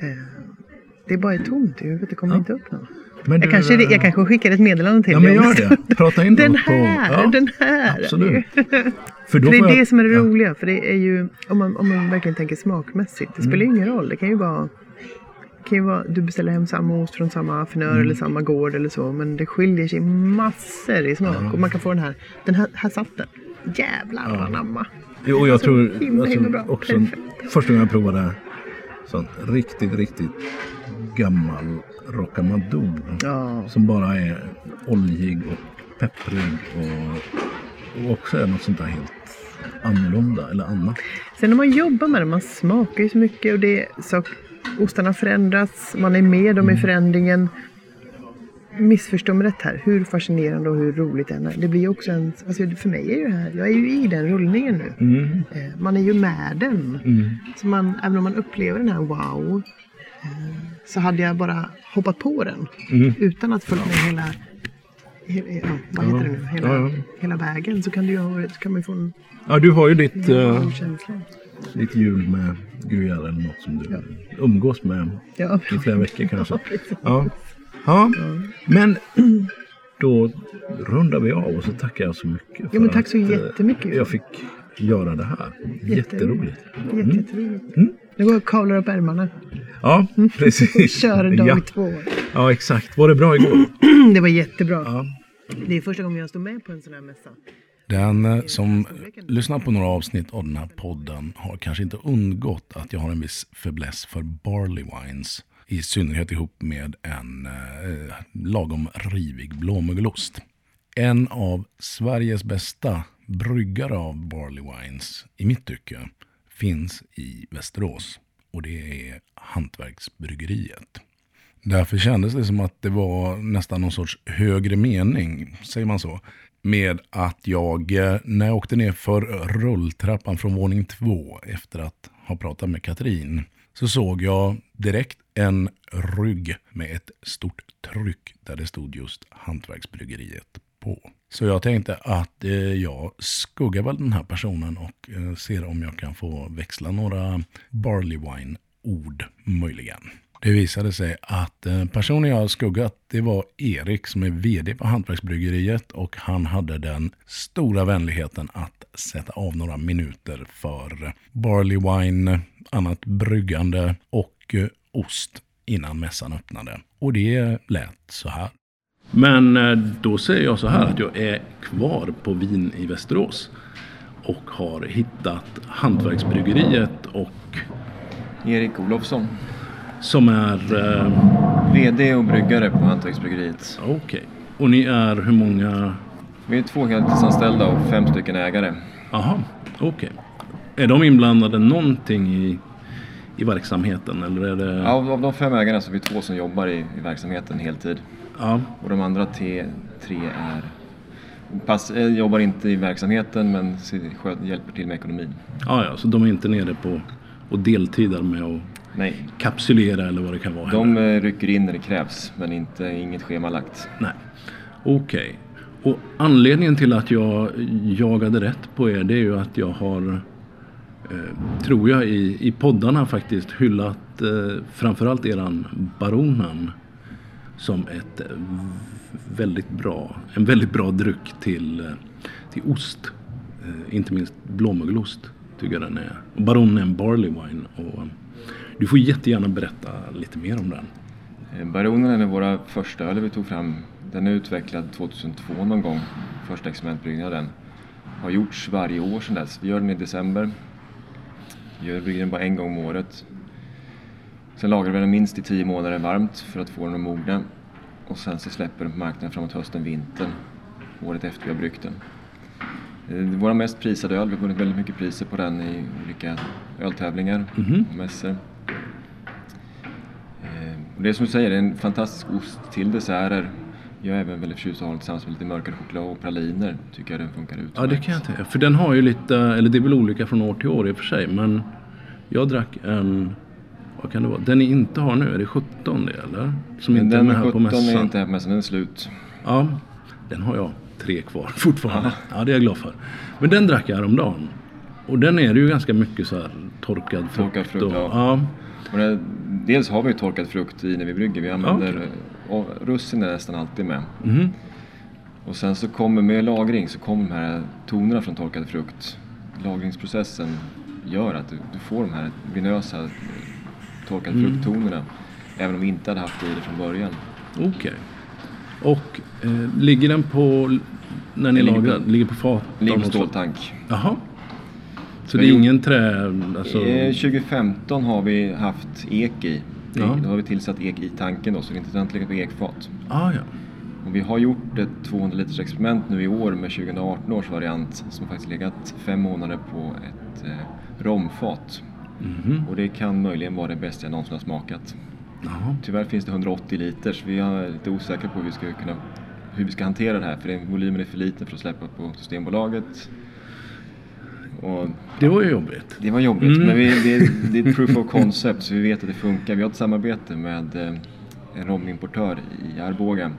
Eh, 0.00 0.08
det 1.08 1.14
är 1.14 1.18
bara 1.18 1.38
tomt 1.38 1.82
i 1.82 1.84
huvudet, 1.84 2.10
det 2.10 2.16
kommer 2.16 2.34
Ja. 2.34 2.38
inte 2.38 2.52
upp 2.52 2.72
något. 2.72 2.88
Men 3.28 3.40
Jag 3.40 3.50
kanske, 3.50 3.74
jag 3.74 4.00
kanske 4.00 4.24
skickar 4.24 4.50
ett 4.50 4.60
meddelande 4.60 5.02
till 5.02 5.12
Ja 5.12 5.20
men 5.20 5.28
dig 5.30 5.38
om 5.38 5.44
en 5.44 5.56
gör 5.56 5.76
det. 5.88 5.94
Prata 5.96 6.24
in 6.24 6.34
Den 6.36 6.52
något 6.52 6.64
på... 6.64 6.70
här, 6.72 7.12
Ja, 7.22 7.26
den 7.26 7.48
här. 7.58 8.00
Absolut. 8.02 8.44
För 8.54 8.92
För 9.28 9.38
det 9.38 9.48
är 9.56 9.60
jag- 9.68 9.76
det 9.78 9.86
som 9.86 9.98
är 9.98 10.04
det 10.04 10.10
ja. 10.14 10.20
roliga. 10.20 10.54
För 10.54 10.66
det 10.66 10.90
är 10.92 10.96
ju, 10.96 11.28
om 11.48 11.58
man, 11.58 11.76
om 11.76 11.88
man 11.88 12.10
verkligen 12.10 12.34
tänker 12.34 12.56
smakmässigt. 12.56 13.32
Det 13.36 13.42
spelar 13.42 13.56
ju 13.56 13.64
ingen 13.64 13.88
roll. 13.88 14.08
Det 14.08 14.16
kan 14.16 14.28
ju 14.28 14.34
vara, 14.34 14.68
kan 15.68 15.78
ju 15.78 15.84
vara 15.84 16.04
du 16.08 16.22
beställer 16.22 16.52
hem 16.52 16.66
samma 16.66 16.94
ost 17.02 17.14
från 17.14 17.30
samma 17.30 17.62
affinör 17.62 17.90
Mm. 17.90 18.00
eller 18.02 18.14
samma 18.14 18.42
gård 18.42 18.74
eller 18.74 18.88
så. 18.88 19.12
Men 19.12 19.36
det 19.36 19.46
skiljer 19.46 19.88
sig 19.88 20.00
massor 20.00 21.06
i 21.06 21.16
smak. 21.16 21.52
Och 21.52 21.58
man 21.58 21.70
kan 21.70 21.80
få 21.80 21.88
den 21.88 21.98
här, 21.98 22.14
den 22.44 22.54
här, 22.54 22.66
här 22.74 22.90
satt 22.90 23.08
den. 23.16 23.26
Jävlar 23.74 24.22
Ja. 24.28 24.46
anamma. 24.46 24.86
Jo, 25.24 25.38
och 25.38 25.48
jag 25.48 25.52
Alltså, 25.52 25.64
tror 25.66 25.90
himla, 26.00 26.22
alltså, 26.22 26.38
himla 26.40 26.50
bra. 26.50 26.64
också 26.68 26.92
Perfekt. 26.92 27.52
första 27.52 27.68
gången 27.72 27.80
jag 27.80 27.90
provade 27.90 28.30
sån 29.06 29.26
riktigt, 29.48 29.94
riktigt 29.94 30.30
gammal 31.16 31.64
rockamador. 32.08 32.92
Ja. 33.22 33.64
Som 33.68 33.86
bara 33.86 34.14
är 34.16 34.44
oljig 34.86 35.38
och 35.46 35.58
pepprig 36.00 36.58
och, 36.76 38.04
och 38.04 38.10
också 38.12 38.36
är 38.38 38.46
något 38.46 38.62
sånt 38.62 38.78
där 38.78 38.84
helt 38.84 39.12
annorlunda 39.82 40.50
eller 40.50 40.64
annat. 40.64 40.96
Sen 41.40 41.50
när 41.50 41.56
man 41.56 41.70
jobbar 41.70 42.08
med 42.08 42.20
det, 42.22 42.24
man 42.26 42.40
smakar 42.40 43.02
ju 43.02 43.08
så 43.08 43.18
mycket 43.18 43.52
och 43.52 43.60
det, 43.60 43.86
så, 44.02 44.22
ostarna 44.78 45.12
förändras, 45.14 45.94
man 45.98 46.16
är 46.16 46.22
med 46.22 46.56
dem 46.56 46.68
i 46.68 46.72
Mm. 46.72 46.80
förändringen. 46.82 47.48
missförstå 48.78 49.34
mig 49.34 49.46
rätt 49.46 49.62
här, 49.62 49.80
hur 49.84 50.04
fascinerande 50.04 50.70
och 50.70 50.76
hur 50.76 50.92
roligt 50.92 51.28
det 51.28 51.34
än 51.34 51.46
är. 51.46 51.54
Det 51.56 51.68
blir 51.68 51.88
också 51.88 52.10
en, 52.10 52.32
alltså 52.46 52.70
för 52.70 52.88
mig 52.88 53.12
är 53.12 53.16
ju 53.18 53.24
det 53.28 53.36
här, 53.36 53.52
jag 53.56 53.68
är 53.68 53.72
ju 53.72 53.90
i 53.90 54.06
den 54.06 54.28
rullningen 54.28 54.74
nu. 54.78 54.92
Mm. 55.06 55.42
Eh, 55.50 55.78
Man 55.80 55.96
är 55.96 56.00
ju 56.00 56.14
med 56.14 56.56
den. 56.56 56.98
Så 57.56 57.66
man, 57.66 57.92
även 58.02 58.16
om 58.18 58.24
man 58.24 58.34
upplever 58.34 58.78
den 58.78 58.88
här 58.88 58.98
wow, 59.00 59.62
så 60.86 61.00
hade 61.00 61.22
jag 61.22 61.36
bara 61.36 61.70
hoppat 61.94 62.18
på 62.18 62.44
den 62.44 62.66
Mm. 62.90 63.12
utan 63.18 63.52
att 63.52 63.64
följa 63.64 63.84
med 63.86 63.94
hela, 63.94 64.24
hela 65.26 65.48
ja, 65.50 65.68
vad 65.90 66.06
heter 66.06 66.18
det 66.24 66.32
nu, 66.38 66.46
hela, 66.46 66.68
Ja, 66.68 66.88
ja. 66.88 66.90
hela 67.20 67.36
vägen 67.36 67.82
så 67.82 67.90
kan, 67.90 68.16
ha- 68.16 68.48
så 68.48 68.58
kan 68.60 68.72
man 68.72 68.78
ju 68.80 68.82
få 68.82 68.92
en 68.92 69.12
Ja, 69.48 69.58
du 69.58 69.70
har 69.70 69.88
ju 69.88 69.94
ditt, 69.94 70.28
wow-känsla. 70.28 71.20
ditt 71.74 71.96
jul 71.96 72.28
med 72.28 72.56
Gruyère 72.82 73.18
eller 73.28 73.32
något 73.42 73.60
som 73.62 73.78
du 73.78 74.02
umgås 74.38 74.82
med 74.82 75.10
Ja. 75.36 75.60
i 75.74 75.78
flera 75.78 75.96
veckor 75.96 76.26
kanske. 76.26 76.58
Ja. 77.02 77.26
Ja. 77.86 78.10
ja, 78.16 78.40
men 78.66 78.96
då 80.00 80.30
rundar 80.78 81.20
vi 81.20 81.32
av 81.32 81.44
och 81.56 81.64
så 81.64 81.72
tackar 81.72 82.04
jag 82.04 82.16
så 82.16 82.26
mycket. 82.26 82.70
för 82.70 82.80
men 82.80 82.88
tack 82.88 83.06
så 83.06 83.24
att, 83.24 83.30
eh, 83.30 83.38
jättemycket. 83.38 83.94
Jag 83.94 84.08
fick 84.08 84.22
göra 84.76 85.14
det 85.16 85.24
här. 85.24 85.52
Jätteroligt. 85.82 86.56
Jätte, 86.92 87.16
jätteroligt. 87.16 87.64
Nu 88.18 88.24
går 88.24 88.34
jag 88.34 88.42
och 88.42 88.48
kavlar 88.48 88.76
upp 88.76 88.88
ärmarna. 88.88 89.28
Ja, 89.82 90.06
precis. 90.38 91.00
Kör 91.00 91.36
dag 91.36 91.48
ja. 91.48 91.60
två. 91.60 91.92
ja, 92.34 92.52
exakt. 92.52 92.98
Var 92.98 93.08
det 93.08 93.14
bra 93.14 93.36
igår? 93.36 93.64
Det 94.14 94.20
var 94.20 94.28
jättebra. 94.28 94.82
Ja. 94.84 95.06
Det 95.66 95.76
är 95.76 95.80
första 95.80 96.02
gången 96.02 96.18
jag 96.18 96.28
står 96.28 96.40
med 96.40 96.64
på 96.64 96.72
en 96.72 96.82
sån 96.82 96.94
här 96.94 97.00
mässa. 97.00 97.30
Den 97.86 98.24
eh, 98.24 98.44
som 98.46 98.86
lyssnar 99.16 99.58
på 99.58 99.70
några 99.70 99.86
avsnitt 99.86 100.30
av 100.30 100.44
den 100.44 100.56
här 100.56 100.66
podden 100.66 101.32
har 101.36 101.56
kanske 101.56 101.82
inte 101.82 101.96
undgått 102.04 102.72
att 102.74 102.92
jag 102.92 103.00
har 103.00 103.10
en 103.10 103.20
viss 103.20 103.46
fäbless 103.52 104.06
för 104.06 104.22
barley 104.22 104.84
wines. 104.84 105.44
I 105.66 105.82
synnerhet 105.82 106.32
ihop 106.32 106.62
med 106.62 106.96
en 107.02 107.46
eh, 107.46 108.14
lagom 108.32 108.88
rivig 108.94 109.58
blåmögelost. 109.58 110.40
En 110.96 111.28
av 111.28 111.64
Sveriges 111.78 112.44
bästa 112.44 113.02
bryggare 113.26 113.96
av 113.96 114.28
barley 114.28 114.64
wines, 114.64 115.26
i 115.36 115.46
mitt 115.46 115.64
tycke, 115.64 116.08
finns 116.58 117.02
i 117.14 117.46
Västerås. 117.50 118.20
Och 118.52 118.62
det 118.62 119.08
är 119.10 119.20
Hantverksbryggeriet. 119.34 121.00
Därför 121.62 121.98
kändes 121.98 122.34
det 122.34 122.44
som 122.44 122.60
att 122.60 122.82
det 122.82 122.88
var 122.88 123.36
nästan 123.36 123.80
någon 123.80 123.92
sorts 123.92 124.18
högre 124.26 124.76
mening, 124.76 125.56
säger 125.62 125.86
man 125.86 125.98
så, 125.98 126.20
med 126.62 127.00
att 127.10 127.46
jag, 127.46 127.92
eh, 127.92 128.20
när 128.24 128.46
jag 128.46 128.56
åkte 128.56 128.76
ner 128.76 128.92
för 128.92 129.20
rulltrappan 129.46 130.38
från 130.38 130.54
våning 130.54 130.84
två 130.84 131.40
efter 131.42 131.78
att 131.78 132.10
ha 132.26 132.36
pratat 132.36 132.70
med 132.70 132.82
Katrin, 132.82 133.42
så 133.74 133.88
såg 133.88 134.22
jag 134.22 134.56
direkt 134.72 135.18
en 135.34 135.68
rygg 135.92 136.56
med 136.70 136.96
ett 136.96 137.10
stort 137.22 137.62
tryck 137.92 138.34
där 138.40 138.56
det 138.56 138.66
stod 138.66 138.96
just 138.96 139.24
Hantverksbryggeriet 139.30 140.58
på. 140.80 141.10
Så 141.30 141.44
jag 141.44 141.62
tänkte 141.62 141.94
att 141.94 142.44
eh, 142.44 142.52
jag 142.52 143.12
skuggar 143.18 143.82
väl 143.82 143.96
den 143.96 144.12
här 144.12 144.22
personen 144.22 144.76
och 144.76 145.10
eh, 145.10 145.34
ser 145.34 145.64
om 145.64 145.82
jag 145.82 145.98
kan 145.98 146.14
få 146.14 146.48
växla 146.50 146.90
några 146.90 147.42
barley 147.70 148.18
wine-ord 148.18 149.24
möjligen. 149.44 150.10
Det 150.40 150.50
visade 150.50 150.92
sig 150.92 151.16
att 151.22 151.66
eh, 151.66 151.84
personen 151.84 152.30
jag 152.30 152.50
skuggat 152.50 152.94
det 153.06 153.20
var 153.20 153.44
Erik 153.56 154.06
som 154.06 154.22
är 154.22 154.30
vd 154.30 154.74
på 154.74 154.86
Hantverksbryggeriet 154.86 155.92
och 155.92 156.16
han 156.16 156.46
hade 156.46 156.78
den 156.78 157.10
stora 157.26 157.84
vänligheten 157.84 158.48
att 158.52 158.84
sätta 158.94 159.32
av 159.32 159.56
några 159.56 159.76
minuter 159.76 160.46
för 160.52 161.12
barley 161.32 161.78
wine, 161.78 162.40
annat 162.70 163.04
bryggande 163.04 163.94
och 164.10 164.54
eh, 164.54 164.66
ost 164.92 165.42
innan 165.66 166.00
mässan 166.00 166.32
öppnade. 166.32 166.80
Och 166.98 167.12
det 167.12 167.58
lät 167.68 167.98
så 168.08 168.28
här. 168.28 168.50
Men 169.10 169.56
eh, 169.56 169.78
då 170.00 170.18
säger 170.18 170.44
jag 170.44 170.58
så 170.58 170.68
här 170.68 170.84
att 170.84 170.98
jag 170.98 171.16
är 171.16 171.42
kvar 171.62 172.14
på 172.22 172.32
Vin 172.32 172.72
i 172.76 172.86
Västerås 172.86 173.50
och 174.22 174.42
har 174.46 174.82
hittat 174.82 175.60
Hantverksbryggeriet 175.66 177.06
och 177.12 177.58
Erik 178.46 178.80
Olofsson, 178.80 179.26
som 180.00 180.28
är 180.28 180.76
eh, 180.76 181.72
VD 181.74 182.14
och 182.14 182.24
bryggare 182.24 182.70
på 182.70 182.78
Hantverksbryggeriet. 182.78 183.80
Okej. 183.88 184.22
Och 184.58 184.70
ni 184.70 184.82
är 184.82 185.16
hur 185.16 185.32
många? 185.32 185.94
Vi 186.46 186.58
är 186.58 186.62
två 186.62 186.86
heltidsanställda 186.86 187.66
och 187.66 187.90
fem 187.90 188.06
stycken 188.06 188.36
ägare. 188.36 188.74
Aha, 189.10 189.38
okej. 189.78 190.10
Är 190.76 190.86
de 190.86 191.02
inblandade 191.02 191.58
någonting 191.58 192.34
i, 192.34 192.58
i 193.36 193.44
verksamheten 193.44 194.22
eller 194.22 194.46
är 194.46 194.56
det? 194.56 194.88
Av, 194.90 195.12
av 195.12 195.20
de 195.20 195.32
fem 195.32 195.54
ägarna 195.54 195.80
så 195.80 195.90
är 195.90 195.92
vi 195.92 196.00
två 196.00 196.20
som 196.20 196.36
jobbar 196.36 196.66
i, 196.66 196.78
i 196.98 197.00
verksamheten 197.02 197.58
heltid. 197.58 197.98
Ja, 198.38 198.60
Och 198.82 198.88
de 198.88 199.00
andra 199.00 199.26
tre, 199.26 199.64
tre 200.06 200.16
är, 200.16 200.62
pass, 201.66 201.90
eh, 201.90 202.06
jobbar 202.06 202.38
inte 202.38 202.70
i 202.70 202.76
verksamheten 202.76 203.52
men 203.52 203.76
hjälper 204.44 204.72
till 204.72 204.86
med 204.86 204.94
ekonomin. 204.94 205.34
ja, 205.66 205.84
ja, 205.84 205.96
så 205.96 206.08
de 206.08 206.22
är 206.22 206.26
inte 206.26 206.48
nere 206.48 206.74
på 206.82 207.00
och 207.50 207.58
deltidar 207.58 208.22
med 208.22 208.42
att 208.42 208.60
Nej, 208.96 209.28
kapsylera 209.38 210.08
eller 210.08 210.22
vad 210.22 210.32
det 210.32 210.38
kan 210.38 210.54
vara? 210.54 210.70
de 210.70 210.96
heller? 210.96 211.16
eh, 211.16 211.20
rycker 211.20 211.50
in 211.50 211.66
när 211.66 211.72
det 211.72 211.78
krävs 211.78 212.32
men 212.38 212.52
inte, 212.52 212.84
inget 212.84 213.22
schemalagt. 213.22 213.88
Nej. 213.98 214.12
Okej. 214.84 215.38
Och 215.82 215.98
anledningen 216.16 216.76
till 216.76 216.92
att 216.92 217.10
jag 217.10 217.50
jagade 217.84 218.40
rätt 218.40 218.68
på 218.76 218.90
er 218.90 219.04
det 219.04 219.14
är 219.14 219.18
ju 219.18 219.38
att 219.38 219.58
jag 219.58 219.68
har, 219.68 220.20
eh, 221.10 221.16
tror 221.62 221.90
jag, 221.90 222.04
i, 222.04 222.36
i 222.40 222.52
poddarna 222.52 223.06
faktiskt 223.06 223.52
hyllat 223.58 224.22
eh, 224.22 224.62
framförallt 224.72 225.26
eran 225.26 225.66
Baronen 225.98 226.70
som 227.58 227.88
ett 227.88 228.22
väldigt 229.36 229.70
bra, 229.70 230.16
en 230.34 230.44
väldigt 230.44 230.72
bra 230.72 230.90
dryck 230.90 231.34
till, 231.40 231.90
till 232.52 232.62
ost. 232.62 233.12
Eh, 233.64 233.94
inte 233.94 234.14
minst 234.14 234.34
blåmögelost 234.46 235.30
tycker 235.60 235.72
jag 235.72 235.82
den 235.82 235.98
är. 235.98 236.20
Och 236.34 236.42
Baronen 236.42 236.78
är 236.78 236.82
en 236.82 236.96
barley 236.96 237.30
wine. 237.30 237.62
Och, 237.76 238.02
eh, 238.02 238.08
du 238.78 238.86
får 238.86 238.98
jättegärna 238.98 239.48
berätta 239.48 240.10
lite 240.14 240.38
mer 240.38 240.60
om 240.60 240.70
den. 240.70 240.86
Eh, 241.58 241.66
baronen 241.66 242.20
är 242.20 242.26
våra 242.26 242.58
första 242.66 243.04
öl 243.04 243.20
vi 243.20 243.30
tog 243.30 243.46
fram. 243.46 243.76
Den 244.12 244.26
är 244.26 244.30
utvecklad 244.30 244.92
2002 244.92 245.64
någon 245.64 245.82
gång, 245.82 246.00
första 246.46 246.68
experimentbryggningen. 246.68 247.48
Har 248.22 248.30
gjorts 248.30 248.68
varje 248.68 249.00
år 249.00 249.20
sedan 249.20 249.34
dess. 249.34 249.58
Vi 249.62 249.68
gör 249.68 249.80
den 249.80 249.90
i 249.90 249.94
december. 249.94 250.50
Vi 251.80 251.86
gör 251.86 252.00
bryggningen 252.00 252.30
bara 252.30 252.42
en 252.42 252.56
gång 252.56 252.78
om 252.78 252.84
året. 252.84 253.24
Sen 254.60 254.70
lagrar 254.70 254.92
vi 254.92 254.98
den 255.00 255.10
minst 255.10 255.38
i 255.38 255.42
10 255.42 255.64
månader 255.64 255.98
varmt 255.98 256.38
för 256.38 256.60
att 256.60 256.70
få 256.70 256.84
den 256.84 256.94
att 256.94 257.00
mogna. 257.00 257.42
Och 258.06 258.18
sen 258.18 258.38
så 258.38 258.50
släpper 258.50 258.84
den 258.84 258.92
på 258.92 258.98
marknaden 258.98 259.30
framåt 259.30 259.52
hösten, 259.52 259.84
vintern, 259.84 260.30
året 261.04 261.24
efter 261.24 261.44
vi 261.46 261.50
har 261.52 261.58
bryggt 261.58 261.82
den. 261.82 261.92
Eh, 263.08 263.14
Det 263.28 263.34
är 263.34 263.38
våra 263.38 263.54
mest 263.54 263.80
prisade 263.80 264.16
öl, 264.16 264.28
vi 264.28 264.34
har 264.34 264.42
vunnit 264.42 264.56
väldigt 264.60 264.76
mycket 264.76 264.96
priser 264.96 265.26
på 265.26 265.36
den 265.36 265.60
i 265.60 265.84
olika 266.04 266.36
öltävlingar 266.80 267.44
Mhm. 267.56 267.84
och 267.90 267.96
mässor. 267.96 268.36
Eh, 270.42 270.76
och 270.96 271.02
det 271.02 271.08
är 271.08 271.12
som 271.12 271.26
du 271.26 271.32
säger, 271.32 271.50
det 271.50 271.56
är 271.56 271.58
en 271.58 271.76
fantastisk 271.76 272.26
ost 272.30 272.60
till 272.72 272.92
desserter. 272.92 273.50
Jag 274.02 274.16
är 274.16 274.20
även 274.20 274.40
väldigt 274.40 274.58
förtjust 274.58 274.80
att 274.82 274.86
ha 274.86 274.90
den 274.92 274.98
tillsammans 274.98 275.24
med 275.26 275.32
lite 275.32 275.44
mörkare 275.44 275.74
choklad 275.74 276.04
och 276.04 276.20
praliner. 276.20 276.76
Tycker 276.92 277.10
jag 277.14 277.20
den 277.20 277.28
funkar 277.32 277.56
utmärkt. 277.56 277.72
Ja, 277.76 277.86
det 277.86 277.96
kan 277.96 278.14
jag 278.14 278.24
tänka. 278.24 278.44
För 278.44 278.58
den 278.58 278.74
har 278.74 278.94
ju 278.94 279.02
lite, 279.02 279.36
eller 279.36 279.68
det 279.70 279.78
är 279.78 279.82
väl 279.82 279.94
olika 279.94 280.26
från 280.26 280.42
år 280.42 280.54
till 280.54 280.68
år 280.68 280.88
i 280.88 280.92
och 280.92 280.96
för 280.96 281.04
sig, 281.04 281.26
men 281.26 281.62
jag 282.28 282.48
drack 282.48 282.78
en, 282.84 283.36
vad 284.02 284.12
kan 284.12 284.22
det 284.22 284.28
vara, 284.28 284.40
den 284.40 284.58
ni 284.58 284.64
inte 284.64 285.00
har 285.00 285.16
nu, 285.16 285.34
är 285.34 285.38
det 285.38 285.46
17 285.46 286.06
det 286.06 286.12
eller? 286.12 286.52
Som 286.80 286.96
inte 286.96 287.16
är 287.16 287.18
den 287.18 287.26
med 287.26 287.36
här 287.36 287.42
på 287.42 287.48
17 287.48 287.62
mässan. 287.62 287.96
är 287.96 288.02
inte 288.02 288.18
här 288.18 288.24
på 288.24 288.30
mässan, 288.30 288.50
den 288.50 288.58
är 288.58 288.62
slut. 288.62 289.08
Ja, 289.44 289.68
den 290.28 290.42
har 290.42 290.56
jag 290.56 290.70
tre 290.98 291.22
kvar 291.22 291.46
fortfarande. 291.56 292.12
Ja, 292.30 292.44
det 292.44 292.52
är 292.52 292.54
jag 292.54 292.62
glad 292.62 292.76
för. 292.76 292.92
Men 293.38 293.50
den 293.50 293.66
drack 293.66 293.88
jag 293.88 293.96
häromdagen. 293.96 294.48
Och 295.06 295.18
den 295.18 295.38
är 295.38 295.54
det 295.54 295.60
ju 295.60 295.68
ganska 295.68 295.94
mycket 295.94 296.26
så 296.26 296.36
här 296.36 296.50
torkad 296.80 297.24
frukt. 297.30 297.54
Torkad 297.54 297.66
frukt, 297.66 297.84
och, 297.84 297.92
ja. 297.92 298.10
ja. 298.12 298.40
Och 298.92 298.98
det, 298.98 299.18
dels 299.66 299.90
har 299.90 300.02
vi 300.02 300.14
torkad 300.14 300.48
frukt 300.48 300.84
i 300.84 300.96
när 300.96 301.04
vi 301.04 301.14
brygger. 301.14 301.42
Vi 301.42 301.50
använder 301.50 302.08
och 302.48 302.66
russin 302.80 303.22
är 303.22 303.32
nästan 303.32 303.54
alltid 303.54 303.84
med. 303.84 304.02
Mhm. 304.22 304.48
Och 305.46 305.56
sen 305.56 305.74
så 305.74 305.88
kommer 305.88 306.22
med 306.22 306.44
lagring 306.44 306.88
så 306.88 306.98
kommer 306.98 307.24
de 307.24 307.34
här 307.34 307.62
tonerna 307.86 308.22
från 308.22 308.34
torkad 308.34 308.66
frukt. 308.68 309.18
Lagringsprocessen 309.64 310.48
gör 311.04 311.34
att 311.34 311.48
du, 311.48 311.56
du 311.72 311.78
får 311.78 312.02
de 312.02 312.12
här 312.12 312.30
vinösa 312.54 313.08
eh, 314.08 314.20
torkade 314.20 314.38
Mm. 314.38 314.52
frukttonerna. 314.52 315.02
Även 315.58 315.74
om 315.74 315.80
vi 315.80 315.88
inte 315.88 316.10
hade 316.10 316.20
haft 316.20 316.40
det 316.40 316.46
i 316.46 316.50
det 316.54 316.60
från 316.60 316.78
början. 316.78 317.10
Okej. 317.60 317.92
Och 318.82 319.20
eh, 319.42 319.78
ligger 319.80 320.08
den 320.08 320.22
på, 320.22 320.78
när 321.34 321.52
ni 321.52 321.58
Den 321.62 321.66
ligger 321.66 321.80
på- 321.80 321.86
lagar, 321.86 322.00
fat? 322.34 322.62
Ligger 322.78 322.98
på 322.98 323.04
ståltank. 323.08 323.74
Jaha. 323.88 324.16
Så 325.26 325.36
Men 325.36 325.46
det 325.46 325.52
är 325.52 325.54
ingen 325.54 325.80
trä, 325.80 326.26
alltså? 326.58 326.78
Eh, 326.86 327.12
2015 327.14 328.04
har 328.04 328.22
vi 328.22 328.52
haft 328.52 329.06
ek 329.10 329.44
i. 329.44 329.62
Ja. 329.94 330.16
Då 330.22 330.28
har 330.28 330.36
vi 330.36 330.42
tillsatt 330.42 330.80
ek 330.80 330.98
i 331.00 331.08
tanken 331.08 331.54
då, 331.54 331.62
så 331.62 331.72
det 331.72 331.78
inte 331.78 331.98
inte 331.98 332.14
ligger 332.14 332.26
på 332.26 332.34
ekfat. 332.34 332.90
Ah, 333.08 333.32
ja. 333.32 333.40
Och 334.06 334.14
vi 334.16 334.20
har 334.20 334.38
gjort 334.38 334.78
ett 334.78 334.88
200 335.04 335.36
liters 335.36 335.60
experiment 335.60 336.04
nu 336.10 336.22
i 336.22 336.28
år 336.28 336.52
med 336.52 336.70
2018 336.70 337.32
års 337.32 337.50
variant 337.50 338.04
som 338.10 338.26
faktiskt 338.26 338.48
legat 338.50 338.94
fem 338.98 339.20
månader 339.20 339.58
på 339.72 339.92
ett 340.08 340.44
eh, 340.46 341.04
romfat. 341.04 341.82
Mhm. 342.20 342.68
Och 342.68 342.76
det 342.76 342.88
kan 342.88 343.22
möjligen 343.22 343.54
vara 343.54 343.68
det 343.68 343.76
bästa 343.76 344.06
jag 344.06 344.10
någonsin 344.10 344.32
har 344.32 344.40
smakat. 344.40 344.94
Jaha. 345.44 345.76
Tyvärr 345.82 346.04
finns 346.04 346.24
det 346.24 346.30
180 346.30 346.78
liter 346.78 347.12
så 347.12 347.26
vi 347.26 347.38
är 347.38 347.68
lite 347.70 347.90
osäkra 347.90 348.28
på 348.30 348.38
hur 348.38 348.46
vi 348.46 348.52
ska, 348.52 348.72
kunna, 348.72 348.96
hur 349.54 349.64
vi 349.64 349.72
ska 349.72 349.84
hantera 349.84 350.18
det 350.18 350.24
här 350.24 350.36
för 350.36 350.48
den 350.48 350.70
volymen 350.70 351.00
är 351.00 351.04
för 351.04 351.18
liten 351.18 351.46
för 351.46 351.54
att 351.54 351.60
släppa 351.60 351.86
på 351.88 352.12
Systembolaget. 352.16 353.10
Och 354.62 354.88
Det 355.20 355.28
var 355.28 355.42
ju 355.42 355.50
jobbigt. 355.50 355.96
det 356.00 356.10
var 356.10 356.20
jobbigt 356.20 356.56
Mm. 356.56 356.66
men 356.66 356.76
vi, 356.76 356.88
det, 356.88 357.30
det 357.52 357.58
är 357.58 357.68
ett 357.70 357.76
proof 357.76 357.96
of 357.96 358.10
concept 358.10 358.62
så 358.62 358.74
vi 358.74 358.80
vet 358.82 359.00
att 359.02 359.08
det 359.08 359.14
funkar. 359.14 359.54
Vi 359.54 359.62
har 359.62 359.70
ett 359.70 359.76
samarbete 359.76 360.36
med 360.36 360.76
eh, 360.76 360.94
en 361.60 361.66
romimportör 361.66 362.38
i 362.76 362.80
Arboga 362.80 363.30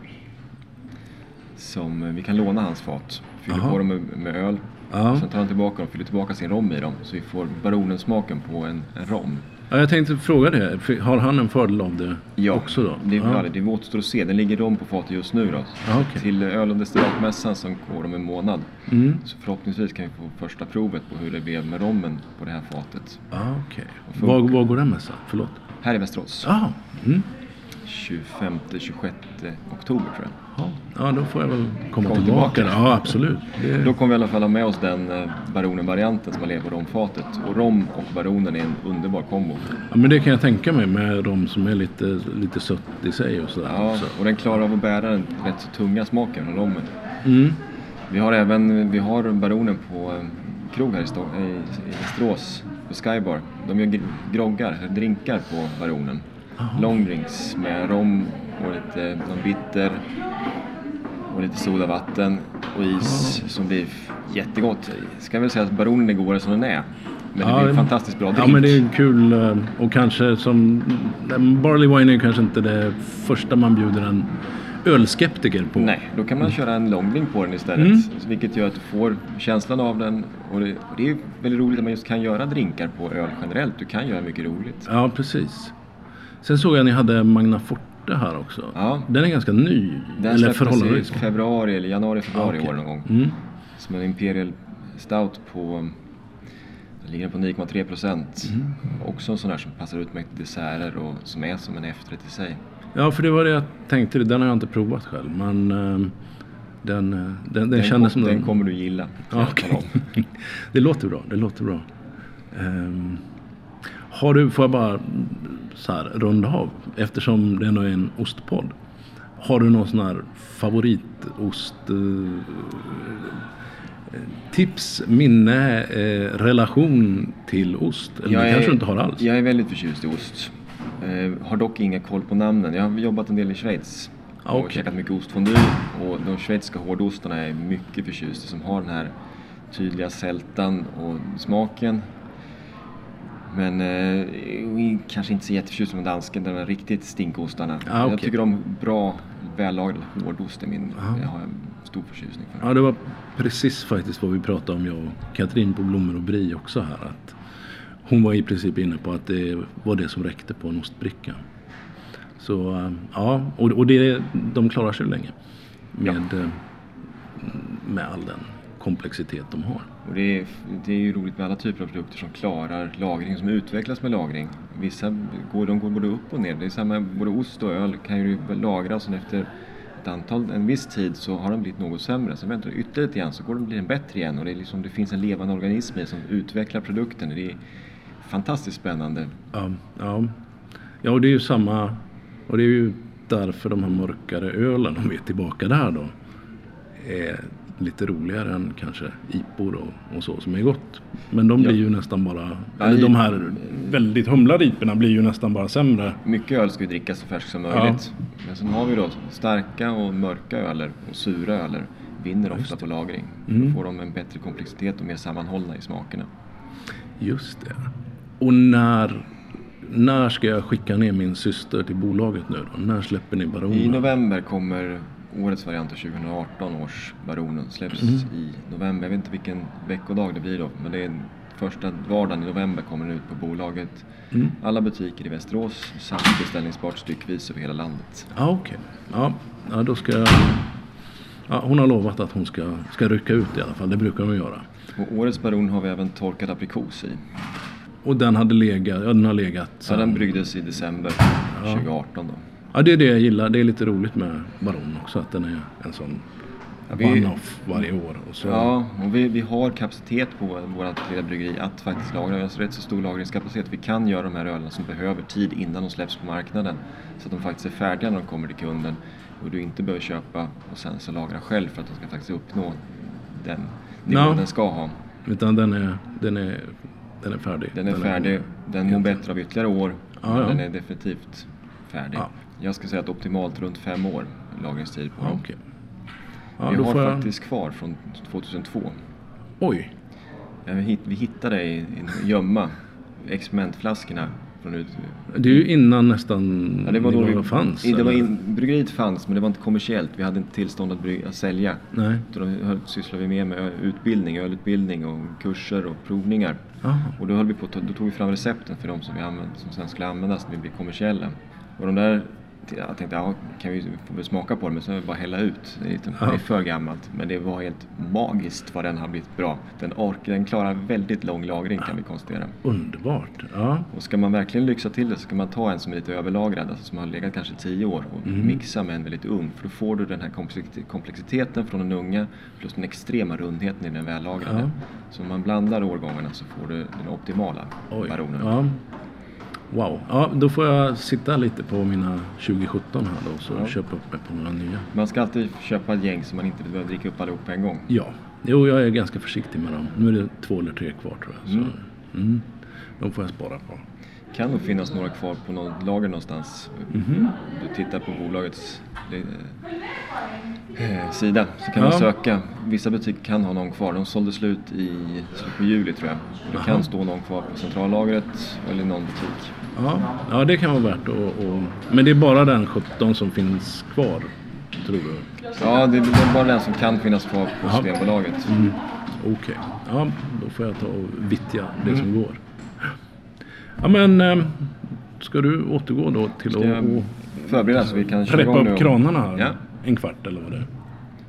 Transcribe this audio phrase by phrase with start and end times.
[1.56, 3.72] som eh, vi kan låna hans fat, fyller Jaha.
[3.72, 4.58] på dem med, med öl
[4.92, 5.20] Ja.
[5.20, 7.48] Sen tar han tillbaka dem och fyller tillbaka sin rom i dem så vi får
[7.64, 9.38] baronensmaken på en, en rom.
[9.72, 10.80] Ja, jag tänkte fråga det.
[11.02, 12.96] Har han en fördel av det också då?
[13.04, 13.44] Det, ja.
[13.44, 13.50] ja.
[13.54, 14.24] det återstår att se.
[14.24, 15.58] Den ligger rom på fatet just nu då.
[15.88, 16.22] Ja, okej.
[16.22, 18.62] Till öl och destillatmässan som går om en månad.
[18.92, 19.18] Mm.
[19.26, 22.52] Så förhoppningsvis kan vi få första provet på hur det blev med rommen på det
[22.52, 23.20] här fatet.
[23.32, 23.86] Ja, okej.
[24.14, 24.28] funkar.
[24.28, 25.16] Var, var går den mässan?
[25.28, 25.50] Förlåt.
[25.82, 26.46] Här i Västerås.
[26.48, 26.74] Ja.
[27.06, 27.24] Mm.
[27.90, 29.12] 25-26
[29.74, 30.30] oktober tror jag.
[30.58, 30.70] Ja.
[31.06, 32.52] ja, då får jag väl komma Kom tillbaka.
[32.56, 32.78] tillbaka.
[32.80, 33.38] Ja, absolut.
[33.62, 33.84] Det...
[33.84, 36.70] Då kommer vi i alla fall ha med oss den eh, baronen-varianten som man lever
[36.70, 37.26] på romfatet.
[37.48, 39.56] Och rom och baronen är en underbar kombo.
[39.92, 43.12] Ja, men det kan jag tänka mig med de som är lite, lite sött i
[43.12, 44.06] sig och sådär Ja, också.
[44.20, 46.82] och den klarar av att bära den rätt så tunga smaken från rommen.
[47.26, 47.54] Mm.
[48.12, 50.32] Vi har även vi har baronen på en
[50.76, 51.44] krog här i, Stå- i,
[51.90, 53.42] i Västerås, på Skybar.
[53.68, 54.02] De gör gr-
[54.34, 56.20] groggar, drinkar på baronen.
[56.82, 58.26] Longdrinks med rom
[58.66, 59.92] och lite någon bitter
[61.36, 62.38] och lite sodavatten
[62.78, 63.86] och is som blir
[64.34, 64.92] jättegott.
[65.20, 66.84] Ska väl säga att baronen är godare som den är.
[67.34, 68.48] Men det Ja, blir en fantastiskt bra drink.
[68.48, 70.84] Ja, men det är kul eh, och kanske som...
[71.62, 74.24] Barley wine är kanske inte det första man bjuder en
[74.86, 75.80] ölskeptiker på.
[75.80, 77.86] Nej, då kan man köra en långdrink på den istället.
[77.88, 78.02] Mm.
[78.28, 80.26] Vilket gör att du får känslan av den.
[80.52, 83.30] Och det, och det är väldigt roligt att man just kan göra drinkar på öl
[83.42, 83.74] generellt.
[83.80, 84.88] Du kan göra mycket roligt.
[84.90, 85.74] Ja, precis.
[86.42, 88.72] Sen såg jag att ni hade Magna Forte här också.
[88.76, 89.02] Ja.
[89.08, 89.92] Den är ganska ny.
[90.22, 91.12] Den eller förhållandevis.
[91.12, 92.76] februari, eller januari, februari i år okej.
[92.76, 93.04] någon gång.
[93.10, 93.30] Mm.
[93.78, 94.54] Som en Imperial
[94.98, 95.90] Stout på
[97.04, 98.50] den ligger på 9,3 procent.
[98.54, 98.74] Mm.
[99.06, 102.26] Också en sån där som passar ut med desserter och som är som en efterrätt
[102.28, 102.58] i sig.
[102.94, 104.20] Ja, för det var det jag tänkte.
[104.20, 105.30] Den har jag inte provat själv.
[105.38, 106.12] Men ehm,
[106.82, 109.08] den, eh, den, den, Den, kändes som den kommer du gilla.
[109.32, 109.46] om.
[110.72, 111.24] det låter bra.
[111.30, 111.82] Det låter bra.
[112.60, 113.18] Ehm,
[114.20, 115.00] har du, får jag bara
[115.76, 118.66] så här, runda av, eftersom det ändå är en ostpodd.
[119.40, 122.44] Har du någon sån här favoritost eh,
[124.52, 128.12] tips, minne, eh, relation till ost?
[128.20, 129.22] Eller det kanske du inte har alls?
[129.22, 130.52] Jag är väldigt förtjust i ost.
[131.04, 132.74] Eh, har dock inga koll på namnen.
[132.74, 134.10] Jag har jobbat en del i Schweiz.
[134.44, 134.72] Ah, Och okej.
[134.76, 135.58] käkat mycket ostfondue.
[136.02, 138.48] Och de schweiziska hårdostarna är jag mycket förtjust i.
[138.48, 139.10] Som har den här
[139.72, 142.02] tydliga sältan och smaken.
[143.56, 147.74] Men eh, kanske inte så jätteförtjust som dansken, de här riktigt stinkostarna.
[147.74, 148.12] Ah, okej.
[148.12, 149.16] Jag tycker om bra,
[149.58, 149.96] vällagrad
[150.26, 150.64] hårdost.
[150.64, 151.18] är min, Ah.
[151.18, 151.50] det har jag
[151.84, 152.68] stor förtjusning för.
[152.68, 152.96] Ja, det var
[153.38, 156.94] precis faktiskt vad vi pratade om, jag och Katrin på Blommor och Brie också här.
[157.08, 157.36] Att
[158.04, 161.36] hon var i princip inne på att det var det som räckte på en ostbricka.
[162.40, 164.22] Så eh, ja, och, och det,
[164.54, 165.30] de klarar sig länge
[165.92, 166.48] med, eh,
[167.88, 168.40] med all den
[168.80, 169.82] komplexitet de har.
[170.10, 170.46] Och det, är,
[170.86, 174.12] det är ju roligt med alla typer av produkter som klarar lagring, som utvecklas med
[174.12, 174.50] lagring.
[174.80, 175.16] Vissa
[175.52, 176.56] går, de går både upp och ner.
[176.56, 179.46] Det är samma, både ost och öl kan ju lagras och efter
[180.02, 182.36] ett antal, en viss tid så har de blivit något sämre.
[182.36, 184.52] Sen väntar du ytterligare lite grann så går de blir en bättre igen och det,
[184.52, 187.30] är liksom, det finns en levande organism i som utvecklar produkten.
[187.30, 187.58] Det är
[188.28, 189.28] fantastiskt spännande.
[189.54, 190.28] Ja, ja.
[191.02, 191.98] ja, och det är ju samma,
[192.48, 192.94] och det är ju
[193.28, 196.06] därför de här mörkare ölen, om vi är tillbaka där då,
[197.08, 197.40] är
[197.82, 201.02] lite roligare än kanske IPOR och, och så som är gott.
[201.30, 201.78] Men de blir Ja.
[201.78, 203.52] ju nästan bara, Ja, eller de här
[203.92, 206.14] väldigt humlade IPorna blir ju nästan bara sämre.
[206.24, 208.14] Mycket öl ska ju drickas så färskt som möjligt.
[208.48, 211.84] Men sen har vi då starka och mörka öler och sura öler
[212.24, 213.24] vinner ofta på lagring.
[213.50, 213.68] Mm.
[213.68, 216.24] Då får de en bättre komplexitet och mer sammanhållna i smakerna.
[217.20, 217.76] Just det.
[218.40, 219.26] Och när,
[219.90, 222.82] när ska jag skicka ner min syster till bolaget nu då?
[222.82, 223.78] När släpper ni Baronen?
[223.78, 225.00] I november kommer
[225.44, 227.66] årets variant av 2018 års Baronen.
[227.72, 228.16] Släpps Mm.
[228.16, 229.06] i november.
[229.06, 230.70] Jag vet inte vilken veckodag det blir då.
[230.84, 231.12] Men det är
[231.58, 234.06] första vardagen i november kommer den ut på bolaget.
[234.32, 234.52] Mm.
[234.64, 238.28] Alla butiker i Västerås samt beställningsbart styckvis över hela landet.
[238.38, 238.78] Ja, okej.
[239.14, 239.34] Ja,
[239.72, 240.26] ja, då ska.
[241.48, 243.90] Ja, hon har lovat att hon ska, ska rycka ut i alla fall.
[243.90, 244.62] Det brukar hon göra.
[244.98, 247.08] Och årets Baron har vi även torkad aprikos i.
[248.04, 251.12] Och den hade legat, ja den har legat sen- den bryggdes i december
[251.64, 252.34] 2018 då.
[252.74, 253.50] Ja det är det jag gillar.
[253.50, 256.22] Det är lite roligt med Baron också att den är en sån
[256.92, 258.18] one-off varje år.
[258.30, 262.36] Och så, Ja, och vi, vi har kapacitet på vårt lilla bryggeri att faktiskt lagra.
[262.36, 263.66] Vi har rätt så stor lagringskapacitet.
[263.74, 266.76] Vi kan göra de här ölen som behöver tid innan de släpps på marknaden.
[267.20, 268.96] Så att de faktiskt är färdiga när de kommer till kunden.
[269.44, 272.30] Och du inte behöver köpa och sen så lagra själv för att de ska faktiskt
[272.30, 272.74] uppnå
[273.46, 273.62] den
[274.06, 274.34] nivå Ja.
[274.38, 274.90] den ska ha.
[275.26, 276.60] Utan den är, den är,
[277.24, 277.70] den är färdig.
[277.76, 279.96] Den är färdig, den mår bättre av ytterligare år.
[280.22, 280.48] Men ja.
[280.48, 281.48] Den är definitivt
[281.88, 282.18] färdig.
[282.18, 282.30] Ja.
[282.62, 284.26] Jag ska säga att optimalt runt fem år
[284.64, 285.40] lagringstid på dem.
[285.44, 285.56] okej.
[286.60, 287.14] Ja, vi har jag...
[287.14, 287.96] faktiskt kvar från
[288.32, 288.92] 2002.
[289.60, 289.96] Oj.
[290.66, 292.70] Vi, hitt, vi hittade i i en gömma
[293.28, 294.28] experimentflaskorna
[294.62, 294.88] från ut...
[295.38, 297.82] Det är ju innan nästan Ja, det var då vi, fanns.
[297.82, 300.10] det var in, bryggeriet fanns men det var inte kommersiellt.
[300.16, 301.76] Vi hade inte tillstånd att, bry, att sälja.
[301.92, 302.18] Nej.
[302.34, 302.50] Då
[302.86, 306.56] sysslade vi mer med utbildning, ölutbildning och kurser och provningar.
[306.84, 307.12] Aha.
[307.20, 309.56] Och då, höll vi på, då tog vi fram recepten för de som, vi använder,
[309.56, 311.28] som sen skulle användas när vi blev kommersiella.
[311.78, 312.24] Och de där,
[312.78, 313.84] jag tänkte, ja, kan vi
[314.18, 315.80] vi smaka på det men sen bara hälla ut.
[315.82, 316.26] Det är, lite, Ja.
[316.26, 317.10] det är för gammalt.
[317.18, 319.58] Men det var helt magiskt vad den har blivit bra.
[319.80, 322.44] Den, ork, den klarar väldigt lång lagring kan vi konstatera.
[322.64, 323.44] Underbart.
[323.54, 323.84] Ja.
[323.96, 326.14] Och ska man verkligen lyxa till det så ska man ta en som är lite
[326.16, 328.48] överlagrad, alltså som har legat kanske 10 år och Mm.
[328.48, 329.52] mixa med en väldigt ung.
[329.56, 332.28] För då får du den här komplexit- komplexiteten från den unga
[332.60, 334.60] plus den extrema rundheten i den vällagrade.
[334.60, 334.70] Ja.
[335.12, 338.10] Så om man blandar årgångarna så får du den optimala Oj.
[338.10, 338.70] baronen.
[339.74, 340.00] Wow.
[340.10, 343.68] Ja, då får jag sitta lite på mina 2017 här då så Ja.
[343.68, 344.80] köpa upp mig på några nya.
[344.94, 347.62] Man ska alltid köpa ett gäng så man inte behöver dricka upp allihop på en
[347.62, 347.80] gång.
[347.88, 348.06] Ja.
[348.42, 349.88] Jo, jag är ganska försiktig med dem.
[349.98, 351.52] Nu är det två eller tre kvar tror jag.
[351.52, 351.70] Så, Mm.
[352.16, 352.42] mm.
[353.00, 353.80] De får jag spara på.
[354.36, 356.70] Kan nog finnas några kvar på något lager någonstans.
[356.94, 357.28] Mhm.
[357.62, 358.82] Du tittar på bolagets
[360.78, 362.00] eh, eh, sida så kan man Ja.
[362.00, 362.40] söka.
[362.68, 363.94] Vissa butiker kan ha någon kvar.
[363.94, 364.88] De sålde slut i
[365.36, 366.18] slutet på juli tror jag.
[366.52, 366.66] Det Aha.
[366.66, 369.52] kan stå någon kvar på centrallagret eller i någon butik.
[369.84, 370.00] Ja,
[370.32, 371.16] ja det kan vara värt att...
[371.16, 374.24] att- Men det är bara den 17 som finns kvar,
[374.86, 375.16] tror du?
[375.64, 377.84] Ja, det, är bara den som kan finnas kvar på Jaha.
[377.84, 378.50] Systembolaget.
[378.50, 378.72] Mm.
[379.26, 379.56] Okej.
[379.92, 380.08] Ja,
[380.44, 382.22] då får jag ta och vittja det som Mm.
[382.22, 382.40] går.
[383.82, 384.22] Ja, men...
[384.22, 384.44] ehm,
[385.22, 387.04] Ska du återgå då till Ska att jag
[387.48, 388.72] förbereda så vi kan köra preppa igång nu?
[388.72, 389.38] upp kranarna här?
[389.40, 389.48] Ja.
[389.86, 390.66] En kvart eller vad det är.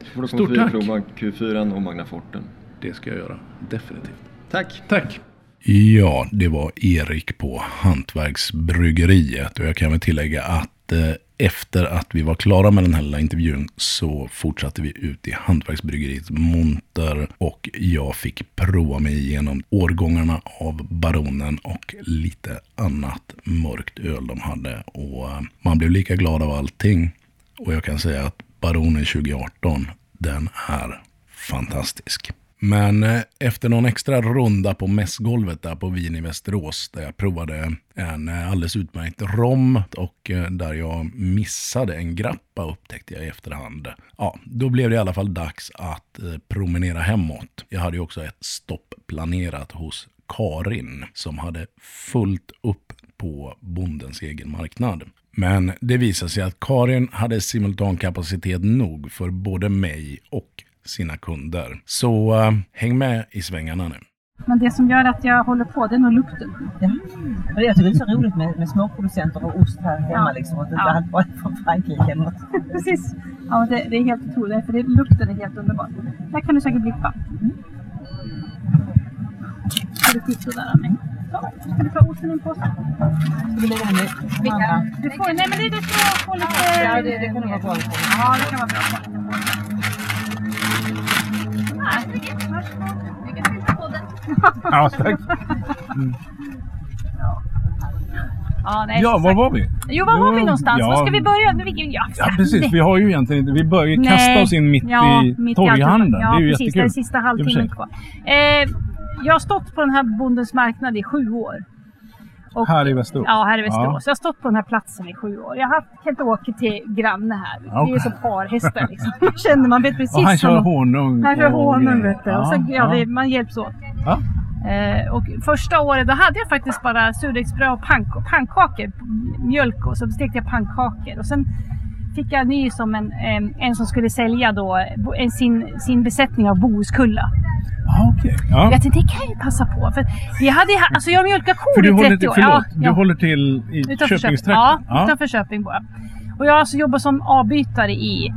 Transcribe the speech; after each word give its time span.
Så 0.01 0.05
får 0.15 0.23
du 0.23 0.29
Stort 0.29 0.39
komma 0.49 0.49
förbi 0.49 0.79
och 0.79 0.97
tack. 0.97 1.17
prova 1.19 1.31
Q4 1.53 1.75
och 1.75 1.83
Magna 1.83 2.05
Forten. 2.05 2.43
Det 2.83 2.95
ska 2.95 3.11
jag 3.11 3.19
göra. 3.19 3.37
Definitivt. 3.71 4.15
Tack! 4.51 4.83
Tack! 4.89 5.21
Ja, 5.65 6.27
det 6.33 6.49
var 6.49 6.73
Erik 6.77 7.39
på 7.39 7.63
Hantverksbryggeriet 7.65 9.59
och 9.59 9.65
jag 9.67 9.77
kan 9.77 9.91
väl 9.91 10.01
tillägga 10.01 10.43
att 10.43 10.93
eh, 10.93 10.99
efter 11.41 11.85
att 11.85 12.07
vi 12.11 12.23
var 12.23 12.35
klara 12.35 12.71
med 12.71 12.85
den 12.85 12.95
här 12.95 13.03
lilla 13.03 13.21
intervjun 13.21 13.69
så 13.77 14.29
fortsatte 14.33 14.83
vi 14.83 14.93
ut 14.97 15.29
i 15.29 15.33
Hantverksbryggeriets 15.33 16.31
monter 16.31 17.29
och 17.39 17.69
jag 17.75 18.17
fick 18.17 18.57
prova 18.57 18.99
mig 18.99 19.19
igenom 19.19 19.63
årgångarna 19.71 20.41
av 20.45 20.87
Baronen 20.91 21.59
och 21.59 21.95
lite 22.01 22.61
annat 22.75 23.35
mörkt 23.45 23.99
öl 23.99 24.27
de 24.27 24.41
hade 24.41 24.83
och 24.87 25.31
eh, 25.31 25.41
man 25.61 25.79
blev 25.79 25.91
lika 25.91 26.17
glad 26.17 26.43
av 26.43 26.51
allting 26.51 27.11
och 27.59 27.75
jag 27.75 27.85
kan 27.85 27.99
säga 27.99 28.27
att 28.27 28.43
Baronen 28.61 29.05
2018 29.05 29.87
den 30.13 30.49
är 30.69 31.03
fantastisk. 31.31 32.33
Men 32.63 33.03
eh, 33.03 33.21
efter 33.39 33.69
någon 33.69 33.87
extra 33.87 34.21
runda 34.21 34.75
på 34.75 34.87
mässgolvet 34.87 35.63
där 35.63 35.75
på 35.75 35.89
Vin 35.89 36.17
i 36.17 36.21
Västerås 36.21 36.89
där 36.89 37.03
jag 37.03 37.17
provade 37.17 37.77
en 37.95 38.29
eh, 38.29 38.51
alldeles 38.51 38.77
utmärkt 38.77 39.23
rom 39.23 39.83
och 39.97 40.31
eh, 40.31 40.51
där 40.51 40.75
jag 40.75 41.15
missade 41.15 41.97
en 41.97 42.15
grappa 42.15 42.71
upptäckte 42.71 43.15
jag 43.15 43.25
i 43.25 43.29
efterhand. 43.29 43.89
Ja, 44.19 44.39
då 44.45 44.69
blev 44.69 44.91
det 44.91 44.97
i 44.97 44.99
alla 44.99 45.15
fall 45.15 45.35
dags 45.35 45.71
att 45.75 46.19
promenera 46.49 46.99
hemåt. 46.99 47.65
Jag 47.69 47.81
hade 47.81 47.97
ju 47.97 48.03
också 48.03 48.25
ett 48.25 48.37
stopp 48.41 48.95
planerat 49.07 49.73
hos 49.73 50.09
Karin 50.29 51.05
som 51.15 51.39
hade 51.39 51.67
fullt 51.81 52.53
upp 52.63 52.93
på 53.17 53.57
bondens 53.61 54.23
egen 54.23 54.51
marknad. 54.51 55.03
Men 55.31 55.73
det 55.81 55.97
visade 55.97 56.31
sig 56.31 56.43
att 56.43 56.61
Karin 56.61 57.09
hade 57.13 57.41
simultankapacitet 57.41 58.65
nog 58.65 59.13
för 59.13 59.31
både 59.31 59.69
mig 59.69 60.19
och 60.31 60.65
sina 60.85 61.17
kunder. 61.17 61.81
Så 61.85 62.35
eh, 62.41 62.53
häng 62.73 62.99
med 62.99 63.25
i 63.31 63.43
svängarna 63.43 63.89
nu. 63.89 63.95
Men 64.47 64.59
det 64.59 64.71
som 64.71 64.91
gör 64.91 65.05
att 65.05 65.25
jag 65.25 65.45
håller 65.45 65.65
på, 65.65 65.87
det 65.87 65.95
är 65.95 65.99
nog 65.99 66.13
lukten. 66.13 66.55
Ja. 66.81 66.91
Jag 67.57 67.77
tycker 67.77 67.91
det 67.91 67.97
är 67.97 68.07
så 68.07 68.19
roligt 68.19 68.37
med, 68.37 68.59
med 68.59 68.69
småproducenter 68.69 69.45
och 69.45 69.61
ost 69.61 69.81
här 69.81 69.99
hemma 70.01 70.13
Ja. 70.13 70.33
liksom. 70.33 70.59
Och 70.59 70.67
det 70.67 70.75
Ja. 70.75 70.91
är 70.91 70.95
allt 70.97 71.11
bara 71.11 71.25
från 71.43 71.57
Frankrike 71.65 72.03
eller 72.13 72.25
något. 72.25 72.53
Precis. 72.73 73.15
Ja, 73.51 73.67
det, 73.71 73.87
det 73.91 73.97
är 73.97 74.05
helt 74.05 74.23
otroligt, 74.31 74.67
för 74.67 74.73
det, 74.73 74.83
lukten 74.83 75.29
är 75.29 75.35
helt 75.35 75.57
underbar. 75.57 75.89
Där 76.33 76.41
kan 76.41 76.55
du 76.55 76.61
säkert 76.61 76.83
blippa. 76.83 77.15
Ska 79.95 80.19
du 80.19 80.21
titta 80.35 80.51
där, 80.51 80.71
Annie? 80.75 80.97
Så, 81.33 81.71
ska 81.75 81.83
du 81.83 81.91
ta 81.91 81.99
osten 82.01 82.31
i 82.31 82.33
en 82.33 82.39
påse? 82.39 82.61
Ska 82.61 83.61
vi 83.61 83.67
lägga 83.67 83.85
den 83.85 83.97
i? 83.97 84.09
Du 85.03 85.11
får, 85.11 85.35
nej 85.35 85.47
men 85.51 85.59
det, 85.59 85.69
det 85.77 85.83
ska 85.83 86.19
få 86.27 86.35
lite... 86.35 86.47
Ja, 86.85 87.03
det, 87.03 87.19
det 87.19 87.27
kan 87.27 87.35
nog 87.35 87.51
vara 87.51 87.59
bra. 87.59 87.77
Ja, 88.19 88.37
det 88.39 88.51
kan 88.51 88.59
vara 88.59 88.67
bra. 88.67 90.00
Nej, 91.91 92.51
varsågod. 92.51 93.27
Lycka 93.27 93.43
till 93.45 93.55
med 93.55 93.67
podden. 93.67 94.01
Ja, 94.65 94.91
tack. 94.99 95.21
Ja, 98.65 98.85
nej, 98.89 99.01
Ja, 99.03 99.19
var 99.23 99.35
var 99.35 99.51
vi? 99.51 99.69
Jo, 99.89 100.05
var 100.07 100.19
var 100.19 100.31
vi 100.33 100.39
Jo, 100.39 100.45
någonstans? 100.45 100.77
ja. 100.81 100.87
Var 100.87 100.97
ska 100.97 101.11
vi 101.13 101.21
börja? 101.21 101.53
Nu, 101.53 101.65
vilken- 101.65 101.93
Ja, 101.93 102.07
Ja, 102.17 102.27
precis. 102.37 102.73
Vi 102.73 102.79
har 102.81 102.99
ju 102.99 103.09
egentligen 103.09 103.41
inte... 103.49 103.53
Vi 103.63 103.69
börjar 103.69 103.97
Nej. 103.97 104.09
kasta 104.09 104.43
oss 104.43 104.53
in 104.53 104.71
mitt 104.71 104.85
Ja, 104.89 105.23
i 105.25 105.35
mitt 105.39 105.57
torghandeln. 105.57 106.13
Ja, 106.21 106.31
det 106.31 106.37
är 106.37 106.41
ju 106.41 106.51
precis. 106.51 106.67
jättekul. 106.67 106.81
Det 106.83 106.87
är 106.87 107.03
sista 107.03 107.19
halvtimmen 107.19 107.69
kvar. 107.69 107.89
Eh, 108.25 108.69
jag 109.25 109.35
har 109.35 109.39
stått 109.39 109.75
på 109.75 109.81
den 109.81 109.91
här 109.91 110.19
Bondens 110.19 110.55
marknad 110.55 110.97
i 110.97 111.03
sju 111.03 111.31
år. 111.31 111.55
Och- 112.55 112.69
Här 112.69 112.89
i 112.89 112.93
Västerås? 112.93 113.25
Ja, 113.29 113.45
här 113.49 113.59
i 113.59 113.63
Västerås. 113.63 113.85
Ja. 113.87 114.03
Jag 114.07 114.11
har 114.11 114.15
stått 114.15 114.41
på 114.43 114.49
den 114.49 114.55
här 114.55 114.63
platsen 114.63 115.09
i 115.09 115.15
sju 115.15 115.39
år. 115.39 115.57
Jag 115.57 115.67
har 115.69 115.75
haft 115.75 115.89
Kent-Åke 116.05 116.53
till 116.59 116.83
granne 116.87 117.35
här. 117.35 117.61
Det 117.87 117.93
är 117.93 117.99
som 117.99 118.13
parhästar 118.23 118.87
liksom. 118.91 119.13
Man 119.21 119.33
känner, 119.37 119.69
man 119.69 119.83
vet 119.83 119.97
precis. 119.97 120.17
Och 120.17 120.23
han 120.23 120.39
kör 120.39 120.59
honung. 120.59 121.25
Han 121.25 121.37
kör 121.37 121.51
honung 121.51 122.03
vet 122.03 122.25
du. 122.25 122.37
Och 122.37 122.47
så, 122.47 122.65
ja, 122.69 122.87
det, 122.87 123.07
man 123.07 123.29
hjälps 123.29 123.57
åt. 123.57 123.73
Ja. 124.07 124.19
Eh, 124.71 125.13
och 125.15 125.23
första 125.45 125.81
året 125.81 126.07
då 126.07 126.13
hade 126.15 126.39
jag 126.39 126.49
faktiskt 126.49 126.83
bara 126.83 127.13
surdegsbröd 127.13 127.73
och 127.73 127.83
pannkakor, 128.31 128.93
mjölk 129.49 129.87
och 129.87 129.97
så 129.99 130.09
stekte 130.09 130.39
jag 130.39 130.47
pannkakor. 130.47 131.19
Och 131.19 131.27
sen 131.27 131.45
fick 132.15 132.33
jag 132.33 132.47
ny 132.49 132.71
som 132.71 132.95
en, 132.95 133.13
en, 133.61 133.75
som 133.75 133.87
skulle 133.87 134.11
sälja 134.11 134.53
då 134.53 134.79
sin, 135.39 135.81
sin 135.81 136.03
besättning 136.03 136.51
av 136.51 136.59
Bohuskulla. 136.61 137.23
Ja, 137.87 138.15
okej. 138.19 138.37
Ja. 138.51 138.71
Jag 138.73 138.83
tänkte 138.83 139.01
det 139.01 139.09
kan 139.09 139.21
jag 139.21 139.31
ju 139.31 139.37
passa 139.45 139.67
på. 139.67 139.91
För 139.95 140.05
vi 140.41 140.49
hade, 140.49 140.73
alltså 140.95 141.11
jag 141.11 141.25
mjölkade 141.25 141.59
kor 141.75 141.87
i 141.87 141.91
håller 141.91 142.09
30 142.09 142.21
till, 142.21 142.29
år. 142.29 142.35
förlåt, 142.35 142.51
Ja, 142.51 142.65
ja. 142.77 142.89
du 142.91 142.95
håller 142.95 143.15
till 143.15 143.63
i 143.73 143.79
Utanför 143.79 144.07
Köping. 144.07 144.19
Köpingstrakten? 144.19 144.85
Ja, 144.89 145.05
utanför 145.05 145.27
Köping 145.27 145.63
bor 145.63 145.73
jag. 145.73 145.83
Och 146.39 146.47
jag 146.47 146.53
har 146.53 146.59
alltså 146.61 146.77
jobbat 146.77 147.03
som 147.03 147.23
avbytare 147.23 147.93
i 147.93 148.33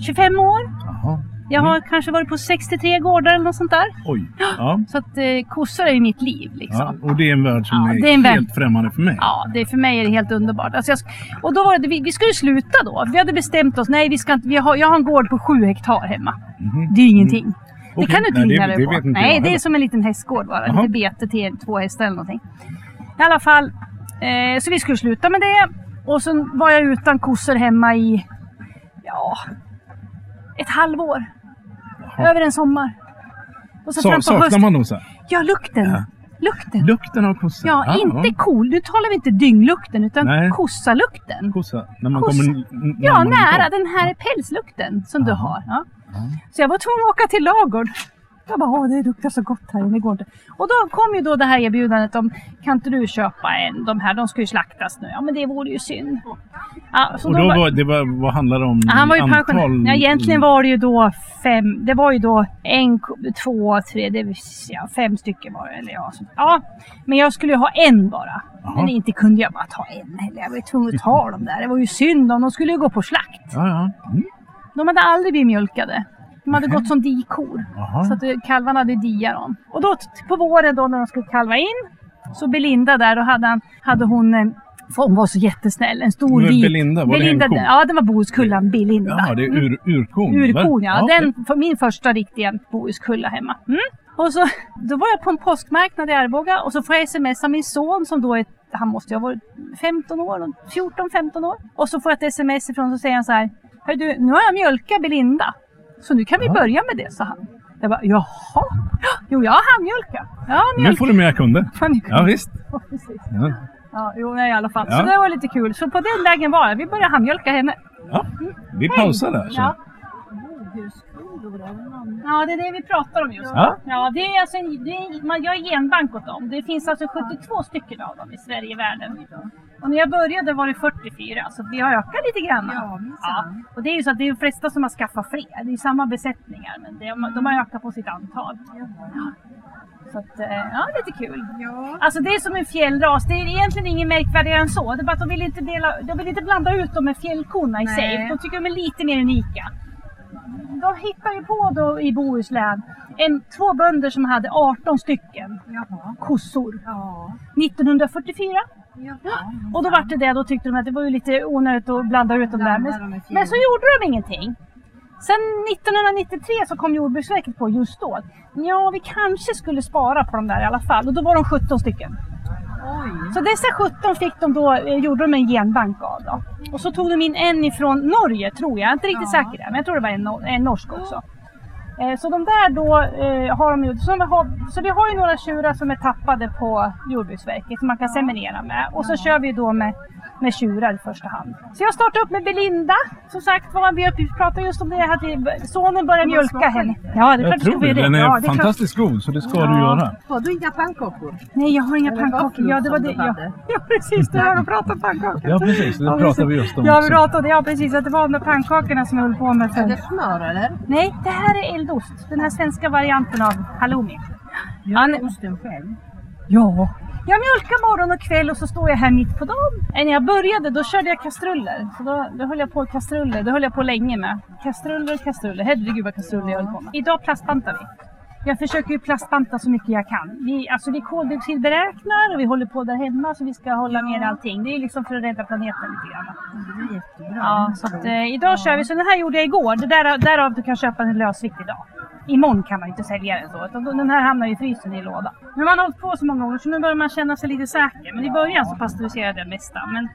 25 0.00 0.38
år. 0.38 0.60
Jaha. 0.86 1.22
Jag 1.48 1.60
har 1.62 1.80
kanske 1.80 2.10
varit 2.10 2.28
på 2.28 2.38
63 2.38 2.98
gårdar 2.98 3.34
eller 3.34 3.44
något 3.44 3.54
sånt 3.54 3.70
där. 3.70 3.84
Oj. 4.06 4.30
Ja. 4.58 4.80
Så 4.88 4.98
att 4.98 5.16
eh, 5.18 5.48
kossor 5.48 5.84
är 5.86 5.92
ju 5.92 6.00
mitt 6.00 6.22
liv 6.22 6.50
liksom. 6.54 6.98
ja. 7.02 7.08
Och 7.10 7.16
det 7.16 7.28
är 7.28 7.32
en 7.32 7.42
värld 7.44 7.66
som 7.66 7.78
Ja, 7.78 7.90
är, 7.94 8.02
det 8.22 8.28
är 8.28 8.32
helt 8.34 8.54
främmande 8.54 8.90
för 8.90 9.02
mig. 9.02 9.16
Ja, 9.20 9.46
det, 9.54 9.66
för 9.66 9.76
mig 9.76 10.00
är 10.00 10.04
det 10.04 10.10
helt 10.10 10.32
underbart. 10.32 10.74
Alltså 10.74 10.92
jag, 10.92 10.98
och 11.42 11.54
då 11.54 11.64
var 11.64 11.78
det, 11.78 11.88
vi, 11.88 12.00
vi 12.00 12.12
skulle 12.12 12.32
sluta 12.32 12.78
då. 12.84 13.04
Vi 13.12 13.18
hade 13.18 13.32
bestämt 13.32 13.78
oss, 13.78 13.88
nej 13.88 14.08
vi 14.08 14.18
ska 14.18 14.32
inte, 14.32 14.48
vi 14.48 14.56
har, 14.56 14.76
jag 14.76 14.88
har 14.88 14.96
en 14.96 15.04
gård 15.04 15.28
på 15.30 15.38
sju 15.38 15.64
hektar 15.64 16.06
hemma. 16.06 16.34
Mhm. 16.60 16.94
Det 16.94 17.00
är 17.00 17.08
ingenting. 17.08 17.46
Det 17.46 18.02
Okej, 18.02 18.14
kan 18.14 18.22
du 18.22 18.28
inte 18.28 18.40
nej, 18.40 18.48
det- 18.48 18.54
hinna 18.54 18.66
dig 18.66 18.76
det 18.76 18.84
på. 18.84 18.90
vet 18.90 19.04
inte 19.04 19.20
nej, 19.20 19.40
det 19.40 19.54
är 19.54 19.58
som 19.58 19.74
en 19.74 19.80
liten 19.80 20.02
hästgård 20.04 20.46
bara. 20.46 20.66
Jaha. 20.66 20.82
Lite 20.82 20.92
bete 20.92 21.26
till 21.28 21.56
två 21.64 21.78
hästar 21.78 22.04
eller 22.04 22.16
någonting. 22.16 22.40
I 23.18 23.22
alla 23.22 23.40
fall, 23.40 23.64
eh, 24.20 24.60
så 24.60 24.70
vi 24.70 24.78
skulle 24.78 24.96
sluta 24.96 25.30
med 25.30 25.40
det. 25.40 25.68
Och 26.12 26.22
så 26.22 26.48
var 26.54 26.70
jag 26.70 26.82
utan 26.82 27.18
kossor 27.18 27.54
hemma 27.54 27.94
i, 27.96 28.26
ja, 29.04 29.36
ett 30.58 30.68
halvår. 30.68 31.24
Över 32.18 32.40
en 32.40 32.52
sommar. 32.52 32.92
Och 33.86 33.94
så 33.94 34.02
fram 34.02 34.16
på 34.18 34.22
saknar 34.22 34.58
man 34.58 34.72
dem 34.72 34.84
sen? 34.84 35.00
Ja, 35.28 35.42
lukten. 35.42 35.84
Ja. 35.90 36.04
Lukten. 36.40 36.86
Lukten 36.86 37.24
av 37.24 37.34
kossa? 37.34 37.68
Ja, 37.68 37.84
Ah, 37.88 37.94
inte 37.96 38.34
cool. 38.36 38.68
Nu 38.68 38.80
talar 38.80 39.08
vi 39.08 39.14
inte 39.14 39.30
dynglukten 39.30 40.04
utan 40.04 40.26
Nej. 40.26 40.50
kossalukten. 40.50 41.52
Kossa. 41.52 41.86
När 42.02 42.10
man 42.10 42.22
Kossa. 42.22 42.42
kommer 42.42 42.64
Ja, 42.98 43.24
nära 43.24 43.68
den 43.70 43.86
här 43.86 44.14
pälslukten 44.14 45.04
som 45.06 45.24
du 45.24 45.30
Jaha. 45.30 45.38
har. 45.38 45.62
Ja. 45.66 45.84
Så 46.52 46.62
jag 46.62 46.68
var 46.68 46.78
tvungen 46.78 47.02
att 47.06 47.14
åka 47.14 47.26
till 47.28 47.44
lagård. 47.44 47.88
Jag 48.48 48.58
bara, 48.58 48.70
åh 48.70 48.88
det 48.88 49.02
luktar 49.02 49.28
så 49.30 49.42
gott 49.42 49.60
här 49.72 49.80
inne, 49.80 49.90
det 49.90 49.98
går 49.98 50.12
inte. 50.12 50.24
Och 50.58 50.68
då 50.68 50.88
kom 50.90 51.14
ju 51.14 51.20
då 51.22 51.36
det 51.36 51.44
här 51.44 51.58
erbjudandet 51.58 52.14
om, 52.14 52.30
kan 52.64 52.72
inte 52.76 52.90
du 52.90 53.06
köpa 53.06 53.48
en? 53.50 53.84
De 53.84 54.00
här, 54.00 54.14
de 54.14 54.28
ska 54.28 54.40
ju 54.40 54.46
slaktas 54.46 55.00
nu. 55.00 55.08
Ja 55.12 55.20
men 55.20 55.34
det 55.34 55.46
vore 55.46 55.70
ju 55.70 55.78
synd. 55.78 56.18
Ja, 56.92 57.10
Och 57.24 57.32
då 57.32 57.38
var- 57.38 57.56
var, 57.58 57.70
det 57.70 57.84
var, 57.84 58.20
vad 58.22 58.32
handlar 58.34 58.58
det 58.60 58.64
om? 58.66 58.80
Ja, 58.86 58.92
han 58.92 59.08
var 59.08 59.16
ju 59.16 59.22
Antal- 59.22 59.44
pensionär. 59.44 59.90
Ja, 59.90 59.94
egentligen 59.94 60.40
var 60.40 60.62
det 60.62 60.68
ju 60.68 60.76
då 60.76 61.10
fem, 61.42 61.84
det 61.84 61.94
var 61.94 62.12
ju 62.12 62.18
då 62.18 62.44
en, 62.62 63.00
två, 63.44 63.80
tre, 63.92 64.10
det, 64.10 64.24
var- 64.24 64.34
ja, 64.68 64.88
fem 64.96 65.16
stycken 65.16 65.52
var 65.52 65.66
det. 65.68 65.74
Eller 65.74 65.92
ja, 65.92 66.10
så, 66.14 66.24
ja, 66.36 66.60
men 67.04 67.18
jag 67.18 67.32
skulle 67.32 67.52
ju 67.52 67.58
ha 67.58 67.68
en 67.88 68.08
bara. 68.10 68.42
Jaha. 68.62 68.74
Men 68.76 68.88
inte 68.88 69.12
kunde 69.12 69.42
jag 69.42 69.52
bara 69.52 69.66
ta 69.70 69.84
en 69.84 70.18
heller. 70.18 70.42
Jag 70.42 70.48
var 70.50 70.56
ju 70.56 70.62
tvungen 70.62 70.94
att 70.94 71.02
ta 71.02 71.30
dem 71.34 71.44
där. 71.44 71.62
Det 71.62 71.68
var 71.68 71.78
ju 71.78 71.86
synd 71.86 72.32
om 72.32 72.40
de 72.40 72.50
skulle 72.50 72.72
ju 72.72 72.78
gå 72.78 72.90
på 72.90 73.02
slakt. 73.02 73.52
Ja, 73.54 73.68
ja. 73.68 73.90
Mm. 74.10 74.24
De 74.74 74.88
hade 74.88 75.00
aldrig 75.00 75.32
blivit 75.32 75.46
mjölkade. 75.46 76.04
De 76.46 76.54
hade 76.54 76.66
gått 76.66 76.88
som 76.88 77.02
dikor. 77.02 77.64
Jaha. 77.76 78.04
Så 78.04 78.14
att 78.14 78.22
eh, 78.22 78.32
kalvarna 78.46 78.80
hade 78.80 78.96
dia 78.96 79.32
dem. 79.32 79.56
Och 79.70 79.82
då 79.82 79.96
på 80.28 80.36
våren 80.36 80.74
då 80.74 80.88
när 80.88 80.98
de 80.98 81.06
skulle 81.06 81.26
kalva 81.26 81.56
in 81.56 81.80
så 82.34 82.48
Belinda 82.48 82.98
där, 82.98 83.16
då 83.16 83.22
hade, 83.22 83.46
han, 83.46 83.60
hade 83.80 84.04
hon 84.04 84.34
eh, 84.34 84.44
för 84.94 85.02
hon 85.02 85.14
var 85.14 85.26
så 85.26 85.38
jättesnäll. 85.38 86.02
En 86.02 86.12
stor 86.12 86.40
vit... 86.42 86.62
Belinda, 86.62 87.04
var 87.04 87.18
det 87.18 87.30
en 87.30 87.40
ko? 87.40 87.56
Ja, 87.56 87.84
det 87.84 87.94
var 87.94 88.02
Bohuskullan 88.02 88.70
Belinda. 88.70 89.24
Ja, 89.28 89.34
det 89.34 89.44
är 89.44 89.56
ur, 89.56 89.78
urkon. 89.84 90.34
Urkon 90.34 90.82
ja. 90.82 91.02
okej. 91.02 91.20
Den, 91.20 91.44
för 91.44 91.56
min 91.56 91.76
första 91.76 92.12
riktiga 92.12 92.52
bohuskulla 92.70 93.28
hemma. 93.28 93.56
Mm. 93.68 93.80
Och 94.16 94.32
så, 94.32 94.46
då 94.76 94.96
var 94.96 95.06
jag 95.08 95.22
på 95.22 95.30
en 95.30 95.38
påskmarknad 95.38 96.10
i 96.10 96.12
Arboga 96.12 96.60
och 96.60 96.72
så 96.72 96.82
får 96.82 96.94
jag 96.94 97.02
sms 97.02 97.44
av 97.44 97.50
min 97.50 97.64
son 97.64 98.06
som 98.06 98.20
då 98.20 98.34
är, 98.34 98.44
han 98.70 98.88
måste 98.88 99.14
ju 99.14 99.20
ha 99.20 99.22
varit 99.22 99.38
15 99.80 100.20
år, 100.20 100.38
14-15 100.74 101.44
år. 101.44 101.56
Och 101.74 101.88
så 101.88 102.00
får 102.00 102.12
jag 102.12 102.16
ett 102.16 102.28
sms 102.28 102.70
ifrån 102.70 102.90
så 102.92 102.98
säger 102.98 103.14
han 103.14 103.24
så 103.24 103.32
här. 103.32 103.50
Hör 103.86 103.96
du, 103.96 104.16
nu 104.18 104.32
har 104.32 104.40
jag 104.46 104.54
mjölkat 104.54 105.02
Belinda. 105.02 105.54
Så 106.00 106.14
nu 106.14 106.24
kan 106.24 106.40
vi 106.40 106.46
Ja. 106.46 106.52
börja 106.52 106.82
med 106.94 107.04
det, 107.04 107.12
sa 107.12 107.24
han. 107.24 107.46
Jag 107.80 107.90
bara, 107.90 108.00
jaha? 108.02 108.24
Jo, 109.28 109.44
jag 109.44 109.52
har 109.52 109.74
handmjölkat. 109.74 110.28
Ja, 110.48 110.62
Nu 110.90 110.96
får 110.96 111.06
du 111.06 111.12
mer 111.12 111.32
kunder. 111.32 111.64
Ja, 112.08 112.22
visst. 112.22 112.50
Ja, 112.72 112.80
precis. 112.90 113.22
Ja. 113.32 113.52
Ja, 113.92 114.12
jo, 114.16 114.34
nej, 114.34 114.50
i 114.50 114.52
alla 114.52 114.68
fall. 114.68 114.86
Ja. 114.90 114.96
Så 114.96 115.02
det 115.02 115.16
var 115.16 115.28
lite 115.28 115.48
kul. 115.48 115.74
Så 115.74 115.90
på 115.90 116.00
den 116.00 116.24
vägen 116.24 116.50
var 116.50 116.68
det. 116.68 116.74
Vi 116.74 116.86
började 116.86 117.10
handmjölka 117.12 117.50
henne. 117.50 117.74
Ja. 118.10 118.26
Vi 118.78 118.88
pausar 118.88 119.30
där. 119.32 119.48
Så. 119.48 119.60
Ja. 119.60 119.76
Ja, 122.24 122.46
det 122.46 122.52
är 122.52 122.56
det 122.72 122.78
vi 122.78 122.82
pratar 122.82 123.22
om 123.22 123.32
just 123.32 123.54
nu. 123.54 123.60
Ja. 123.60 123.76
Ja, 123.84 124.10
det 124.14 124.20
är 124.26 124.40
alltså 124.40 124.56
en, 124.56 124.84
det 124.84 124.90
är, 124.90 125.26
man 125.26 125.42
gör 125.42 125.54
genbank 125.70 126.14
åt 126.14 126.26
dem. 126.26 126.48
Det 126.50 126.62
finns 126.62 126.88
alltså 126.88 127.06
72 127.08 127.62
stycken 127.62 128.00
av 128.00 128.16
dem 128.16 128.32
i 128.32 128.38
Sverige 128.38 128.74
och 128.74 128.80
världen. 128.80 129.26
Och 129.82 129.90
när 129.90 129.96
jag 129.96 130.10
började 130.10 130.52
var 130.52 130.66
det 130.66 130.74
44, 130.74 131.50
så 131.50 131.68
vi 131.70 131.80
har 131.80 131.92
ökat 131.92 132.22
lite 132.28 132.46
grann. 132.46 132.70
Ja, 132.74 132.98
minsann. 132.98 133.64
Och 133.74 133.82
det 133.82 133.90
är 133.90 133.96
ju 133.96 134.02
så 134.02 134.10
att 134.10 134.18
det 134.18 134.24
är 134.24 134.32
de 134.32 134.38
flesta 134.38 134.70
som 134.70 134.82
har 134.82 134.90
skaffat 134.90 135.30
fler. 135.30 135.64
Det 135.64 135.72
är 135.72 135.76
samma 135.76 136.06
besättningar, 136.06 136.76
men 136.82 136.98
det, 136.98 137.06
de 137.34 137.46
har 137.46 137.60
ökat 137.60 137.82
på 137.82 137.92
sitt 137.92 138.08
antal. 138.08 138.58
Ja. 138.78 139.32
Så 140.12 140.18
att, 140.18 140.40
eh, 140.40 140.64
ja, 140.72 140.86
lite 140.98 141.18
kul. 141.18 141.46
Ja. 141.58 141.98
Alltså 142.00 142.22
det 142.22 142.30
är 142.30 142.40
som 142.40 142.56
en 142.56 142.64
fjällras. 142.64 143.26
Det 143.28 143.34
är 143.34 143.46
egentligen 143.56 143.86
inget 143.86 144.08
märkvärdigare 144.08 144.60
än 144.60 144.68
så. 144.68 144.94
Det 144.94 145.02
är 145.02 145.04
bara 145.04 145.12
att 145.12 145.24
de 145.26 145.28
vill 145.28 145.42
inte, 145.42 145.60
dela, 145.60 145.88
de 146.02 146.18
vill 146.18 146.28
inte 146.28 146.42
blanda 146.42 146.74
ut 146.74 146.94
dem 146.94 147.04
med 147.04 147.16
fjällkorna 147.16 147.82
i 147.82 147.84
Nej. 147.84 147.94
sig. 147.94 148.28
De 148.28 148.38
tycker 148.38 148.56
de 148.60 148.66
är 148.66 148.76
lite 148.84 149.04
mer 149.04 149.20
unika. 149.20 149.64
De 150.82 150.94
hittar 150.96 151.32
ju 151.32 151.44
på 151.44 151.70
då 151.74 152.00
i 152.00 152.12
Bohuslän 152.12 152.82
en, 153.16 153.40
två 153.56 153.74
bönder 153.74 154.10
som 154.10 154.24
hade 154.24 154.48
18 154.50 154.98
stycken 154.98 155.60
Jaha. 155.66 156.16
kossor 156.18 156.80
Ja. 156.84 157.32
1944. 157.66 158.48
Jaha. 158.94 159.52
Och 159.74 159.82
då 159.82 159.90
vart 159.90 160.08
det 160.08 160.16
det. 160.16 160.32
Då 160.32 160.44
tyckte 160.44 160.68
de 160.68 160.76
att 160.76 160.84
det 160.84 160.90
var 160.90 161.02
ju 161.02 161.10
lite 161.10 161.44
onödigt 161.44 161.88
att 161.88 162.08
blanda 162.08 162.34
ut 162.34 162.50
dem 162.50 162.60
där. 162.60 162.78
Men, 162.78 163.22
men 163.28 163.46
så 163.46 163.54
gjorde 163.64 163.86
de 164.00 164.06
ingenting. 164.06 164.54
Sen 165.20 165.42
1993 165.72 166.66
så 166.68 166.76
kom 166.76 166.94
Jordbruksverket 166.94 167.58
på 167.58 167.68
just 167.68 168.00
då. 168.00 168.18
Ja, 168.54 168.90
vi 168.92 169.00
kanske 169.00 169.54
skulle 169.54 169.82
spara 169.82 170.24
på 170.24 170.36
dem 170.36 170.46
där 170.46 170.60
i 170.60 170.64
alla 170.64 170.80
fall. 170.80 171.08
Och 171.08 171.14
då 171.14 171.22
var 171.22 171.34
de 171.34 171.44
17 171.44 171.78
stycken. 171.78 172.16
Oj. 172.86 173.32
Så 173.34 173.40
dessa 173.40 173.68
17 173.78 174.14
fick 174.16 174.40
de 174.40 174.52
då, 174.52 174.72
eh, 174.72 174.94
gjorde 174.94 175.24
de 175.24 175.34
en 175.34 175.46
genbank 175.48 176.02
av 176.02 176.22
då. 176.24 176.42
Och 176.72 176.80
så 176.80 176.90
tog 176.92 177.10
de 177.10 177.22
in 177.22 177.34
en 177.34 177.64
ifrån 177.64 177.98
Norge 178.00 178.50
tror 178.50 178.70
jag, 178.78 178.86
jag 178.86 178.88
är 178.88 178.92
inte 178.92 179.06
riktigt 179.06 179.28
Ja. 179.32 179.38
säker 179.44 179.58
där, 179.58 179.66
men 179.70 179.74
jag 179.74 179.84
tror 179.84 179.94
det 179.94 180.00
var 180.00 180.08
en, 180.08 180.28
nor- 180.28 180.46
en 180.46 180.64
norsk 180.64 180.92
också. 180.92 181.22
Eh, 182.00 182.16
så 182.18 182.30
de 182.30 182.44
där 182.44 182.70
då 182.70 182.98
eh, 183.24 183.56
har 183.56 183.70
de 183.70 183.84
ju, 183.84 183.96
så, 183.96 184.12
vi 184.12 184.20
har, 184.20 184.70
så 184.70 184.80
vi 184.82 184.88
har 184.88 185.08
ju 185.10 185.16
några 185.16 185.36
tjurar 185.36 185.72
som 185.74 185.90
är 185.90 185.96
tappade 185.96 186.48
på 186.60 186.92
Jordbruksverket 187.10 187.78
som 187.78 187.86
man 187.88 187.96
kan 187.96 188.08
seminera 188.08 188.62
med. 188.62 188.88
Och 188.92 189.06
så 189.06 189.16
kör 189.16 189.38
vi 189.38 189.52
då 189.52 189.72
med, 189.72 189.94
med 190.40 190.54
tjurar 190.54 190.94
i 190.94 190.98
första 190.98 191.28
hand. 191.28 191.54
Så 191.74 191.84
jag 191.84 191.94
startade 191.94 192.24
upp 192.24 192.30
med 192.30 192.44
Belinda, 192.44 192.94
som 193.28 193.40
sagt 193.40 193.74
var. 193.74 193.92
Vi, 193.92 194.10
vi 194.16 194.28
pratade 194.38 194.66
just 194.66 194.82
om 194.82 194.88
det, 194.88 195.04
att 195.14 195.22
vi, 195.22 195.32
sonen 195.66 196.06
började 196.06 196.26
mjölka 196.26 196.68
henne. 196.68 196.94
Ja, 197.14 197.36
det 197.36 197.42
är 197.42 197.48
Jag 197.48 197.60
tror 197.60 197.80
det. 197.80 197.92
Den 197.92 198.14
är 198.14 198.18
Ja, 198.18 198.26
det 198.26 198.36
är 198.38 198.40
klart. 198.40 198.56
fantastiskt 198.56 198.96
god, 198.96 199.22
så 199.22 199.30
det 199.32 199.42
ska 199.42 199.58
Ja. 199.60 199.66
du 199.66 199.78
göra. 199.78 200.10
Har 200.28 200.40
du 200.40 200.52
inga 200.52 200.70
pannkakor? 200.70 201.34
Nej, 201.52 201.74
jag 201.76 201.82
har 201.82 201.96
inga 201.96 202.12
Eller 202.12 202.22
pannkakor. 202.22 202.68
Ja, 202.70 202.80
det 202.80 202.90
var 202.90 202.98
det. 202.98 203.12
Ja, 203.12 203.34
ja 203.68 203.78
precis. 203.90 204.28
Du 204.28 204.38
hör 204.38 204.60
och 204.60 204.66
pratar 204.66 204.92
om 204.94 205.00
pannkakor. 205.00 205.50
Ja, 205.50 205.58
precis. 205.58 205.98
Det 205.98 206.04
Ja, 206.04 206.10
pratar 206.10 206.26
precis. 206.26 206.44
vi 206.50 206.54
just 206.56 206.78
om 206.78 206.84
Ja, 206.84 207.00
vi 207.00 207.08
pratade, 207.08 207.48
ja 207.48 207.62
precis. 207.64 207.94
Att 207.94 208.04
det 208.04 208.10
var 208.10 208.22
de 208.22 208.32
där 208.32 208.40
pannkakorna 208.40 209.04
som 209.04 209.18
jag 209.18 209.24
höll 209.24 209.34
på 209.36 209.52
med 209.54 209.70
Är 209.70 209.74
för... 209.74 209.88
det 209.88 209.96
smör 209.96 210.40
eller? 210.50 210.78
Nej, 210.86 211.14
det 211.24 211.30
här 211.30 211.54
är 211.64 211.74
eldost. 211.74 212.28
Den 212.28 212.40
här 212.40 212.50
svenska 212.50 212.88
varianten 212.88 213.42
av 213.42 213.52
halloumi. 213.80 214.18
Gör 214.84 215.00
Ja, 215.10 215.18
du 215.18 215.26
osten 215.26 215.58
själv? 215.62 215.94
Ja. 216.48 216.88
Jag 217.28 217.38
mjölkar 217.44 217.78
morgon 217.90 218.10
och 218.14 218.20
kväll 218.20 218.50
och 218.50 218.56
så 218.56 218.66
står 218.66 218.90
jag 218.90 218.96
här 218.96 219.10
mitt 219.10 219.38
på 219.38 219.44
dagen. 219.44 219.74
Eh, 219.94 220.04
När 220.04 220.12
jag 220.12 220.24
började 220.24 220.70
då 220.70 220.84
körde 220.84 221.08
jag 221.08 221.20
kastruller. 221.20 221.88
Så 221.96 222.02
då, 222.02 222.26
då 222.38 222.46
höll 222.46 222.58
jag 222.58 222.72
på 222.72 222.86
kastruller. 222.86 223.42
Det 223.42 223.50
höll 223.50 223.62
jag 223.62 223.74
på 223.74 223.82
länge 223.82 224.16
med. 224.16 224.38
Kastruller, 224.62 225.16
kastruller. 225.16 225.64
Herregud 225.64 226.04
vad 226.04 226.14
kastruller 226.14 226.48
jag 226.52 226.62
höll 226.62 226.72
på 226.74 226.80
med. 226.80 226.90
Idag 226.94 227.22
plastbantar 227.22 227.72
vi. 227.72 227.86
Jag 228.48 228.58
försöker 228.58 228.90
ju 228.90 228.98
plastbanta 228.98 229.58
så 229.58 229.70
mycket 229.70 229.88
jag 229.88 230.08
kan. 230.08 230.38
Vi, 230.46 230.68
alltså 230.68 230.90
vi 230.90 231.00
koldioxidberäknar 231.00 232.34
och 232.34 232.40
vi 232.40 232.44
håller 232.44 232.66
på 232.66 232.84
där 232.84 232.96
hemma 233.04 233.34
så 233.34 233.44
vi 233.44 233.54
ska 233.54 233.72
hålla 233.72 234.00
ner 234.02 234.20
allting. 234.26 234.64
Det 234.64 234.70
är 234.74 234.78
liksom 234.78 235.04
för 235.04 235.14
att 235.16 235.22
rädda 235.22 235.44
planeten 235.44 235.86
lite 235.90 236.06
grann. 236.12 236.26
Det 236.88 236.94
är 236.94 236.94
jättebra. 236.96 237.42
Ja, 237.42 237.72
så 237.76 237.86
att, 237.86 238.04
eh, 238.04 238.34
idag 238.34 238.58
kör 238.60 238.76
vi. 238.76 238.84
Så 238.84 238.94
den 238.94 239.06
här 239.06 239.16
gjorde 239.16 239.36
jag 239.38 239.44
igår. 239.44 239.76
Det 239.76 239.86
där, 239.86 240.18
därav 240.18 240.54
du 240.54 240.62
kan 240.62 240.76
köpa 240.76 241.02
en 241.02 241.18
lösvikt 241.18 241.60
idag. 241.60 241.76
Imorgon 242.26 242.62
kan 242.62 242.80
man 242.80 242.88
inte 242.88 243.04
sälja 243.04 243.40
den 243.40 243.50
så. 243.50 243.66
Utan 243.66 243.84
den 243.84 244.10
här 244.10 244.20
hamnar 244.22 244.46
i 244.46 244.56
frysen 244.56 244.92
i 244.94 245.02
låda. 245.02 245.32
Nu 245.56 245.64
har 245.64 245.76
man 245.76 245.78
hållit 245.78 245.98
på 246.00 246.16
så 246.16 246.26
många 246.26 246.46
år 246.46 246.58
så 246.58 246.68
nu 246.68 246.78
börjar 246.80 246.94
man 246.94 247.08
känna 247.08 247.36
sig 247.36 247.48
lite 247.48 247.66
säker. 247.66 248.14
Men 248.14 248.24
i 248.24 248.30
början 248.30 248.66
så 248.66 248.76
pasteuriserade 248.76 249.38
jag 249.38 249.48
mesta. 249.48 249.80
Men, 249.86 250.08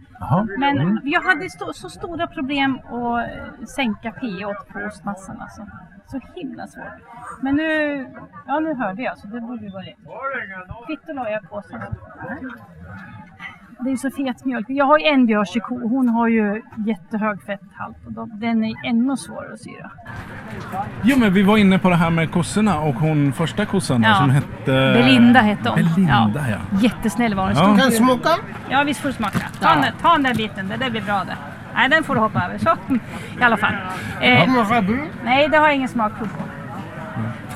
men 0.59 0.77
Mm. 0.79 0.99
jag 1.03 1.21
hade 1.21 1.41
sto- 1.45 1.73
så 1.73 1.89
stora 1.89 2.27
problem 2.27 2.79
att 2.85 3.29
eh, 3.29 3.65
sänka 3.65 4.11
pH 4.11 4.73
på 4.73 4.79
ostmassan. 4.87 5.41
Alltså. 5.41 5.67
Så 6.07 6.19
himla 6.35 6.67
svårt. 6.67 6.83
Men 7.41 7.55
nu, 7.55 8.07
ja 8.47 8.59
nu 8.59 8.73
hörde 8.75 9.01
jag 9.01 9.17
så 9.17 9.27
det 9.27 9.41
borde 9.41 9.65
ju 9.65 9.71
vara 9.71 9.83
rätt. 9.83 9.97
Kvitto 10.87 11.13
la 11.13 11.29
jag 11.29 11.49
på 11.49 11.61
sen. 11.61 11.81
Det 13.83 13.91
är 13.91 13.95
så 13.95 14.11
fet 14.11 14.45
mjölk. 14.45 14.65
Jag 14.69 14.85
har 14.85 14.97
ju 14.99 15.05
en 15.05 15.27
jerseyko. 15.27 15.87
Hon 15.89 16.09
har 16.09 16.27
ju 16.27 16.61
jättehög 16.87 17.41
fetthalt. 17.41 17.97
Och 18.05 18.11
då, 18.13 18.25
den 18.33 18.63
är 18.63 18.73
ännu 18.85 19.17
svårare 19.17 19.53
att 19.53 19.59
syra. 19.59 19.91
Jo, 21.03 21.17
men 21.19 21.33
vi 21.33 21.43
var 21.43 21.57
inne 21.57 21.79
på 21.79 21.89
det 21.89 21.95
här 21.95 22.09
med 22.09 22.31
kossorna 22.31 22.79
och 22.79 22.95
hon 22.95 23.33
första 23.33 23.65
kossan 23.65 24.03
Ja. 24.03 24.15
som 24.15 24.29
hette... 24.29 24.93
Belinda 24.97 25.39
hette 25.39 25.69
hon. 25.69 25.75
Belinda, 25.77 26.45
ja. 26.49 26.57
Jättesnäll 26.81 27.35
var 27.35 27.43
hon. 27.43 27.77
Ja. 27.77 27.77
Stod- 27.77 27.93
smaka? 27.93 28.29
Ja, 28.69 28.83
visst 28.83 28.99
får 29.01 29.09
du 29.09 29.13
smaka. 29.13 29.39
Ta, 29.61 29.69
den, 29.75 29.85
ta 30.01 30.11
den 30.11 30.23
där 30.23 30.33
biten, 30.35 30.67
det 30.67 30.77
där 30.77 30.89
blir 30.89 31.01
bra 31.01 31.23
det. 31.23 31.37
Nej, 31.75 31.89
den 31.89 32.03
får 32.03 32.15
du 32.15 32.21
hoppa 32.21 32.41
över. 32.45 32.57
Så, 32.57 32.69
i 33.39 33.43
alla 33.43 33.57
fall. 33.57 33.73
Eh, 34.21 34.49
nej, 35.23 35.47
det 35.49 35.57
har 35.57 35.65
jag 35.65 35.75
ingen 35.75 35.89
smakprov 35.89 36.25
på. 36.27 36.43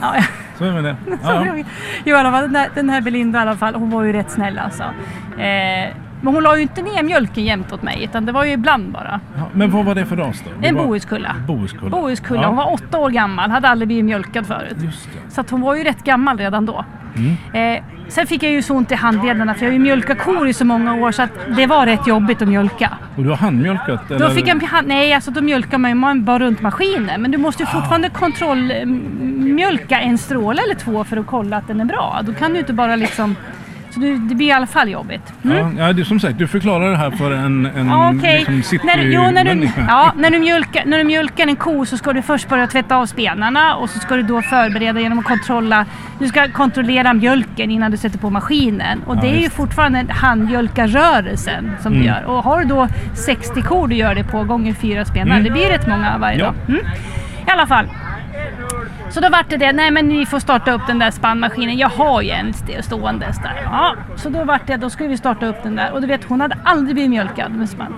Ja, 0.01 0.13
Så 0.57 0.63
är 0.65 0.67
det 0.67 0.81
med 0.81 0.83
det. 0.83 0.95
Ja, 1.23 1.45
ja. 1.45 1.63
jo, 2.05 2.15
i 2.15 2.19
alla 2.19 2.31
fall, 2.31 2.41
den, 2.41 2.53
där, 2.53 2.67
den 2.75 2.89
här 2.89 3.01
Belinda 3.01 3.39
i 3.39 3.41
alla 3.41 3.55
fall, 3.55 3.75
hon 3.75 3.89
var 3.89 4.03
ju 4.03 4.13
rätt 4.13 4.31
snäll 4.31 4.59
alltså. 4.59 4.83
Eh, 5.37 5.95
men 6.21 6.33
hon 6.33 6.43
la 6.43 6.55
ju 6.55 6.61
inte 6.61 6.81
ner 6.81 7.03
mjölken 7.03 7.43
jämt 7.43 7.73
åt 7.73 7.81
mig, 7.83 8.03
utan 8.03 8.25
det 8.25 8.31
var 8.31 8.45
ju 8.45 8.51
ibland 8.51 8.91
bara. 8.91 9.19
Ja, 9.37 9.49
Men 9.53 9.71
vad 9.71 9.85
var 9.85 9.95
det 9.95 10.05
för 10.05 10.15
ras 10.15 10.41
då? 10.45 10.51
Det 10.61 10.67
En 10.67 10.75
var... 10.75 10.85
bohuskulla. 10.85 11.35
Bohuskulla. 11.47 11.89
Bohuskulla. 11.89 12.41
Ja. 12.41 12.47
Hon 12.47 12.57
var 12.57 12.73
åtta 12.73 12.97
år 12.97 13.09
gammal, 13.09 13.51
hade 13.51 13.67
aldrig 13.67 13.87
blivit 13.87 14.05
mjölkad 14.05 14.47
förut. 14.47 14.77
Så 15.29 15.43
hon 15.49 15.61
var 15.61 15.75
ju 15.75 15.83
rätt 15.83 16.03
gammal 16.03 16.37
redan 16.37 16.65
då. 16.65 16.85
Mm. 17.17 17.75
Eh, 17.77 17.83
sen 18.07 18.27
fick 18.27 18.43
jag 18.43 18.51
ju 18.51 18.61
så 18.61 18.73
ont 18.75 18.91
i 18.91 18.95
handlederna 18.95 19.53
för 19.53 19.65
jag 19.65 19.69
har 19.71 19.73
ju 19.73 19.79
mjölkat 19.79 20.17
kor 20.19 20.47
i 20.47 20.53
så 20.53 20.65
många 20.65 20.93
år 20.95 21.11
så 21.11 21.21
att 21.21 21.29
det 21.55 21.67
var 21.67 21.85
rätt 21.85 22.07
jobbigt 22.07 22.41
att 22.41 22.47
mjölka. 22.47 22.91
Och 23.15 23.23
du 23.23 23.29
har 23.29 23.37
handmjölkat? 23.37 24.09
Då 24.09 24.15
eller? 24.15 24.29
fick 24.29 24.47
jag, 24.47 24.61
nej, 24.85 25.13
alltså 25.13 25.31
då 25.31 25.41
mjölkar 25.41 25.77
man 25.77 26.15
ju 26.15 26.21
bara 26.21 26.39
runt 26.39 26.61
maskinen. 26.61 27.21
Men 27.21 27.31
du 27.31 27.37
måste 27.37 27.63
ju 27.63 27.67
fortfarande 27.67 28.09
kontrollmjölka 28.09 29.99
en 29.99 30.17
stråle 30.17 30.61
eller 30.61 30.75
två 30.75 31.03
för 31.03 31.17
att 31.17 31.27
kolla 31.27 31.57
att 31.57 31.67
den 31.67 31.81
är 31.81 31.85
bra. 31.85 32.19
Då 32.23 32.33
kan 32.33 32.53
du 32.53 32.59
inte 32.59 32.73
bara 32.73 32.95
liksom... 32.95 33.35
Så 33.95 34.01
det, 34.01 34.17
det 34.17 34.35
blir 34.35 34.47
i 34.47 34.51
alla 34.51 34.67
fall 34.67 34.89
jobbigt. 34.89 35.33
Mm. 35.43 35.77
Ja, 35.77 35.91
ja, 35.91 36.05
som 36.05 36.19
sagt, 36.19 36.37
du 36.37 36.47
förklarar 36.47 36.91
det 36.91 36.97
här 36.97 37.11
för 37.11 37.31
en, 37.31 37.65
en 37.65 37.93
Okej. 37.93 38.45
liksom 38.49 38.79
När, 38.83 38.97
jo, 39.03 39.21
när, 39.21 39.31
du, 39.31 39.37
citymänniska. 39.51 39.85
ja, 39.89 40.13
när, 40.17 40.29
du 40.31 40.39
mjölkar, 40.39 40.83
när 40.85 40.97
du 40.97 41.03
mjölkar 41.03 41.47
en 41.47 41.55
ko 41.55 41.85
så 41.85 41.97
ska 41.97 42.13
du 42.13 42.21
först 42.21 42.49
börja 42.49 42.67
tvätta 42.67 42.95
av 42.97 43.05
spenarna 43.05 43.75
och 43.75 43.89
så 43.89 43.99
ska 43.99 44.15
du 44.15 44.21
då 44.23 44.41
förbereda 44.41 44.99
genom 44.99 45.19
att 45.19 45.25
kontrolla, 45.25 45.85
du 46.19 46.27
ska 46.27 46.47
kontrollera 46.51 47.13
mjölken 47.13 47.71
innan 47.71 47.91
du 47.91 47.97
sätter 47.97 48.17
på 48.19 48.29
maskinen. 48.29 49.01
Och 49.05 49.15
Ja, 49.15 49.21
det 49.21 49.27
är 49.27 49.35
ju 49.35 49.43
just. 49.43 49.55
fortfarande 49.55 50.05
handmjölkarrörelsen 50.13 51.71
som 51.81 51.91
Mm. 51.93 52.03
du 52.03 52.09
gör. 52.09 52.23
Och 52.25 52.43
har 52.43 52.59
du 52.61 52.65
då 52.65 52.87
60 53.13 53.61
kor 53.61 53.87
du 53.87 53.95
gör 53.95 54.15
det 54.15 54.23
på 54.23 54.43
gånger 54.43 54.73
fyra 54.73 55.05
spenar, 55.05 55.31
Mm. 55.31 55.43
det 55.43 55.51
blir 55.51 55.67
rätt 55.69 55.87
många 55.87 56.17
varje 56.17 56.39
Ja. 56.39 56.45
dag. 56.45 56.55
Mm. 56.67 56.81
I 57.47 57.51
alla 57.51 57.67
fall. 57.67 57.85
Så 59.09 59.19
då 59.21 59.29
vart 59.29 59.49
det 59.49 59.57
det, 59.57 59.71
nej 59.71 59.91
men 59.91 60.07
ni 60.07 60.25
får 60.25 60.39
starta 60.39 60.71
upp 60.71 60.81
den 60.87 60.99
där 60.99 61.11
spannmaskinen. 61.11 61.77
Jag 61.77 61.89
har 61.89 62.21
ju 62.21 62.29
en 62.29 62.49
st- 62.49 62.83
ståendes 62.83 63.37
där. 63.37 63.61
Ja, 63.63 63.95
så 64.15 64.29
då 64.29 64.43
vart 64.43 64.67
det, 64.67 64.77
då 64.77 64.89
skulle 64.89 65.09
vi 65.09 65.17
starta 65.17 65.45
upp 65.45 65.63
den 65.63 65.75
där. 65.75 65.91
Och 65.91 66.01
du 66.01 66.07
vet, 66.07 66.23
hon 66.23 66.41
hade 66.41 66.57
aldrig 66.63 66.95
blivit 66.95 67.09
mjölkad 67.09 67.51
med 67.51 67.69
spann. 67.69 67.93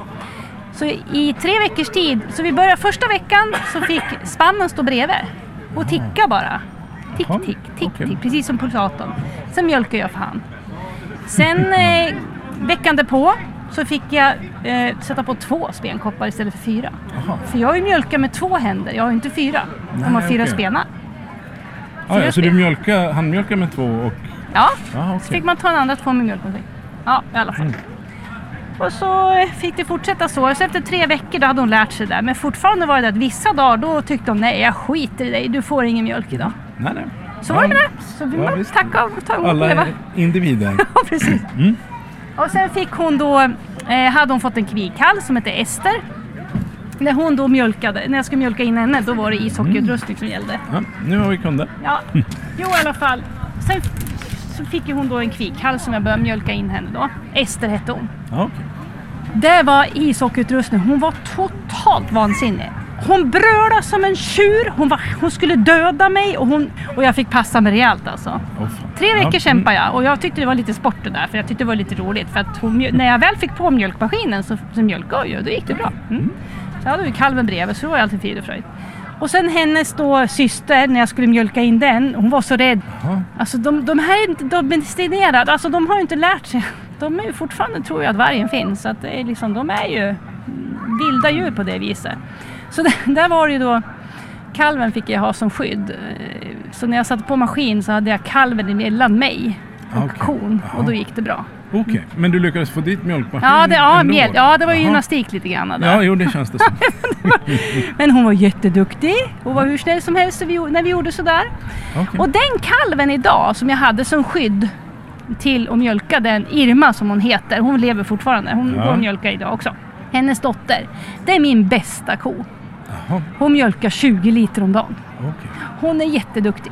Så 0.73 0.85
i 1.13 1.35
tre 1.41 1.59
veckors 1.59 1.89
tid, 1.89 2.19
så 2.29 2.43
vi 2.43 2.51
började 2.51 2.77
första 2.77 3.07
veckan 3.07 3.53
så 3.73 3.81
fick 3.81 4.03
spannen 4.23 4.69
stå 4.69 4.83
bredvid 4.83 5.15
och 5.75 5.87
ticka 5.89 6.27
bara. 6.29 6.61
Tick, 7.17 7.27
tick, 7.45 7.57
tick, 7.79 7.89
okej. 7.95 8.07
tick, 8.07 8.21
precis 8.21 8.45
som 8.47 8.57
pulsatorn. 8.57 9.13
Sen 9.51 9.65
mjölkade 9.65 9.97
jag 9.97 10.11
för 10.11 10.19
hand. 10.19 10.41
Sen 11.27 11.73
eh, 11.73 12.13
veckan 12.61 12.95
därpå 12.95 13.33
så 13.71 13.85
fick 13.85 14.03
jag 14.09 14.33
eh, 14.63 14.97
sätta 15.01 15.23
på 15.23 15.35
två 15.35 15.69
spenkoppar 15.71 16.27
istället 16.27 16.53
för 16.53 16.61
fyra. 16.63 16.89
Jaha. 17.25 17.37
För 17.45 17.57
jag 17.59 17.67
har 17.67 17.75
ju 17.75 17.81
mjölkat 17.83 18.21
med 18.21 18.33
två 18.33 18.57
händer, 18.57 18.93
jag 18.93 19.03
har 19.03 19.09
ju 19.09 19.15
inte 19.15 19.29
fyra. 19.29 19.61
De 19.93 20.03
har 20.03 20.11
Nej, 20.21 20.29
fyra 20.29 20.43
okej. 20.43 20.53
spenar. 20.53 20.83
Ja, 22.09 22.23
ja, 22.23 22.31
så 22.31 22.41
du 22.41 22.47
spen. 22.47 22.55
mjölkar, 22.55 23.11
handmjölkar 23.13 23.55
med 23.55 23.71
två 23.71 23.83
och... 23.83 24.13
Ja, 24.53 24.69
Ja, 24.93 25.07
så 25.09 25.15
okej. 25.15 25.19
fick 25.29 25.43
man 25.43 25.57
ta 25.57 25.69
den 25.69 25.79
andra 25.79 25.95
två 25.95 26.13
med 26.13 26.25
mjölk. 26.25 26.41
Ja, 27.05 27.23
i 27.33 27.37
alla 27.37 27.53
fall. 27.53 27.65
Mm. 27.65 27.73
Och 28.79 28.93
så 28.93 29.31
eh, 29.33 29.45
fick 29.49 29.77
det 29.77 29.85
fortsätta 29.85 30.27
så. 30.27 30.55
Så 30.55 30.63
efter 30.63 30.81
tre 30.81 31.05
veckor 31.05 31.39
då 31.39 31.47
hade 31.47 31.59
hon 31.61 31.69
lärt 31.69 31.91
sig 31.91 32.07
det. 32.07 32.21
Men 32.21 32.35
fortfarande 32.35 32.85
var 32.85 32.95
det 32.95 33.01
det 33.01 33.07
att 33.07 33.17
vissa 33.17 33.53
dagar 33.53 33.77
då 33.77 34.01
tyckte 34.01 34.31
hon 34.31 34.39
nej 34.41 34.59
jag 34.61 34.75
skiter 34.75 35.25
i 35.25 35.29
dig, 35.31 35.47
du 35.47 35.61
får 35.61 35.85
ingen 35.85 36.05
mjölk 36.05 36.33
idag. 36.33 36.51
Nej, 36.77 36.91
nej. 36.95 37.05
Så 37.41 37.53
var 37.53 37.61
det 37.61 37.67
med 37.67 37.77
det. 37.77 38.03
Så 38.03 38.25
vi 38.25 38.37
ja, 38.37 38.43
man 38.43 38.57
visst. 38.57 38.73
tacka 38.73 39.03
och 39.03 39.25
ta 39.25 39.35
emot 39.35 39.47
Alla 39.49 39.67
det. 39.67 39.75
va? 39.75 39.85
är 40.15 40.21
individer. 40.21 40.73
Ja, 40.77 41.01
precis. 41.09 41.41
Mm. 41.57 41.75
Och 42.35 42.51
sen 42.51 42.69
fick 42.69 42.91
hon 42.91 43.17
då, 43.17 43.39
eh, 43.87 44.11
hade 44.11 44.33
hon 44.33 44.39
fått 44.39 44.57
en 44.57 44.65
kvighall 44.65 45.21
som 45.21 45.35
hette 45.35 45.51
Ester. 45.51 45.91
När 46.99 47.13
hon 47.13 47.35
då 47.35 47.47
mjölkade, 47.47 48.03
när 48.07 48.17
jag 48.17 48.25
skulle 48.25 48.39
mjölka 48.39 48.63
in 48.63 48.77
henne, 48.77 49.01
då 49.01 49.13
var 49.13 49.31
det 49.31 49.37
ishockeyutrustning 49.37 50.17
som 50.17 50.27
gällde. 50.27 50.59
Ja, 50.73 50.81
nu 51.07 51.17
har 51.17 51.29
vi 51.29 51.37
kunder. 51.37 51.67
Ja, 51.83 51.99
jo 52.57 52.67
i 52.67 52.81
alla 52.81 52.93
fall. 52.93 53.23
Sen 53.67 53.81
så 54.57 54.65
fick 54.65 54.91
hon 54.91 55.07
då 55.07 55.17
en 55.19 55.29
kvikhall 55.29 55.79
som 55.79 55.93
jag 55.93 56.03
började 56.03 56.23
mjölka 56.23 56.51
in 56.51 56.69
henne 56.69 56.87
då. 56.93 57.09
Ester 57.33 57.67
hette 57.67 57.91
hon. 57.91 58.09
Ja, 58.31 58.43
okej. 58.43 58.65
Det 59.33 59.63
var 59.63 59.87
ishockeyutrustning. 59.93 60.81
Hon 60.81 60.99
var 60.99 61.13
totalt 61.35 62.11
vansinnig. 62.11 62.71
Hon 63.07 63.29
brölade 63.29 63.83
som 63.83 64.03
en 64.03 64.15
tjur. 64.15 64.73
Hon, 64.77 64.89
var, 64.89 65.01
hon 65.21 65.31
skulle 65.31 65.55
döda 65.55 66.09
mig 66.09 66.37
och, 66.37 66.47
hon, 66.47 66.71
och 66.95 67.03
jag 67.03 67.15
fick 67.15 67.29
passa 67.29 67.61
mig 67.61 67.71
rejält 67.73 68.07
alltså. 68.07 68.29
Fan. 68.57 68.69
Tre 68.97 69.13
veckor 69.13 69.33
Ja, 69.33 69.39
kämpade 69.39 69.75
jag 69.75 69.95
och 69.95 70.03
jag 70.03 70.21
tyckte 70.21 70.41
det 70.41 70.47
var 70.47 70.55
lite 70.55 70.73
sport 70.73 70.95
det 71.03 71.09
där 71.09 71.27
för 71.27 71.37
jag 71.37 71.47
tyckte 71.47 71.63
det 71.63 71.67
var 71.67 71.75
lite 71.75 71.95
roligt 71.95 72.27
för 72.29 72.39
att 72.39 72.57
hon, 72.57 72.77
när 72.91 73.05
jag 73.05 73.19
väl 73.19 73.35
fick 73.35 73.55
på 73.55 73.71
mjölkmaskinen 73.71 74.43
så, 74.43 74.57
så 74.73 74.81
mjölkade 74.81 75.15
jag 75.17 75.27
ju 75.27 75.37
och 75.37 75.43
då 75.43 75.49
gick 75.49 75.67
det 75.67 75.73
bra. 75.73 75.91
Mm. 76.09 76.29
Jag 76.87 76.91
hade 76.91 77.05
ju 77.05 77.11
kalven 77.13 77.45
bredvid 77.45 77.77
så 77.77 77.85
det 77.85 77.91
var 77.91 77.97
alltid 77.99 78.21
frid 78.21 78.37
och 78.37 78.43
fröjd. 78.45 78.63
Och 79.19 79.29
sen 79.29 79.49
hennes 79.49 79.93
då 79.93 80.27
syster 80.27 80.87
när 80.87 80.99
jag 80.99 81.09
skulle 81.09 81.27
mjölka 81.27 81.61
in 81.61 81.79
den, 81.79 82.15
hon 82.15 82.29
var 82.29 82.41
så 82.41 82.55
rädd. 82.55 82.81
Jaha. 83.03 83.21
Alltså 83.39 83.57
de, 83.57 83.85
de 83.85 83.99
här 83.99 84.23
är 84.25 84.29
inte 84.29 84.43
domesticerade, 84.43 85.51
alltså 85.51 85.69
de 85.69 85.87
har 85.87 85.95
ju 85.95 86.01
inte 86.01 86.15
lärt 86.15 86.45
sig. 86.45 86.65
De 86.99 87.19
är 87.19 87.23
ju 87.23 87.33
fortfarande 87.33 87.81
tror 87.81 88.03
jag 88.03 88.09
att 88.11 88.15
vargen 88.15 88.49
finns. 88.49 88.81
Så 88.81 88.89
att 88.89 89.01
det 89.01 89.19
är 89.19 89.23
liksom, 89.23 89.53
de 89.53 89.69
är 89.69 89.85
ju 89.87 90.15
vilda 90.99 91.31
djur 91.31 91.51
på 91.51 91.63
det 91.63 91.79
viset. 91.79 92.17
Så 92.69 92.83
där, 93.05 93.13
där 93.13 93.29
var 93.29 93.47
det 93.47 93.53
ju 93.53 93.59
då, 93.59 93.81
kalven 94.53 94.91
fick 94.91 95.09
jag 95.09 95.19
ha 95.19 95.33
som 95.33 95.49
skydd. 95.49 95.89
Eh, 95.89 96.47
Så 96.71 96.87
när 96.87 96.97
jag 96.97 97.05
satte 97.05 97.23
på 97.23 97.35
maskin 97.35 97.83
så 97.83 97.91
hade 97.91 98.09
jag 98.09 98.23
kalven 98.23 98.69
emellan 98.69 99.19
mig 99.19 99.59
och 99.95 99.97
Okej. 100.03 100.19
kon 100.19 100.61
Jaha. 100.65 100.77
och 100.79 100.85
då 100.85 100.93
gick 100.93 101.15
det 101.15 101.21
bra. 101.21 101.45
Okej, 101.71 102.05
men 102.17 102.31
du 102.31 102.39
lyckades 102.39 102.69
få 102.69 102.81
dit 102.81 103.03
mjölkmaskinen 103.03 103.59
Ja, 103.59 103.67
det, 103.67 103.75
ja, 103.75 104.03
med, 104.03 104.29
ja 104.33 104.57
det 104.57 104.65
var 104.65 104.73
ju 104.73 104.79
gymnastik 104.81 105.31
lite 105.33 105.49
grann 105.49 105.69
där. 105.69 105.87
Ja, 105.95 106.01
jo 106.03 106.15
det 106.15 106.31
känns 106.31 106.49
det 106.51 106.59
som. 106.59 106.73
Men 107.97 108.11
hon 108.11 108.25
var 108.25 108.31
jätteduktig 108.31 109.13
och 109.43 109.53
var 109.53 109.65
hur 109.65 109.77
snäll 109.77 110.01
som 110.01 110.15
helst 110.15 110.41
när 110.41 110.83
vi, 110.83 110.89
gjorde 110.89 111.11
sådär. 111.11 111.41
Okej. 111.95 112.19
Och 112.19 112.29
den 112.29 112.41
kalven 112.61 113.09
idag 113.11 113.55
som 113.55 113.69
jag 113.69 113.77
hade 113.77 114.05
som 114.05 114.23
skydd 114.23 114.69
till 115.39 115.69
att 115.69 115.77
mjölka 115.77 116.19
den, 116.19 116.45
Irma 116.51 116.93
som 116.93 117.09
hon 117.09 117.19
heter, 117.19 117.59
hon 117.59 117.81
lever 117.81 118.03
fortfarande. 118.03 118.51
Hon 118.55 118.73
Ja. 118.77 118.83
går 118.83 118.91
och 118.91 118.99
mjölkar 118.99 119.29
idag 119.31 119.53
också. 119.53 119.75
Hennes 120.11 120.39
dotter, 120.39 120.87
det 121.25 121.35
är 121.35 121.39
min 121.39 121.67
bästa 121.67 122.17
ko. 122.17 122.45
Jaha, 123.09 123.21
Hon 123.39 123.53
mjölkar 123.53 123.89
20 123.89 124.31
liter 124.31 124.63
om 124.63 124.71
dagen. 124.71 124.95
okej. 125.19 125.51
Hon 125.79 126.01
är 126.01 126.05
jätteduktig. 126.05 126.71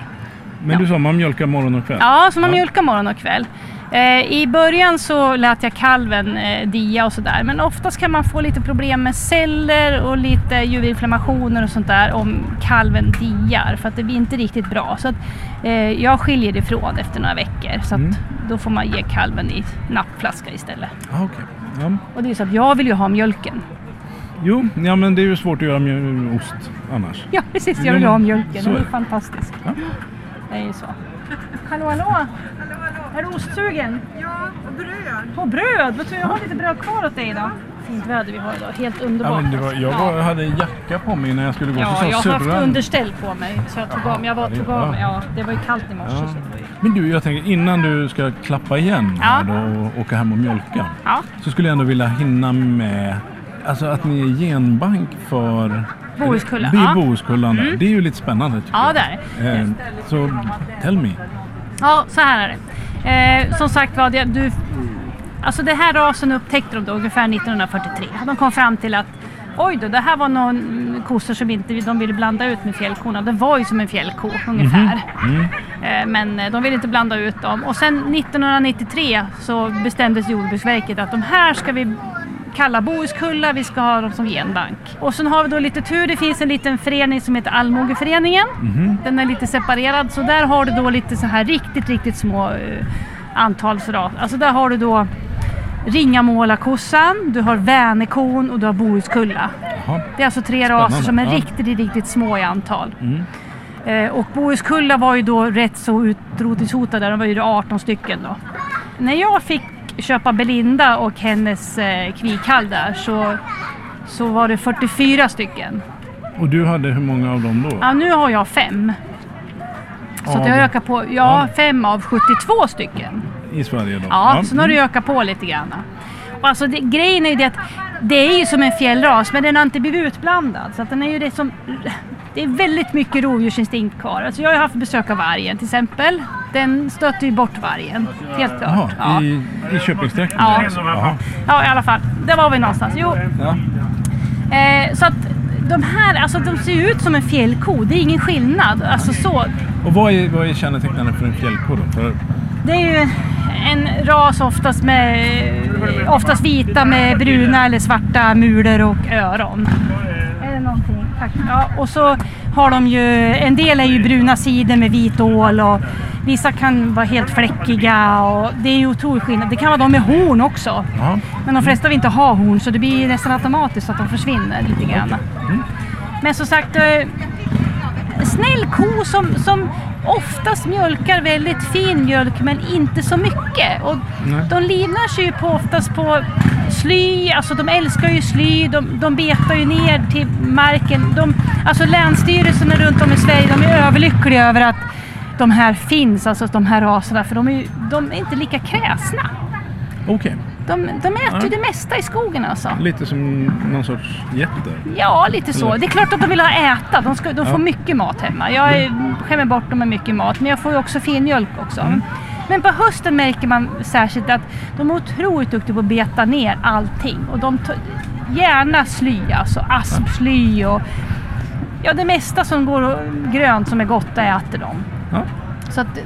Men 0.65 0.79
du 0.79 0.87
sa 0.87 0.97
man 0.97 1.17
mjölkar 1.17 1.45
morgon 1.45 1.75
och 1.75 1.85
kväll? 1.87 1.97
Ja, 2.01 2.29
så 2.33 2.39
man 2.39 2.49
Ja. 2.49 2.55
mjölkar 2.55 2.81
morgon 2.81 3.07
och 3.07 3.17
kväll. 3.17 3.47
Eh, 3.95 4.31
I 4.31 4.47
början 4.47 4.99
så 4.99 5.35
lät 5.35 5.63
jag 5.63 5.73
kalven 5.73 6.37
eh, 6.37 6.67
dia 6.69 7.05
och 7.05 7.13
sådär. 7.13 7.43
Men 7.43 7.59
oftast 7.59 7.97
kan 7.99 8.11
man 8.11 8.23
få 8.23 8.41
lite 8.41 8.61
problem 8.61 9.03
med 9.03 9.15
celler 9.15 10.01
och 10.01 10.17
lite 10.17 10.55
juverinflammationer 10.55 11.63
och 11.63 11.69
sånt 11.69 11.87
där 11.87 12.13
om 12.13 12.43
kalven 12.61 13.11
diar. 13.19 13.75
För 13.75 13.87
att 13.89 13.95
det 13.95 14.03
blir 14.03 14.15
inte 14.15 14.35
riktigt 14.37 14.69
bra. 14.69 14.97
Så 14.99 15.07
att, 15.07 15.15
eh, 15.63 15.73
jag 15.91 16.19
skiljer 16.19 16.57
ifrån 16.57 16.97
efter 16.97 17.19
några 17.19 17.35
veckor. 17.35 17.81
Så 17.83 17.95
Mm. 17.95 18.13
då 18.49 18.57
får 18.57 18.71
man 18.71 18.87
ge 18.87 19.01
kalven 19.03 19.51
i 19.51 19.63
nappflaska 19.89 20.51
istället. 20.51 20.89
Ja, 21.11 21.23
okej. 21.23 21.45
Ja. 21.81 21.97
Och 22.15 22.23
det 22.23 22.29
är 22.29 22.35
så 22.35 22.43
att 22.43 22.53
jag 22.53 22.75
vill 22.75 22.87
ju 22.87 22.93
ha 22.93 23.07
mjölken. 23.07 23.61
Jo, 24.43 24.67
ja, 24.83 24.95
men 24.95 25.15
det 25.15 25.21
är 25.21 25.23
ju 25.23 25.35
svårt 25.35 25.61
att 25.61 25.67
göra 25.67 25.79
mjöl- 25.79 26.35
ost 26.35 26.71
annars. 26.93 27.25
Ja 27.31 27.41
precis, 27.51 27.85
jag 27.85 27.93
vill 27.93 28.03
ha 28.05 28.17
mjölken. 28.17 28.63
Den 28.63 28.75
är 28.77 28.83
fantastisk. 28.83 29.53
Ja. 29.65 29.71
Det 30.51 30.57
är 30.57 30.63
ju 30.63 30.73
så. 30.73 30.85
Hallå 31.69 31.85
hallå! 31.89 32.25
Är 33.17 33.21
du 33.21 33.27
ostsugen? 33.27 34.01
Ja, 34.21 34.37
och 34.67 34.73
bröd. 34.73 35.35
På 35.35 35.45
bröd? 35.45 35.97
Vet 35.97 36.09
du, 36.09 36.15
jag 36.15 36.27
har 36.27 36.39
lite 36.39 36.55
bröd 36.55 36.79
kvar 36.79 37.05
åt 37.05 37.15
dig 37.15 37.29
idag. 37.29 37.49
Fint 37.87 38.07
väder 38.07 38.31
vi 38.31 38.37
har 38.37 38.53
idag, 38.55 38.71
helt 38.77 39.01
underbart. 39.01 39.31
Ja, 39.35 39.41
men 39.41 39.51
det 39.51 39.57
var, 39.57 39.73
jag 39.73 39.91
var, 39.99 40.21
hade 40.21 40.43
en 40.43 40.57
jacka 40.57 40.99
på 40.99 41.15
mig 41.15 41.33
när 41.33 41.43
jag 41.43 41.55
skulle 41.55 41.71
gå. 41.71 41.79
Ja, 41.79 41.95
så 41.95 42.05
jag 42.05 42.17
har 42.17 42.31
haft 42.49 42.63
underställ 42.63 43.13
på 43.21 43.33
mig. 43.33 43.61
Så 43.67 43.79
jag 43.79 43.89
tog 43.91 44.07
av 44.11 44.19
mig. 44.19 44.27
Jag 44.27 44.35
var, 44.35 44.49
det- 44.49 44.55
tog 44.55 44.69
av 44.69 44.91
mig. 44.91 45.01
ja. 45.01 45.21
Det 45.35 45.43
var 45.43 45.53
ju 45.53 45.59
kallt 45.65 45.85
i 45.91 45.95
morse. 45.95 46.15
Ja. 46.15 46.29
Det. 46.53 46.63
Men 46.79 46.93
du, 46.93 47.07
jag 47.07 47.23
tänker 47.23 47.51
innan 47.51 47.81
du 47.81 48.09
ska 48.09 48.31
klappa 48.43 48.77
igen 48.77 49.19
Ja. 49.21 49.41
då, 49.47 49.53
och 49.81 49.99
åka 50.01 50.15
hem 50.17 50.31
och 50.31 50.37
mjölka. 50.37 50.85
Ja, 51.05 51.21
Så 51.43 51.51
skulle 51.51 51.67
jag 51.67 51.73
ändå 51.73 51.83
vilja 51.85 52.07
hinna 52.07 52.53
med 52.53 53.15
Alltså 53.67 53.85
att 53.85 54.03
ni 54.03 54.21
är 54.21 54.25
genbank 54.37 55.09
för 55.27 55.83
Bohuskulla, 56.19 56.69
Det 56.71 56.77
är 56.77 56.83
ja. 56.83 56.93
Bohuskullan 56.93 57.55
där. 57.55 57.75
Det 57.77 57.85
är 57.85 57.89
ju 57.89 58.01
lite 58.01 58.17
spännande 58.17 58.61
tycker 58.61 58.77
Ja, 58.77 58.93
det 58.93 59.43
är 59.45 59.61
Eh, 59.61 59.67
så 60.07 60.29
tell 60.81 60.97
me. 60.97 61.09
ja 61.79 62.05
så 62.07 62.21
här 62.21 62.43
är 62.43 62.47
det. 62.47 62.55
Eh, 63.05 63.55
som 63.57 63.69
sagt 63.69 63.97
var, 63.97 64.09
det, 64.09 64.23
du, 64.23 64.51
alltså 65.43 65.63
det 65.63 65.73
här 65.73 65.93
rasen 65.93 66.31
upptäckte 66.31 66.75
de 66.75 66.85
då 66.85 66.91
ungefär 66.93 67.23
1943. 67.29 68.07
De 68.25 68.35
kom 68.35 68.51
fram 68.51 68.77
till 68.77 68.95
att 68.95 69.05
oj 69.57 69.77
då, 69.81 69.87
det 69.87 69.99
här 69.99 70.17
var 70.17 70.29
någon 70.29 71.03
kossor 71.07 71.33
som 71.33 71.49
inte 71.49 71.73
de 71.73 71.99
ville 71.99 72.13
blanda 72.13 72.45
ut 72.45 72.65
med 72.65 72.75
fjällkorna. 72.75 73.21
Det 73.21 73.31
var 73.31 73.57
ju 73.57 73.65
som 73.65 73.79
en 73.79 73.87
fjällko 73.87 74.29
ungefär. 74.47 75.01
Eh, 75.83 76.05
Men 76.05 76.39
eh, 76.39 76.51
de 76.51 76.63
ville 76.63 76.75
inte 76.75 76.87
blanda 76.87 77.15
ut 77.15 77.41
dem. 77.41 77.63
Och 77.63 77.75
sen 77.75 78.15
1993 78.15 79.25
så 79.39 79.69
bestämdes 79.83 80.29
Jordbruksverket 80.29 80.99
att 80.99 81.11
de 81.11 81.21
här 81.21 81.53
ska 81.53 81.71
vi 81.71 81.93
kalla 82.55 82.81
Bohuskulla, 82.81 83.53
vi 83.53 83.63
ska 83.63 83.81
ha 83.81 84.01
dem 84.01 84.11
som 84.11 84.25
genbank. 84.25 84.77
Och 84.99 85.13
sen 85.13 85.27
har 85.27 85.43
vi 85.43 85.49
då 85.49 85.59
lite 85.59 85.81
tur, 85.81 86.07
det 86.07 86.17
finns 86.17 86.41
en 86.41 86.49
liten 86.49 86.77
förening 86.77 87.21
som 87.21 87.35
heter 87.35 87.51
Allmogeföreningen. 87.51 88.47
Den 89.03 89.19
är 89.19 89.25
lite 89.25 89.47
separerad, 89.47 90.11
så 90.11 90.21
där 90.21 90.43
har 90.43 90.65
du 90.65 90.71
då 90.71 90.89
lite 90.89 91.17
så 91.17 91.25
här 91.25 91.45
riktigt, 91.45 91.89
riktigt 91.89 92.17
små 92.17 92.49
uh, 92.49 92.57
antalsras. 93.35 94.11
Alltså 94.19 94.37
där 94.37 94.51
har 94.51 94.69
du 94.69 94.77
då 94.77 95.07
Ringamålarkossan, 95.87 97.31
du 97.31 97.41
har 97.41 97.55
Vänerkon 97.55 98.51
och 98.51 98.59
du 98.59 98.65
har 98.65 98.73
Bohuskulla. 98.73 99.49
Jaha. 99.61 100.01
Det 100.17 100.23
är 100.23 100.25
alltså 100.25 100.41
tre 100.41 100.65
Spännande, 100.65 100.85
raser 100.85 101.03
som 101.03 101.19
är 101.19 101.25
ja. 101.25 101.31
riktigt, 101.31 101.67
riktigt 101.67 102.07
små 102.07 102.37
i 102.37 102.41
antal. 102.41 102.95
Mm. 103.01 103.23
Eh, 103.85 104.11
och 104.11 104.25
Bohuskulla 104.33 104.97
var 104.97 105.15
ju 105.15 105.21
då 105.21 105.45
rätt 105.45 105.77
så 105.77 106.05
utrotningshotade, 106.05 107.09
de 107.09 107.19
var 107.19 107.25
ju 107.25 107.39
18 107.39 107.79
stycken 107.79 108.19
då. 108.23 108.35
När 108.97 109.13
jag 109.13 109.43
fick 109.43 109.61
köpa 109.97 110.33
Belinda 110.33 110.97
och 110.97 111.19
hennes 111.19 111.77
eh, 111.77 112.13
kvikhall 112.13 112.69
där 112.69 112.93
så, 112.93 113.37
så 114.07 114.27
var 114.27 114.47
det 114.47 114.57
44 114.57 115.29
stycken. 115.29 115.81
Och 116.39 116.49
du 116.49 116.65
hade 116.65 116.89
hur 116.89 117.01
många 117.01 117.33
av 117.33 117.41
dem 117.41 117.67
då? 117.69 117.77
Ja, 117.81 117.93
nu 117.93 118.11
har 118.11 118.29
jag 118.29 118.47
fem. 118.47 118.93
Så 120.25 120.31
att 120.31 120.37
Av- 120.37 120.47
jag 120.47 120.57
ökar 120.57 120.79
på, 120.79 121.03
ja, 121.03 121.09
Ja. 121.11 121.47
fem 121.55 121.85
av 121.85 122.01
72 122.01 122.67
stycken. 122.67 123.21
I 123.53 123.63
Sverige 123.63 123.99
då? 123.99 124.07
Ja, 124.09 124.41
så 124.45 124.55
nu 124.55 124.61
har 124.61 124.67
det 124.67 124.73
mm. 124.77 124.85
ökat 124.85 125.05
på 125.05 125.23
lite 125.23 125.45
grann. 125.45 125.73
Alltså 126.45 126.67
det, 126.67 126.79
grejen 126.79 127.25
är 127.25 127.29
ju 127.29 127.35
det 127.35 127.45
att 127.45 127.57
det 128.01 128.15
är 128.15 128.39
ju 128.39 128.45
som 128.45 128.63
en 128.63 128.71
fjällras 128.71 129.33
men 129.33 129.43
den 129.43 129.55
har 129.55 129.63
inte 129.63 129.79
blivit 129.79 130.05
utblandad. 130.07 130.71
Så 130.75 130.83
den 130.89 131.03
är 131.03 131.09
ju 131.11 131.19
det 131.19 131.31
som... 131.31 131.51
Det 132.33 132.43
är 132.43 132.47
väldigt 132.47 132.93
mycket 132.93 133.23
rovdjursinstinkt 133.23 134.01
kvar. 134.01 134.21
Alltså 134.21 134.41
jag 134.41 134.49
har 134.49 134.57
haft 134.57 134.75
besök 134.75 135.09
av 135.09 135.17
vargen 135.17 135.57
till 135.57 135.65
exempel. 135.65 136.21
Den 136.53 136.89
stöter 136.89 137.25
ju 137.25 137.31
bort 137.31 137.57
vargen. 137.61 138.07
Helt 138.37 138.57
klart. 138.59 138.91
Jaha, 138.99 139.21
i, 139.21 139.43
i 139.75 139.79
Köpingstrakten? 139.79 140.39
Ja. 140.41 140.63
Jaha. 140.75 141.15
Ja, 141.47 141.63
i 141.63 141.67
alla 141.67 141.83
fall. 141.83 141.99
Där 142.27 142.37
var 142.37 142.49
vi 142.49 142.59
någonstans. 142.59 142.93
Jo. 142.97 143.15
Ja. 143.39 143.55
Eh, 144.57 144.93
så 144.93 145.05
att 145.05 145.13
de 145.69 145.83
här, 145.83 146.15
alltså 146.15 146.39
de 146.39 146.57
ser 146.57 146.91
ut 146.91 147.01
som 147.01 147.15
en 147.15 147.21
fjällko. 147.21 147.83
Det 147.83 147.95
är 147.95 147.99
ingen 147.99 148.19
skillnad. 148.19 148.83
Alltså 148.83 149.13
så. 149.13 149.45
Och 149.85 149.93
vad 149.93 150.13
är, 150.13 150.29
vad 150.29 150.47
är 150.47 150.53
kännetecknande 150.53 151.13
för 151.13 151.25
en 151.25 151.33
fjällko 151.33 151.75
då? 151.75 151.91
För, 151.91 152.13
Det 152.65 152.71
är 152.71 152.79
ju 153.01 153.09
en 153.55 154.05
ras 154.05 154.41
oftast 154.41 154.83
med 154.83 155.29
oftast 156.07 156.41
vita 156.41 156.85
med 156.85 157.17
bruna 157.17 157.65
eller 157.65 157.79
svarta 157.79 158.35
mulor 158.35 158.81
och 158.81 159.11
öron. 159.11 159.67
Någonting? 160.61 161.05
Tack. 161.19 161.31
Ja, 161.47 161.69
och 161.77 161.89
så 161.89 162.17
har 162.55 162.71
de 162.71 162.87
ju, 162.87 163.33
en 163.35 163.55
del 163.55 163.79
är 163.79 163.83
ju 163.83 164.03
bruna 164.03 164.35
sidor 164.35 164.75
med 164.75 164.91
vit 164.91 165.19
ål 165.19 165.59
och 165.59 165.81
vissa 166.25 166.51
kan 166.51 166.93
vara 166.93 167.05
helt 167.05 167.29
fläckiga 167.29 168.21
och 168.21 168.51
det 168.57 168.69
är 168.69 168.77
ju 168.77 168.87
otrolig 168.87 169.23
skillnad. 169.23 169.49
Det 169.49 169.55
kan 169.55 169.67
vara 169.67 169.77
de 169.77 169.91
med 169.91 170.01
horn 170.01 170.41
också. 170.41 170.85
ja. 170.99 171.19
Men 171.45 171.55
de 171.55 171.63
flesta 171.63 171.87
vill 171.87 171.95
inte 171.95 172.07
ha 172.07 172.33
horn 172.33 172.59
så 172.59 172.69
det 172.69 172.79
blir 172.79 173.07
nästan 173.07 173.31
automatiskt 173.31 173.89
att 173.89 173.97
de 173.97 174.07
försvinner 174.07 174.61
lite 174.61 174.93
grann. 174.93 175.15
Men 176.23 176.33
som 176.33 176.45
sagt, 176.45 176.75
eh, 176.75 176.81
snäll 178.35 178.65
ko 178.71 179.05
som, 179.05 179.35
som 179.35 179.69
oftast 180.05 180.65
mjölkar 180.65 181.21
väldigt 181.21 181.63
fin 181.63 182.05
mjölk 182.05 182.41
men 182.41 182.59
inte 182.73 183.03
så 183.03 183.17
mycket. 183.17 183.83
Och 183.83 183.95
Nej. 184.25 184.47
de 184.49 184.63
livnär 184.63 185.07
sig 185.15 185.25
ju 185.25 185.31
på, 185.31 185.47
oftast 185.47 185.95
på 185.95 186.23
sly, 186.69 187.31
alltså 187.31 187.53
de 187.53 187.69
älskar 187.69 188.09
ju 188.09 188.21
sly, 188.21 188.67
de, 188.67 188.99
de 188.99 189.15
betar 189.15 189.55
ju 189.55 189.65
ner 189.65 190.05
till 190.11 190.27
marken. 190.41 191.13
De, 191.15 191.33
alltså 191.65 191.85
länsstyrelserna 191.85 192.75
runt 192.75 193.01
om 193.01 193.11
i 193.11 193.17
Sverige 193.17 193.47
de 193.55 193.63
är 193.63 193.87
överlyckliga 193.87 194.49
över 194.49 194.61
att 194.61 194.75
de 195.37 195.51
här 195.51 195.73
finns, 195.73 196.27
alltså 196.27 196.45
de 196.45 196.65
här 196.65 196.81
raserna, 196.81 197.23
för 197.23 197.35
de 197.35 197.47
är, 197.47 197.51
ju, 197.51 197.67
de 197.91 198.11
är 198.11 198.15
inte 198.15 198.35
lika 198.35 198.59
kräsna. 198.59 199.29
Okej, 200.07 200.35
De, 200.67 200.85
de 200.85 201.07
äter 201.15 201.39
ju 201.41 201.45
Ja. 201.45 201.49
det 201.49 201.57
mesta 201.67 201.97
i 201.97 202.01
skogen 202.01 202.45
alltså. 202.45 202.69
lite 202.79 203.05
som 203.05 203.43
någon 203.71 203.83
sorts 203.83 204.19
getter. 204.33 204.73
Ja, 204.95 205.27
lite 205.31 205.53
så. 205.53 205.67
Eller- 205.69 205.77
Det 205.79 205.85
är 205.85 205.89
klart 205.89 206.13
att 206.13 206.21
de 206.21 206.29
vill 206.29 206.39
ha 206.39 206.49
äta. 206.49 207.01
De, 207.01 207.15
ska, 207.15 207.33
de 207.33 207.45
får 207.45 207.53
Ja. 207.53 207.57
mycket 207.57 207.95
mat 207.97 208.21
hemma. 208.21 208.51
Jag 208.51 208.77
är- 208.77 209.15
skämmer 209.27 209.45
bort 209.45 209.69
dem 209.69 209.79
med 209.79 209.87
mycket 209.87 210.15
mat, 210.15 210.39
men 210.39 210.49
jag 210.49 210.59
får 210.59 210.71
ju 210.71 210.77
också 210.77 210.99
fin 210.99 211.23
mjölk 211.23 211.49
också. 211.61 211.93
Men 212.49 212.61
på 212.61 212.69
hösten 212.69 213.15
märker 213.15 213.47
man 213.47 213.69
särskilt 213.81 214.29
att 214.29 214.41
de 214.77 214.91
är 214.91 214.95
otroligt 214.95 215.51
duktiga 215.51 215.73
på 215.73 215.79
att 215.79 215.85
beta 215.85 216.25
ner 216.25 216.57
allting. 216.63 217.17
Och 217.31 217.39
de 217.39 217.59
gärna 218.35 218.85
sly, 218.85 219.19
alltså 219.31 219.65
aspsly 219.69 220.65
och 220.65 220.81
ja, 221.83 221.93
det 221.93 222.05
mesta 222.05 222.43
som 222.43 222.65
går 222.65 222.99
grönt 223.33 223.67
som 223.69 223.81
är 223.81 223.85
gott, 223.85 224.17
äter 224.17 224.57
de. 224.59 224.75
Ja. 225.11 225.21
Så 225.75 225.81
att, 225.81 225.99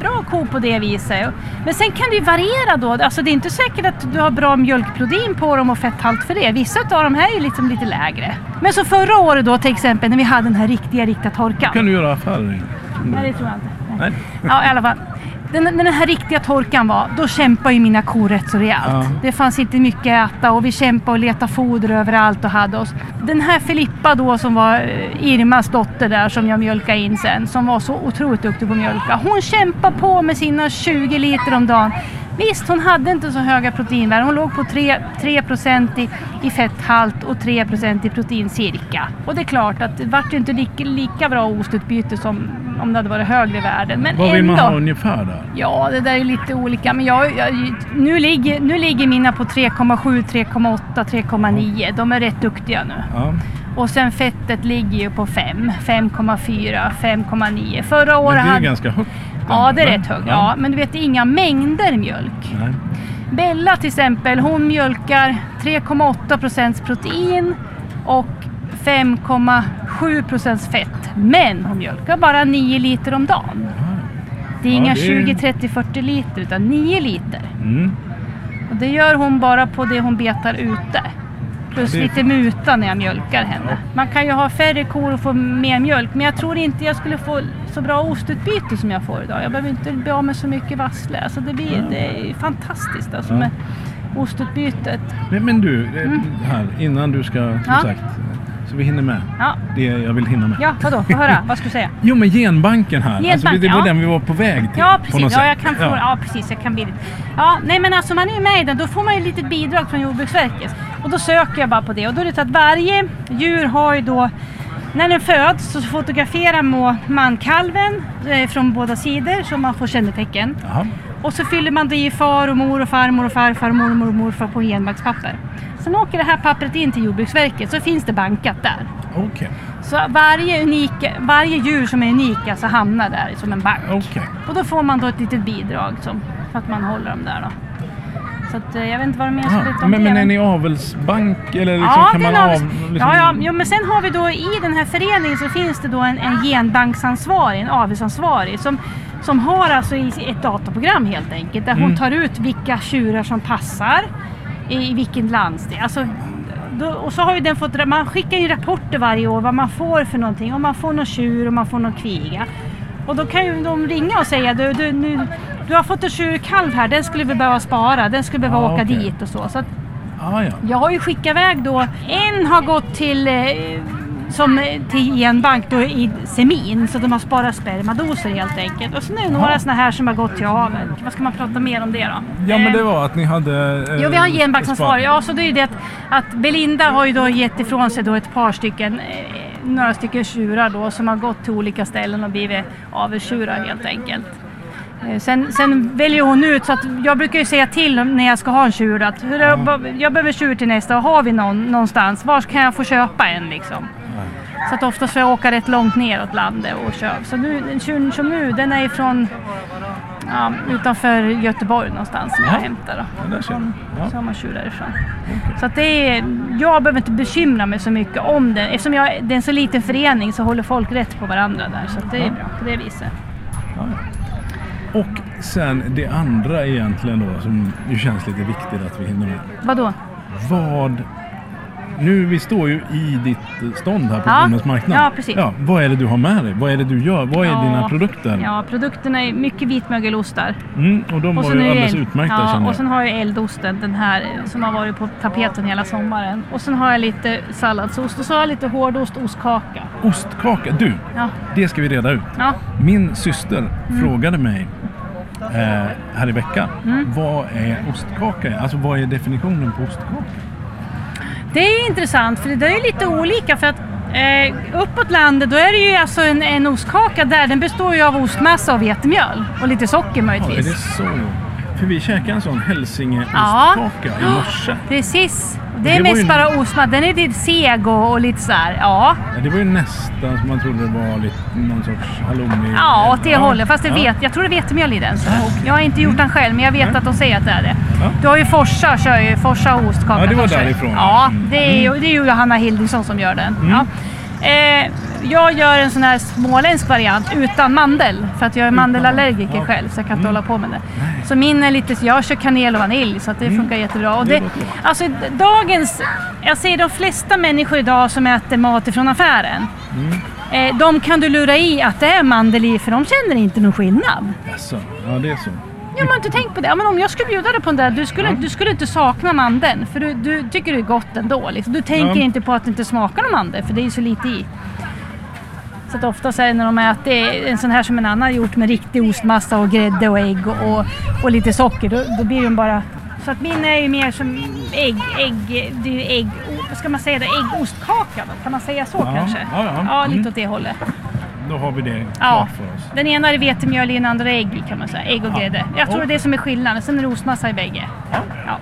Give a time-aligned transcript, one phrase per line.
[0.00, 1.30] bra ko på det viset.
[1.64, 3.04] Men sen kan det ju variera då.
[3.04, 6.34] Alltså det är inte säkert att du har bra mjölkprotein på dem och fetthalt för
[6.34, 6.52] det.
[6.52, 8.34] Vissa av dem här är liksom lite lägre.
[8.62, 11.72] Men så förra året då till exempel när vi hade den här riktiga, riktiga torkan.
[11.72, 12.62] Kan du göra affärer?
[13.04, 13.68] Nej, det tror jag inte.
[13.98, 14.10] Nej.
[14.10, 14.50] Nej.
[14.50, 14.98] Ja, i alla fall.
[15.52, 18.84] Den, den här riktiga torkan var, då kämpade ju mina kor rätt så rejält.
[18.86, 19.04] Ja.
[19.22, 22.78] Det fanns inte mycket att äta och vi kämpade och letade foder överallt och hade
[22.78, 22.94] oss.
[23.22, 27.46] Den här Filippa då som var eh, Irmas dotter där som jag mjölkade in sen,
[27.46, 29.20] som var så otroligt duktig på att mjölka.
[29.24, 31.92] Hon kämpade på med sina 20 liter om dagen.
[32.38, 34.26] Visst, hon hade inte så höga proteinvärden.
[34.26, 36.08] Hon låg på 3, 3% i,
[36.42, 39.08] i fetthalt och 3% i protein cirka.
[39.26, 42.48] Och det är klart att det vart ju inte lika, lika bra ostutbyte som
[42.82, 44.00] om det hade varit högre värden.
[44.00, 44.52] Men Vad vill ändå.
[44.52, 45.42] man ha ungefär där?
[45.54, 46.92] Ja, det där är lite olika.
[46.92, 51.92] Men jag, jag, nu, ligger, nu ligger mina på 3,7, 3,8, 3,9.
[51.96, 52.94] De är rätt duktiga nu.
[53.14, 53.34] Ja.
[53.76, 57.82] Och sen fettet ligger ju på 5, 5,4, 5,9.
[57.82, 58.64] Förra året Men det är hade...
[58.64, 59.10] ganska högt.
[59.48, 60.26] Ja, det är rätt högt.
[60.28, 60.54] Ja.
[60.58, 62.54] Men du vet, det är inga mängder mjölk.
[62.60, 62.72] Nej.
[63.30, 67.54] Bella till exempel, hon mjölkar 3,8 procents protein
[68.04, 68.26] och
[68.84, 71.10] 5,7 procents fett.
[71.16, 73.66] Men hon mjölkar bara 9 liter om dagen.
[74.62, 77.40] Det är Ja, inga det är- 20, 30, 40 liter utan 9 liter.
[77.62, 77.96] Mm.
[78.70, 81.02] Och det gör hon bara på det hon betar ute.
[81.74, 83.78] Plus Det lite muta när jag mjölkar henne.
[83.94, 86.96] Man kan ju ha färre kor och få mer mjölk men jag tror inte jag
[86.96, 87.40] skulle få
[87.76, 89.42] så bra ostutbyte som jag får idag.
[89.44, 91.20] Jag behöver inte bli av med så mycket vassle.
[91.20, 93.38] Alltså det, blir, det är fantastiskt alltså Ja.
[93.38, 93.50] med
[94.16, 95.00] ostutbytet.
[95.30, 96.10] Men, men du, eh,
[96.52, 97.62] här, innan du ska, som Mm.
[97.66, 97.74] Ja.
[97.82, 98.00] sagt,
[98.70, 99.20] så vi hinner med.
[99.38, 100.58] Ja, Det jag vill hinna med.
[100.60, 101.02] ja vadå?
[101.02, 101.38] Få höra.
[101.46, 101.90] Vad ska du säga?
[102.02, 103.84] Jo men genbanken här, alltså, Genbank, det var ja.
[103.84, 104.78] den vi var på väg till.
[104.78, 106.18] Ja precis, ja, jag kan få, ja.
[106.22, 106.86] precis, jag kan bli.
[107.36, 109.26] Ja, nej men alltså man är ju med i den, då får man ju ett
[109.26, 110.74] litet bidrag från Jordbruksverket.
[111.02, 113.64] Och då söker jag bara på det och då är det så att varje djur
[113.64, 114.30] har ju då
[114.96, 120.56] när den föds så fotograferar man mankalven eh, från båda sidor så man får kännetecken.
[120.68, 120.86] Jaha.
[121.22, 124.08] Och så fyller man det i far och mor och farmor och farfar och mormor
[124.08, 125.36] och morfar på genbankspapper.
[125.80, 128.86] Sen åker det här pappret in till Jordbruksverket så finns det bankat där.
[129.16, 129.50] Okej,
[129.82, 133.80] Så varje, unik, varje djur som är unik alltså hamnar där som en bank.
[133.90, 134.22] okej.
[134.48, 136.20] Och då får man då ett litet bidrag som,
[136.52, 137.65] för att man håller dem där då.
[138.50, 139.62] Så att, eh, jag vet inte vad de mer Aha.
[139.64, 140.08] berätta om Men, det.
[140.10, 142.50] men är ni avelsbank eller liksom, ja, kan man av...
[142.50, 145.80] Liksom, ja, ja, jo, men sen har vi då i den här föreningen så finns
[145.82, 148.78] det då en, en genbanksansvarig, en avelsansvarig som,
[149.22, 151.96] som har alltså ett dataprogram helt enkelt där hon Mm.
[151.96, 154.00] tar ut vilka tjurar som passar
[154.68, 155.78] i, i vilken landsdel.
[155.82, 156.06] Alltså,
[156.72, 159.68] då, och så har ju den fått, man skickar ju rapporter varje år vad man
[159.68, 162.44] får för någonting, om man får någon tjur och man får någon kviga.
[163.06, 165.26] Och då kan ju de ringa och säga du, du, nu,
[165.68, 168.72] du har fått en tjurkalv här, den skulle vi behöva spara, den skulle behöva Ja,
[168.72, 168.96] åka okej.
[168.96, 169.48] dit och så.
[169.48, 169.62] så
[170.20, 170.50] Ah, ja.
[170.68, 173.34] jag har ju skickat iväg då, en har gått till, eh,
[174.30, 178.96] som, eh, till genbank då i semin, så de har sparat spermadoser helt enkelt.
[178.96, 179.58] Och sen är det några Jaha.
[179.58, 180.78] sådana här som har gått till havet.
[181.04, 182.04] Vad ska man prata mer om det då?
[182.52, 183.84] ja, men Eh, det var att ni hade...
[183.88, 185.04] eh, Jo, vi har en genbanksansvarig.
[185.04, 185.76] span- Ja, så det är ju det att,
[186.10, 189.04] att Belinda har ju då gett ifrån sig då ett par stycken, eh,
[189.64, 194.26] några stycken tjurar då som har gått till olika ställen och blivit avelstjurar helt enkelt.
[195.08, 198.50] Eh, Sen, sen väljer hon ut så jag brukar ju säga till när jag ska
[198.50, 202.24] ha en tjur att hur, jag, jag behöver tjur till nästa har vi någon någonstans,
[202.24, 203.88] var kan jag få köpa en liksom?
[204.68, 207.24] Så att oftast får jag åka rätt långt neråt landet och köpa.
[207.24, 209.28] Så nu, den tjuren som nu, den är ifrån
[210.32, 212.58] ja, utanför Göteborg någonstans som jag Ja.
[212.58, 212.96] hämtar.
[212.96, 213.36] Då.
[213.36, 213.72] Ja, du.
[214.12, 214.20] Ja.
[214.22, 214.88] Man tjur därifrån.
[215.60, 216.24] Så att det är,
[216.60, 218.60] jag behöver inte bekymra mig så mycket om det.
[218.62, 221.86] Eftersom jag, det är en så liten förening så håller folk rätt på varandra där.
[221.88, 222.30] Så det är Ja.
[222.30, 223.12] bra på det viset.
[224.94, 229.38] Och sen det andra egentligen då som ju känns lite viktigt att vi hinner med.
[229.62, 229.92] Vadå?
[230.50, 231.02] Vad...
[232.00, 233.38] Nu, vi står ju i ditt
[233.78, 234.40] stånd här på Ja.
[234.42, 234.98] Bondens marknad.
[234.98, 235.36] Ja, precis.
[235.36, 236.54] Ja, vad är det du har med dig?
[236.58, 237.26] Vad är det du gör?
[237.26, 237.62] Vad är Ja.
[237.62, 238.40] dina produkter?
[238.44, 240.54] Ja, produkterna är mycket vitmögelostar.
[240.76, 243.20] Mm, och de var sen ju alldeles eld- utmärkta ja, känner och sen har jag
[243.20, 246.42] eldosten, den här som har varit på tapeten hela sommaren.
[246.52, 249.82] Och sen har jag lite salladsost och så har jag lite hårdost, ostkaka.
[250.02, 250.70] Ostkaka.
[250.78, 252.20] Du, Ja, det ska vi reda ut.
[252.38, 252.52] ja.
[252.80, 254.00] Min syster Mm.
[254.00, 254.66] frågade mig
[255.40, 255.84] eh,
[256.14, 256.68] här i veckan.
[256.84, 257.12] Mm.
[257.16, 258.58] Vad är ostkaka?
[258.60, 260.24] Alltså vad är definitionen på ostkaka?
[261.56, 263.76] Det är intressant för det där är lite olika för att
[264.14, 267.46] eh, uppåt landet då är det ju alltså en, en ostkaka där.
[267.46, 270.66] Den består ju av ostmassa och vetemjöl och lite socker Ja, är möjligtvis.
[270.66, 271.02] det så?
[271.78, 272.74] För vi käkade en sån Ja.
[272.74, 274.76] hälsingeostkaka i morse.
[274.88, 275.58] Precis.
[275.76, 276.86] Det Det är var mest ju- bara ostmassa.
[276.86, 278.76] Den är lite seg och, och lite så här.
[278.80, 282.68] Ja, Ja, det var ju nästan som man trodde det var lite, någon sorts halloumi.
[282.76, 283.68] ja åt det hållet.
[283.68, 283.94] Fast det ja.
[283.94, 285.18] vet, jag tror det är vetemjöl i den.
[285.18, 285.28] Så.
[285.30, 285.62] Ja, okej.
[285.66, 287.62] Jag har inte gjort den själv men jag vet att de säger att det är
[287.62, 287.76] det.
[288.00, 288.10] Ja.
[288.22, 290.20] Du har ju Forsa, kör ju Forsa ostkaka.
[290.20, 290.90] Ja, det var därifrån.
[290.96, 291.46] Ja, Mm.
[291.50, 293.56] det är ju, det är ju Johanna Hildingsson som gör den.
[293.70, 293.86] Ja.
[294.46, 294.92] Eh,
[295.30, 298.26] jag gör en sån här småländsk variant utan mandel.
[298.38, 299.64] För att jag är mandelallergiker Ja.
[299.64, 300.36] själv så jag kan inte Mm.
[300.36, 300.80] hålla på med det.
[301.28, 304.14] Så min är lite, jag kör kanel och vanilj så att det funkar jättebra.
[304.16, 304.50] Och Det det,
[304.82, 306.02] alltså dagens,
[306.42, 309.66] jag ser de flesta människor idag som äter mat ifrån affären.
[309.98, 310.20] Mm.
[310.70, 313.60] Eh, de kan du lura i att det är mandel i för de känner inte
[313.60, 314.32] någon skillnad.
[314.52, 314.76] Jaså,
[315.08, 315.50] ja det är så.
[315.96, 316.68] Jag har inte tänkt på det.
[316.68, 318.86] Ja, men om jag skulle bjuda dig på den där, du skulle, du skulle inte
[318.86, 319.86] sakna mandeln.
[319.86, 321.50] För du, du tycker det är gott ändå.
[321.50, 321.72] Liksom.
[321.72, 322.24] Du tänker Ja.
[322.24, 324.46] inte på att det inte smakar någon mandel, för det är ju så lite i.
[325.90, 328.22] Så att ofta så är det när de äter en sån här som en annan
[328.22, 330.84] har gjort med riktig ostmassa och grädde och ägg och, och,
[331.24, 332.82] och lite socker, då, då blir den bara...
[333.24, 336.28] Så att min är ju mer som ägg, ägg, det är ju ägg,
[336.68, 338.42] vad ska man säga äggostkaka då?
[338.42, 339.38] Kan man säga så Ja, kanske?
[339.52, 339.84] ja, ja.
[339.88, 340.28] ja lite Mm.
[340.28, 340.76] åt det hållet.
[341.48, 342.82] Då har vi det Ja, klart för oss.
[342.94, 345.02] den ena är vetemjöl i, den andra ägg kan man säga.
[345.04, 345.38] Ägg och Ja.
[345.38, 345.64] grädde.
[345.76, 346.82] Jag tror det är det som är skillnaden.
[346.82, 347.88] Sen är det ostmassa i bägge.
[348.12, 348.18] Ja.
[348.46, 348.58] Ja.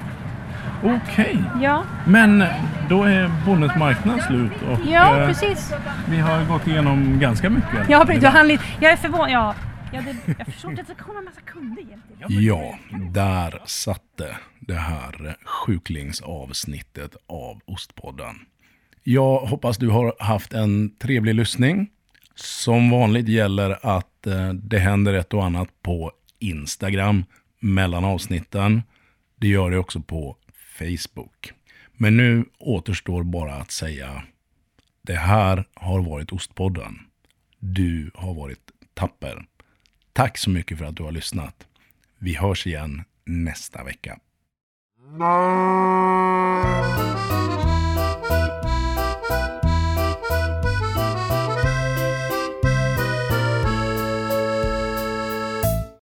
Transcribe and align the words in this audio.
Okej, 0.82 1.44
Ja, 1.62 1.82
men 2.06 2.44
då 2.88 3.02
är 3.04 3.30
Bondens 3.46 3.76
marknad 3.76 4.22
slut 4.22 4.52
och 4.70 4.78
ja 4.86 5.20
eh, 5.20 5.26
precis. 5.26 5.72
vi 6.10 6.18
har 6.20 6.44
gått 6.44 6.66
igenom 6.66 7.18
ganska 7.18 7.50
mycket. 7.50 7.88
Ja, 7.88 8.04
precis. 8.06 8.22
Du 8.22 8.28
hann 8.28 8.48
lite. 8.48 8.64
Jag 8.80 8.92
är 8.92 8.96
förvånad. 8.96 9.30
Ja. 9.30 9.54
Ja, 9.92 10.00
det, 10.26 10.34
jag 10.38 10.46
förstår 10.46 10.70
inte 10.70 10.82
att 10.82 10.88
det 10.88 10.94
kommer 10.94 11.18
en 11.18 11.24
massa 11.24 11.40
kunder 11.40 11.82
egentligen. 11.82 12.44
Ja, 12.44 12.74
där 13.10 13.62
satte 13.64 14.36
det 14.60 14.74
här 14.74 15.36
sjuklingsavsnittet 15.44 17.16
av 17.28 17.60
Ostpodden. 17.66 18.34
Jag 19.02 19.38
hoppas 19.38 19.76
du 19.78 19.88
har 19.90 20.14
haft 20.18 20.52
en 20.52 20.96
trevlig 20.98 21.34
lyssning. 21.34 21.88
Som 22.34 22.90
vanligt 22.90 23.28
gäller 23.28 23.78
att 23.82 24.26
eh, 24.26 24.52
det 24.52 24.78
händer 24.78 25.14
ett 25.14 25.34
och 25.34 25.44
annat 25.44 25.82
på 25.82 26.12
Instagram 26.38 27.24
mellan 27.60 28.04
avsnitten. 28.04 28.82
Det 29.36 29.48
gör 29.48 29.70
det 29.70 29.78
också 29.78 30.00
på 30.00 30.36
Facebook. 30.78 31.52
Men 31.92 32.16
nu 32.16 32.44
återstår 32.58 33.22
bara 33.22 33.54
att 33.54 33.70
säga 33.70 34.22
det 35.02 35.14
här 35.16 35.64
har 35.74 36.02
varit 36.02 36.32
Ostpodden. 36.32 36.98
Du 37.58 38.10
har 38.14 38.34
varit 38.34 38.70
tapper. 38.94 39.46
Tack 40.12 40.38
så 40.38 40.50
mycket 40.50 40.78
för 40.78 40.84
att 40.84 40.96
du 40.96 41.02
har 41.02 41.12
lyssnat. 41.12 41.66
Vi 42.18 42.34
hörs 42.34 42.66
igen 42.66 43.04
nästa 43.24 43.84
vecka. 43.84 44.18